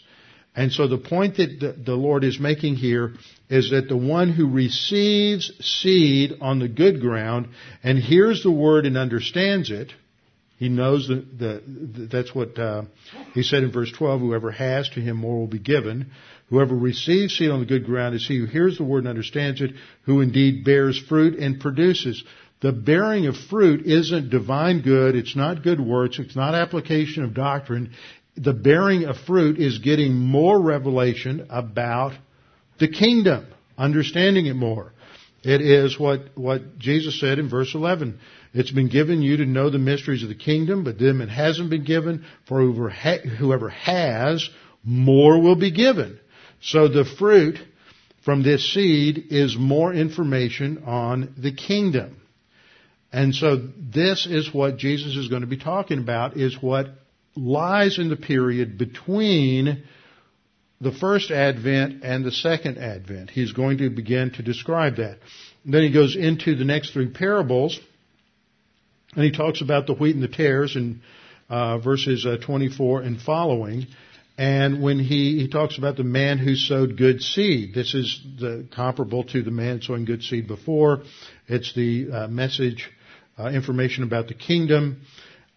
and 0.55 0.72
so 0.72 0.89
the 0.89 0.99
point 0.99 1.37
that 1.37 1.61
the, 1.61 1.72
the 1.72 1.95
Lord 1.95 2.24
is 2.24 2.41
making 2.41 2.76
here 2.76 3.12
is 3.51 3.70
that 3.70 3.89
the 3.89 3.97
one 3.97 4.30
who 4.30 4.49
receives 4.49 5.53
seed 5.61 6.39
on 6.41 6.59
the 6.59 6.68
good 6.68 7.01
ground 7.01 7.49
and 7.82 7.99
hears 7.99 8.43
the 8.43 8.51
word 8.51 8.87
and 8.87 8.97
understands 8.97 9.70
it, 9.70 9.93
he 10.59 10.68
knows 10.68 11.09
that 11.09 12.09
that's 12.11 12.34
what 12.34 12.59
uh, 12.59 12.82
he 13.34 13.42
said 13.42 13.62
in 13.62 13.72
verse 13.72 13.92
12. 13.92 14.20
Whoever 14.20 14.50
has 14.50 14.88
to 14.90 15.00
him 15.00 15.18
more 15.18 15.38
will 15.38 15.46
be 15.46 15.59
given. 15.59 16.11
Whoever 16.48 16.74
receives 16.74 17.36
seed 17.36 17.50
on 17.50 17.61
the 17.61 17.66
good 17.66 17.84
ground 17.84 18.14
is 18.14 18.26
he 18.26 18.38
who 18.38 18.46
hears 18.46 18.78
the 18.78 18.84
word 18.84 19.00
and 19.00 19.09
understands 19.09 19.61
it, 19.61 19.72
who 20.02 20.20
indeed 20.20 20.64
bears 20.64 20.98
fruit 20.98 21.38
and 21.38 21.61
produces. 21.61 22.24
The 22.61 22.72
bearing 22.72 23.26
of 23.26 23.36
fruit 23.36 23.84
isn't 23.86 24.30
divine 24.30 24.80
good. 24.80 25.14
It's 25.14 25.36
not 25.36 25.62
good 25.62 25.80
works. 25.80 26.18
It's 26.18 26.36
not 26.36 26.54
application 26.54 27.22
of 27.24 27.34
doctrine 27.34 27.92
the 28.36 28.52
bearing 28.52 29.04
of 29.04 29.16
fruit 29.16 29.59
is 29.59 29.78
getting 29.78 30.14
more 30.14 30.61
revelation 30.61 31.46
about 31.48 32.12
the 32.78 32.88
kingdom, 32.88 33.46
understanding 33.78 34.46
it 34.46 34.54
more. 34.54 34.92
It 35.47 35.61
is 35.61 35.97
what, 35.97 36.36
what 36.36 36.76
Jesus 36.76 37.20
said 37.20 37.38
in 37.38 37.49
verse 37.49 37.72
11. 37.72 38.18
It's 38.53 38.72
been 38.72 38.88
given 38.88 39.22
you 39.22 39.36
to 39.36 39.47
know 39.47 39.70
the 39.70 39.78
mysteries 39.78 40.24
of 40.24 40.28
the 40.28 40.34
kingdom, 40.34 40.82
but 40.82 40.99
them 40.99 41.20
it 41.20 41.28
hasn't 41.28 41.70
been 41.70 41.84
given, 41.84 42.24
for 42.49 42.61
whoever 42.61 42.90
whoever 42.90 43.68
has, 43.68 44.51
more 44.82 45.40
will 45.40 45.55
be 45.55 45.70
given. 45.70 46.18
So 46.61 46.88
the 46.88 47.05
fruit 47.05 47.61
from 48.24 48.42
this 48.42 48.74
seed 48.74 49.26
is 49.30 49.57
more 49.57 49.94
information 49.94 50.82
on 50.84 51.34
the 51.38 51.53
kingdom. 51.53 52.20
And 53.12 53.32
so 53.32 53.68
this 53.78 54.26
is 54.26 54.53
what 54.53 54.78
Jesus 54.78 55.14
is 55.14 55.28
going 55.28 55.42
to 55.42 55.47
be 55.47 55.59
talking 55.59 56.01
about, 56.01 56.36
is 56.36 56.61
what 56.61 56.88
lies 57.36 58.01
in 58.01 58.09
the 58.09 58.16
period 58.16 58.78
between 58.78 59.84
the 60.81 60.93
first 60.93 61.31
advent 61.31 62.03
and 62.05 62.24
the 62.24 62.33
second 62.33 62.79
advent. 62.79 63.31
He's 63.31 63.53
going 63.53 63.79
to 63.79 63.91
begin 63.91 64.33
to 64.33 64.43
describe 64.43 64.97
that. 64.97 65.18
And 65.64 65.74
then 65.74 65.83
he 65.83 65.93
goes 65.93 66.16
into 66.16 66.55
the 66.55 66.64
next 66.64 66.93
three 66.93 67.11
parables, 67.11 67.79
and 69.14 69.24
he 69.24 69.33
talks 69.33 69.62
about 69.62 69.87
the 69.87 69.95
wheat 69.95 70.14
and 70.14 70.22
the 70.22 70.29
tares 70.29 70.77
in 70.77 71.01
uh, 71.49 71.79
verses 71.79 72.27
uh, 72.27 72.37
24 72.45 73.03
and 73.03 73.20
following. 73.20 73.87
And 74.39 74.83
when 74.83 74.99
he, 74.99 75.39
he 75.41 75.49
talks 75.49 75.79
about 75.79 75.97
the 75.97 76.05
man 76.05 76.37
who 76.37 76.57
sowed 76.57 76.99
good 76.99 77.22
seed, 77.22 77.72
this 77.74 77.95
is 77.95 78.20
the, 78.39 78.68
comparable 78.74 79.24
to 79.24 79.43
the 79.43 79.51
man 79.51 79.81
sowing 79.81 80.05
good 80.05 80.22
seed 80.22 80.47
before. 80.47 81.05
It's 81.49 81.74
the 81.74 82.11
uh, 82.12 82.29
message, 82.29 82.91
uh, 83.39 83.47
information 83.47 84.05
about 84.05 84.29
the 84.29 84.35
kingdom 84.35 85.01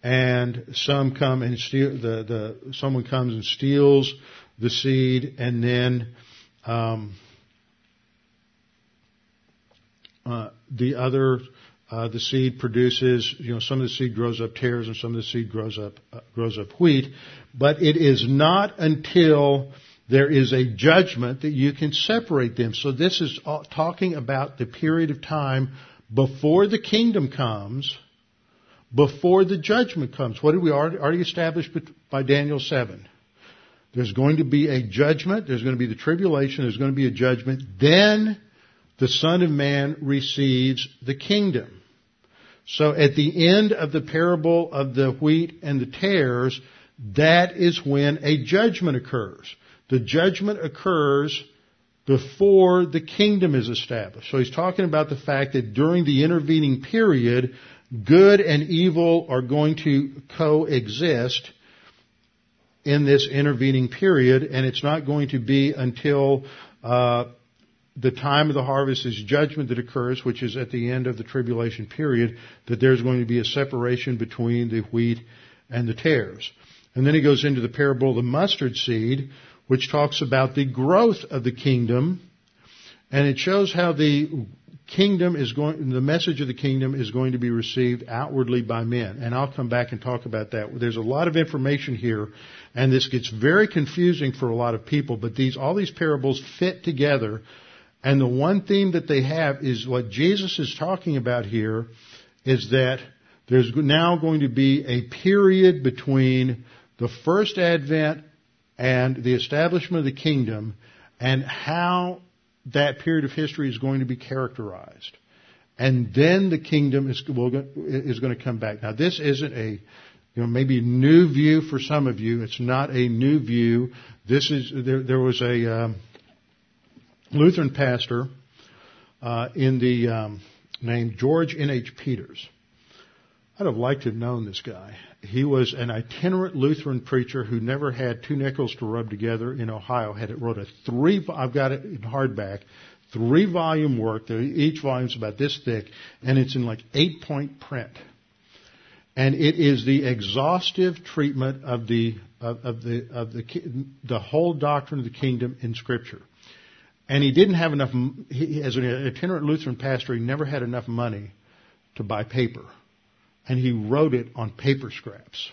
and 0.02 0.64
some 0.72 1.14
come 1.14 1.42
and 1.42 1.58
steal 1.58 1.90
the, 1.90 2.24
the 2.24 2.72
someone 2.72 3.04
comes 3.04 3.34
and 3.34 3.44
steals 3.44 4.12
the 4.60 4.70
seed 4.70 5.36
and 5.38 5.62
then 5.62 6.08
um, 6.64 7.14
uh, 10.26 10.50
the 10.70 10.96
other 10.96 11.40
uh, 11.90 12.08
the 12.08 12.20
seed 12.20 12.58
produces 12.58 13.34
you 13.38 13.54
know 13.54 13.60
some 13.60 13.80
of 13.80 13.84
the 13.84 13.88
seed 13.88 14.14
grows 14.14 14.40
up 14.40 14.54
tares 14.54 14.86
and 14.86 14.96
some 14.96 15.10
of 15.12 15.16
the 15.16 15.22
seed 15.22 15.50
grows 15.50 15.78
up 15.78 15.94
uh, 16.12 16.20
grows 16.34 16.58
up 16.58 16.68
wheat 16.78 17.12
but 17.54 17.82
it 17.82 17.96
is 17.96 18.26
not 18.28 18.78
until 18.78 19.72
there 20.08 20.30
is 20.30 20.52
a 20.52 20.64
judgment 20.64 21.42
that 21.42 21.50
you 21.50 21.72
can 21.72 21.92
separate 21.92 22.56
them 22.56 22.74
so 22.74 22.92
this 22.92 23.20
is 23.20 23.40
talking 23.74 24.14
about 24.14 24.58
the 24.58 24.66
period 24.66 25.10
of 25.10 25.22
time 25.22 25.72
before 26.12 26.66
the 26.66 26.78
kingdom 26.78 27.30
comes 27.30 27.96
before 28.94 29.44
the 29.44 29.58
judgment 29.58 30.16
comes. 30.16 30.42
What 30.42 30.52
did 30.52 30.62
we 30.62 30.70
already, 30.70 30.98
already 30.98 31.20
established 31.20 31.70
by 32.10 32.22
Daniel 32.22 32.58
7? 32.58 33.08
There's 33.94 34.12
going 34.12 34.36
to 34.36 34.44
be 34.44 34.68
a 34.68 34.82
judgment. 34.82 35.46
There's 35.48 35.62
going 35.62 35.74
to 35.74 35.78
be 35.78 35.86
the 35.86 35.96
tribulation. 35.96 36.64
There's 36.64 36.76
going 36.76 36.92
to 36.92 36.96
be 36.96 37.06
a 37.06 37.10
judgment. 37.10 37.62
Then 37.80 38.40
the 38.98 39.08
Son 39.08 39.42
of 39.42 39.50
Man 39.50 39.96
receives 40.00 40.88
the 41.04 41.14
kingdom. 41.14 41.82
So 42.66 42.92
at 42.92 43.16
the 43.16 43.48
end 43.48 43.72
of 43.72 43.90
the 43.90 44.00
parable 44.00 44.72
of 44.72 44.94
the 44.94 45.10
wheat 45.10 45.58
and 45.62 45.80
the 45.80 45.86
tares, 45.86 46.60
that 47.16 47.56
is 47.56 47.84
when 47.84 48.20
a 48.22 48.44
judgment 48.44 48.96
occurs. 48.96 49.52
The 49.88 49.98
judgment 49.98 50.64
occurs 50.64 51.42
before 52.06 52.86
the 52.86 53.00
kingdom 53.00 53.54
is 53.54 53.68
established. 53.68 54.30
So 54.30 54.38
he's 54.38 54.50
talking 54.50 54.84
about 54.84 55.08
the 55.08 55.16
fact 55.16 55.54
that 55.54 55.74
during 55.74 56.04
the 56.04 56.22
intervening 56.22 56.82
period, 56.82 57.54
good 58.04 58.40
and 58.40 58.62
evil 58.64 59.26
are 59.28 59.42
going 59.42 59.76
to 59.84 60.22
coexist 60.36 61.50
in 62.84 63.04
this 63.04 63.28
intervening 63.30 63.88
period, 63.88 64.42
and 64.42 64.64
it's 64.64 64.82
not 64.82 65.06
going 65.06 65.28
to 65.28 65.38
be 65.38 65.72
until 65.72 66.44
uh, 66.82 67.26
the 67.96 68.10
time 68.10 68.48
of 68.48 68.54
the 68.54 68.64
harvest 68.64 69.04
is 69.04 69.22
judgment 69.26 69.68
that 69.68 69.78
occurs, 69.78 70.24
which 70.24 70.42
is 70.42 70.56
at 70.56 70.70
the 70.70 70.90
end 70.90 71.06
of 71.06 71.18
the 71.18 71.24
tribulation 71.24 71.86
period, 71.86 72.38
that 72.66 72.80
there's 72.80 73.02
going 73.02 73.20
to 73.20 73.26
be 73.26 73.38
a 73.38 73.44
separation 73.44 74.16
between 74.16 74.70
the 74.70 74.80
wheat 74.90 75.18
and 75.68 75.88
the 75.88 75.94
tares. 75.94 76.50
And 76.94 77.06
then 77.06 77.14
he 77.14 77.20
goes 77.20 77.44
into 77.44 77.60
the 77.60 77.68
parable 77.68 78.10
of 78.10 78.16
the 78.16 78.22
mustard 78.22 78.76
seed, 78.76 79.30
which 79.66 79.90
talks 79.90 80.22
about 80.22 80.54
the 80.54 80.64
growth 80.64 81.24
of 81.30 81.44
the 81.44 81.52
kingdom, 81.52 82.20
and 83.12 83.26
it 83.26 83.38
shows 83.38 83.72
how 83.72 83.92
the 83.92 84.46
kingdom 84.94 85.36
is 85.36 85.52
going, 85.52 85.90
the 85.90 86.00
message 86.00 86.40
of 86.40 86.48
the 86.48 86.54
kingdom 86.54 86.94
is 86.94 87.10
going 87.10 87.32
to 87.32 87.38
be 87.38 87.50
received 87.50 88.04
outwardly 88.08 88.62
by 88.62 88.84
men. 88.84 89.18
And 89.22 89.34
I'll 89.34 89.52
come 89.52 89.68
back 89.68 89.92
and 89.92 90.00
talk 90.00 90.26
about 90.26 90.50
that. 90.52 90.78
There's 90.78 90.96
a 90.96 91.02
lot 91.02 91.28
of 91.28 91.36
information 91.36 91.96
here, 91.96 92.28
and 92.74 92.92
this 92.92 93.08
gets 93.08 93.28
very 93.28 93.68
confusing 93.68 94.32
for 94.32 94.48
a 94.48 94.56
lot 94.56 94.74
of 94.74 94.86
people, 94.86 95.16
but 95.16 95.34
these, 95.34 95.56
all 95.56 95.74
these 95.74 95.90
parables 95.90 96.42
fit 96.58 96.84
together 96.84 97.42
and 98.02 98.20
the 98.20 98.26
one 98.26 98.62
theme 98.62 98.92
that 98.92 99.06
they 99.06 99.22
have 99.22 99.62
is 99.62 99.86
what 99.86 100.10
Jesus 100.10 100.58
is 100.58 100.74
talking 100.78 101.16
about 101.16 101.44
here 101.44 101.88
is 102.44 102.70
that 102.70 103.00
there's 103.48 103.70
now 103.74 104.16
going 104.16 104.40
to 104.40 104.48
be 104.48 104.84
a 104.86 105.02
period 105.08 105.82
between 105.82 106.64
the 106.98 107.08
first 107.24 107.58
advent 107.58 108.24
and 108.78 109.22
the 109.22 109.34
establishment 109.34 109.98
of 109.98 110.04
the 110.06 110.20
kingdom 110.20 110.76
and 111.18 111.42
how 111.42 112.22
that 112.66 113.00
period 113.00 113.24
of 113.24 113.32
history 113.32 113.68
is 113.68 113.78
going 113.78 114.00
to 114.00 114.06
be 114.06 114.16
characterized. 114.16 115.16
And 115.78 116.12
then 116.14 116.50
the 116.50 116.58
kingdom 116.58 117.10
is, 117.10 117.22
is 117.26 118.20
going 118.20 118.36
to 118.36 118.42
come 118.42 118.58
back. 118.58 118.82
Now 118.82 118.92
this 118.92 119.18
isn't 119.18 119.52
a, 119.54 119.70
you 119.70 120.42
know, 120.42 120.46
maybe 120.46 120.80
new 120.80 121.32
view 121.32 121.62
for 121.62 121.78
some 121.78 122.06
of 122.06 122.20
you. 122.20 122.42
It's 122.42 122.60
not 122.60 122.90
a 122.90 123.08
new 123.08 123.40
view. 123.40 123.92
This 124.28 124.50
is, 124.50 124.72
there, 124.84 125.02
there 125.02 125.18
was 125.18 125.40
a, 125.40 125.84
um, 125.84 125.96
Lutheran 127.32 127.72
pastor 127.72 128.26
uh, 129.22 129.50
in 129.54 129.78
the 129.78 130.08
um, 130.08 130.40
named 130.82 131.16
George 131.16 131.54
N. 131.56 131.70
H. 131.70 131.92
Peters. 131.96 132.48
I'd 133.58 133.66
have 133.66 133.76
liked 133.76 134.02
to 134.02 134.08
have 134.08 134.16
known 134.18 134.46
this 134.46 134.60
guy. 134.62 134.96
He 135.22 135.44
was 135.44 135.74
an 135.74 135.90
itinerant 135.90 136.56
Lutheran 136.56 137.00
preacher 137.00 137.44
who 137.44 137.60
never 137.60 137.92
had 137.92 138.22
two 138.22 138.36
nickels 138.36 138.74
to 138.76 138.86
rub 138.86 139.10
together 139.10 139.52
in 139.52 139.68
Ohio. 139.68 140.12
Had 140.12 140.30
it 140.30 140.40
wrote 140.40 140.58
a 140.58 140.66
three. 140.86 141.24
I've 141.28 141.52
got 141.52 141.72
it 141.72 141.84
in 141.84 141.98
hardback, 141.98 142.60
three 143.12 143.44
volume 143.44 143.98
work. 143.98 144.30
Each 144.30 144.80
volume's 144.80 145.16
about 145.16 145.36
this 145.36 145.60
thick, 145.64 145.86
and 146.22 146.38
it's 146.38 146.56
in 146.56 146.64
like 146.64 146.82
eight 146.94 147.22
point 147.22 147.60
print. 147.60 147.92
And 149.14 149.34
it 149.34 149.56
is 149.56 149.84
the 149.84 150.06
exhaustive 150.06 151.04
treatment 151.04 151.64
of 151.64 151.86
the 151.86 152.16
of, 152.40 152.64
of 152.64 152.82
the 152.82 153.06
of 153.12 153.32
the 153.32 153.44
the 154.04 154.18
whole 154.18 154.54
doctrine 154.54 155.00
of 155.00 155.04
the 155.04 155.10
kingdom 155.10 155.56
in 155.60 155.74
Scripture. 155.74 156.22
And 157.10 157.24
he 157.24 157.32
didn't 157.32 157.54
have 157.54 157.72
enough, 157.72 157.90
he, 158.30 158.62
as 158.62 158.76
an 158.76 158.84
itinerant 158.84 159.44
Lutheran 159.44 159.74
pastor, 159.74 160.14
he 160.14 160.20
never 160.20 160.44
had 160.44 160.62
enough 160.62 160.86
money 160.86 161.32
to 161.96 162.04
buy 162.04 162.22
paper. 162.22 162.62
And 163.50 163.58
he 163.58 163.72
wrote 163.72 164.14
it 164.14 164.28
on 164.36 164.52
paper 164.52 164.92
scraps. 164.92 165.50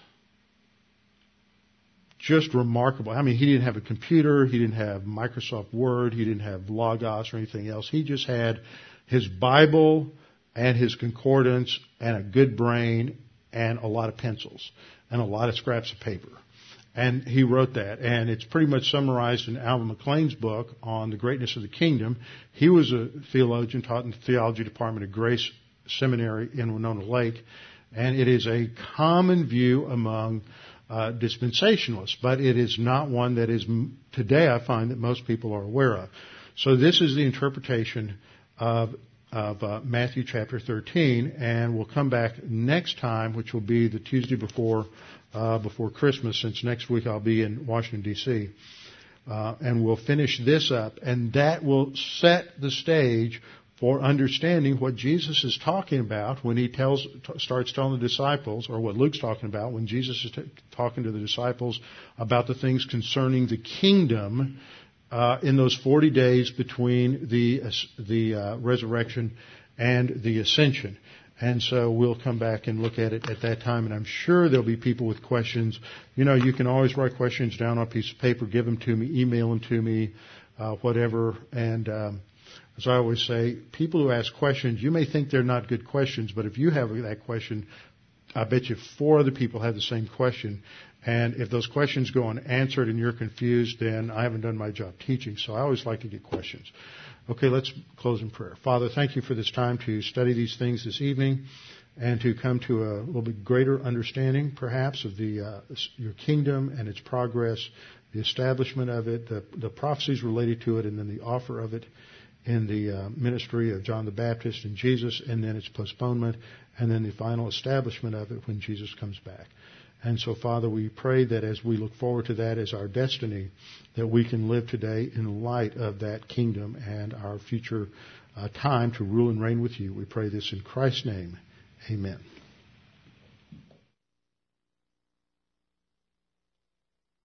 Just 2.19 2.53
remarkable. 2.53 3.11
I 3.11 3.23
mean, 3.23 3.37
he 3.37 3.47
didn't 3.47 3.63
have 3.63 3.75
a 3.75 3.81
computer, 3.81 4.45
he 4.45 4.59
didn't 4.59 4.75
have 4.75 5.01
Microsoft 5.01 5.73
Word, 5.73 6.13
he 6.13 6.23
didn't 6.23 6.41
have 6.41 6.69
Logos 6.69 7.33
or 7.33 7.37
anything 7.37 7.67
else. 7.69 7.89
He 7.89 8.03
just 8.03 8.27
had 8.27 8.59
his 9.07 9.27
Bible 9.27 10.11
and 10.55 10.77
his 10.77 10.93
concordance 10.93 11.79
and 11.99 12.15
a 12.15 12.21
good 12.21 12.55
brain 12.55 13.17
and 13.51 13.79
a 13.79 13.87
lot 13.87 14.09
of 14.09 14.17
pencils 14.17 14.71
and 15.09 15.19
a 15.19 15.25
lot 15.25 15.49
of 15.49 15.55
scraps 15.55 15.91
of 15.91 15.99
paper. 15.99 16.29
And 16.93 17.23
he 17.23 17.41
wrote 17.41 17.73
that, 17.73 17.97
and 17.97 18.29
it's 18.29 18.43
pretty 18.43 18.67
much 18.67 18.91
summarized 18.91 19.47
in 19.47 19.57
Alvin 19.57 19.87
McClain's 19.87 20.35
book 20.35 20.67
on 20.83 21.09
the 21.09 21.17
greatness 21.17 21.55
of 21.55 21.63
the 21.63 21.67
kingdom. 21.67 22.17
He 22.53 22.69
was 22.69 22.91
a 22.91 23.07
theologian, 23.31 23.81
taught 23.81 24.05
in 24.05 24.11
the 24.11 24.17
theology 24.17 24.63
department 24.63 25.03
at 25.03 25.11
Grace 25.11 25.49
Seminary 25.87 26.49
in 26.53 26.75
Winona 26.75 27.03
Lake, 27.03 27.43
and 27.95 28.15
it 28.15 28.27
is 28.27 28.47
a 28.47 28.69
common 28.95 29.47
view 29.47 29.85
among 29.85 30.41
uh, 30.89 31.11
dispensationalists, 31.11 32.15
but 32.21 32.39
it 32.39 32.57
is 32.57 32.77
not 32.79 33.09
one 33.09 33.35
that 33.35 33.49
is 33.49 33.65
today 34.13 34.47
I 34.47 34.65
find 34.65 34.91
that 34.91 34.97
most 34.97 35.25
people 35.25 35.53
are 35.53 35.63
aware 35.63 35.95
of. 35.95 36.09
So 36.55 36.75
this 36.75 37.01
is 37.01 37.15
the 37.15 37.25
interpretation 37.25 38.17
of 38.59 38.95
of 39.31 39.61
uh, 39.61 39.81
Matthew 39.83 40.23
chapter 40.25 40.57
13, 40.57 41.35
and 41.38 41.75
we'll 41.75 41.85
come 41.85 42.09
back 42.09 42.41
next 42.43 42.97
time, 42.99 43.35
which 43.35 43.53
will 43.53 43.59
be 43.59 43.89
the 43.89 43.99
Tuesday 43.99 44.35
before 44.35 44.85
uh, 45.33 45.59
before 45.59 45.89
Christmas, 45.89 46.41
since 46.41 46.63
next 46.63 46.89
week 46.89 47.05
I'll 47.05 47.19
be 47.19 47.41
in 47.41 47.67
Washington 47.67 48.01
D.C. 48.01 48.49
Uh, 49.29 49.55
and 49.59 49.83
we'll 49.83 49.97
finish 49.97 50.41
this 50.43 50.71
up, 50.71 50.99
and 51.03 51.33
that 51.33 51.63
will 51.63 51.91
set 52.19 52.45
the 52.61 52.71
stage 52.71 53.41
for 53.80 54.01
understanding 54.01 54.80
what 54.80 54.95
Jesus 54.95 55.43
is 55.43 55.59
talking 55.63 55.99
about 55.99 56.43
when 56.43 56.57
he 56.57 56.67
tells, 56.67 57.03
t- 57.03 57.34
starts 57.38 57.71
telling 57.71 57.99
the 57.99 58.07
disciples, 58.07 58.67
or 58.69 58.80
what 58.80 58.95
Luke's 58.95 59.19
talking 59.19 59.47
about 59.47 59.71
when 59.71 59.86
Jesus 59.86 60.23
is 60.25 60.32
t- 60.32 60.51
talking 60.75 61.03
to 61.03 61.11
the 61.11 61.19
disciples 61.19 61.80
about 62.17 62.47
the 62.47 62.55
things 62.55 62.86
concerning 62.86 63.47
the 63.47 63.57
kingdom 63.57 64.59
uh, 65.11 65.38
in 65.43 65.57
those 65.57 65.75
40 65.75 66.09
days 66.09 66.51
between 66.51 67.28
the 67.30 67.61
the 67.99 68.36
uh, 68.36 68.57
resurrection 68.57 69.38
and 69.78 70.21
the 70.23 70.39
ascension. 70.39 70.97
And 71.39 71.61
so 71.61 71.91
we'll 71.91 72.19
come 72.19 72.39
back 72.39 72.65
and 72.65 72.82
look 72.82 72.97
at 72.97 73.13
it 73.13 73.30
at 73.30 73.43
that 73.43 73.61
time. 73.61 73.86
And 73.86 73.93
I'm 73.93 74.05
sure 74.05 74.49
there'll 74.49 74.65
be 74.65 74.75
people 74.75 75.05
with 75.05 75.21
questions. 75.21 75.80
You 76.15 76.25
know, 76.25 76.34
you 76.34 76.51
can 76.51 76.65
always 76.65 76.97
write 76.97 77.15
questions 77.15 77.57
down 77.57 77.78
on 77.78 77.84
a 77.84 77.89
piece 77.89 78.11
of 78.11 78.17
paper, 78.17 78.47
give 78.47 78.65
them 78.65 78.78
to 78.78 78.95
me, 78.95 79.21
email 79.21 79.49
them 79.49 79.59
to 79.69 79.80
me, 79.80 80.13
uh, 80.57 80.73
whatever. 80.82 81.38
And 81.51 81.88
um, 81.89 82.21
as 82.78 82.86
I 82.86 82.95
always 82.95 83.25
say, 83.25 83.57
people 83.71 84.03
who 84.03 84.11
ask 84.11 84.34
questions, 84.36 84.82
you 84.82 84.91
may 84.91 85.05
think 85.05 85.30
they're 85.30 85.43
not 85.43 85.67
good 85.67 85.88
questions, 85.88 86.32
but 86.32 86.45
if 86.45 86.57
you 86.57 86.69
have 86.69 86.89
that 86.89 87.21
question, 87.25 87.67
I 88.36 88.43
bet 88.43 88.65
you 88.65 88.75
four 88.97 89.19
other 89.19 89.32
people 89.32 89.61
have 89.61 89.73
the 89.73 89.82
same 89.82 90.07
question. 90.07 90.61
And 91.05 91.36
if 91.36 91.49
those 91.49 91.65
questions 91.65 92.11
go 92.11 92.28
unanswered 92.28 92.88
and 92.88 92.99
you're 92.99 93.13
confused, 93.13 93.80
then 93.80 94.11
I 94.11 94.23
haven't 94.23 94.41
done 94.41 94.57
my 94.57 94.71
job 94.71 94.93
teaching. 95.05 95.38
So 95.38 95.53
I 95.53 95.61
always 95.61 95.86
like 95.86 96.01
to 96.01 96.07
get 96.07 96.21
questions. 96.23 96.71
Okay, 97.30 97.47
let's 97.47 97.73
close 97.97 98.21
in 98.21 98.30
prayer. 98.30 98.55
Father, 98.63 98.89
thank 98.93 99.15
you 99.15 99.21
for 99.21 99.34
this 99.34 99.49
time 99.49 99.80
to 99.86 100.01
study 100.01 100.34
these 100.34 100.55
things 100.57 100.86
this 100.86 101.01
evening 101.01 101.45
and 101.99 102.21
to 102.21 102.36
come 102.36 102.59
to 102.67 102.84
a 102.84 103.01
little 103.01 103.21
bit 103.23 103.43
greater 103.43 103.82
understanding, 103.82 104.51
perhaps, 104.55 105.03
of 105.03 105.17
the 105.17 105.41
uh, 105.41 105.61
your 105.95 106.13
kingdom 106.13 106.75
and 106.78 106.88
its 106.88 106.99
progress, 106.99 107.57
the 108.13 108.19
establishment 108.19 108.89
of 108.89 109.07
it, 109.07 109.28
the, 109.28 109.43
the 109.57 109.69
prophecies 109.69 110.21
related 110.21 110.61
to 110.61 110.78
it, 110.78 110.86
and 110.86 110.97
then 110.99 111.07
the 111.07 111.23
offer 111.23 111.59
of 111.59 111.73
it 111.73 111.86
in 112.47 112.65
the 112.65 112.97
uh, 112.97 113.09
ministry 113.09 113.73
of 113.73 113.83
John 113.83 114.05
the 114.05 114.11
Baptist 114.11 114.63
and 114.63 114.75
Jesus, 114.75 115.21
and 115.27 115.43
then 115.43 115.57
its 115.57 115.67
postponement, 115.67 116.37
and 116.79 116.89
then 116.89 117.03
the 117.03 117.11
final 117.11 117.49
establishment 117.49 118.15
of 118.15 118.31
it 118.31 118.47
when 118.47 118.61
Jesus 118.61 118.93
comes 118.99 119.19
back. 119.19 119.47
And 120.03 120.19
so, 120.19 120.35
Father, 120.35 120.69
we 120.69 120.89
pray 120.89 121.25
that 121.25 121.43
as 121.43 121.63
we 121.63 121.75
look 121.75 121.93
forward 121.95 122.25
to 122.27 122.35
that 122.35 122.57
as 122.57 122.73
our 122.73 122.87
destiny, 122.87 123.49
that 123.95 124.07
we 124.07 124.27
can 124.27 124.47
live 124.47 124.67
today 124.67 125.09
in 125.13 125.43
light 125.43 125.75
of 125.75 125.99
that 125.99 126.27
kingdom 126.27 126.77
and 126.87 127.13
our 127.13 127.39
future 127.39 127.87
uh, 128.37 128.47
time 128.49 128.91
to 128.93 129.03
rule 129.03 129.29
and 129.29 129.41
reign 129.41 129.61
with 129.61 129.79
you. 129.79 129.93
We 129.93 130.05
pray 130.05 130.29
this 130.29 130.53
in 130.53 130.61
Christ's 130.61 131.05
name. 131.05 131.37
Amen. 131.91 132.19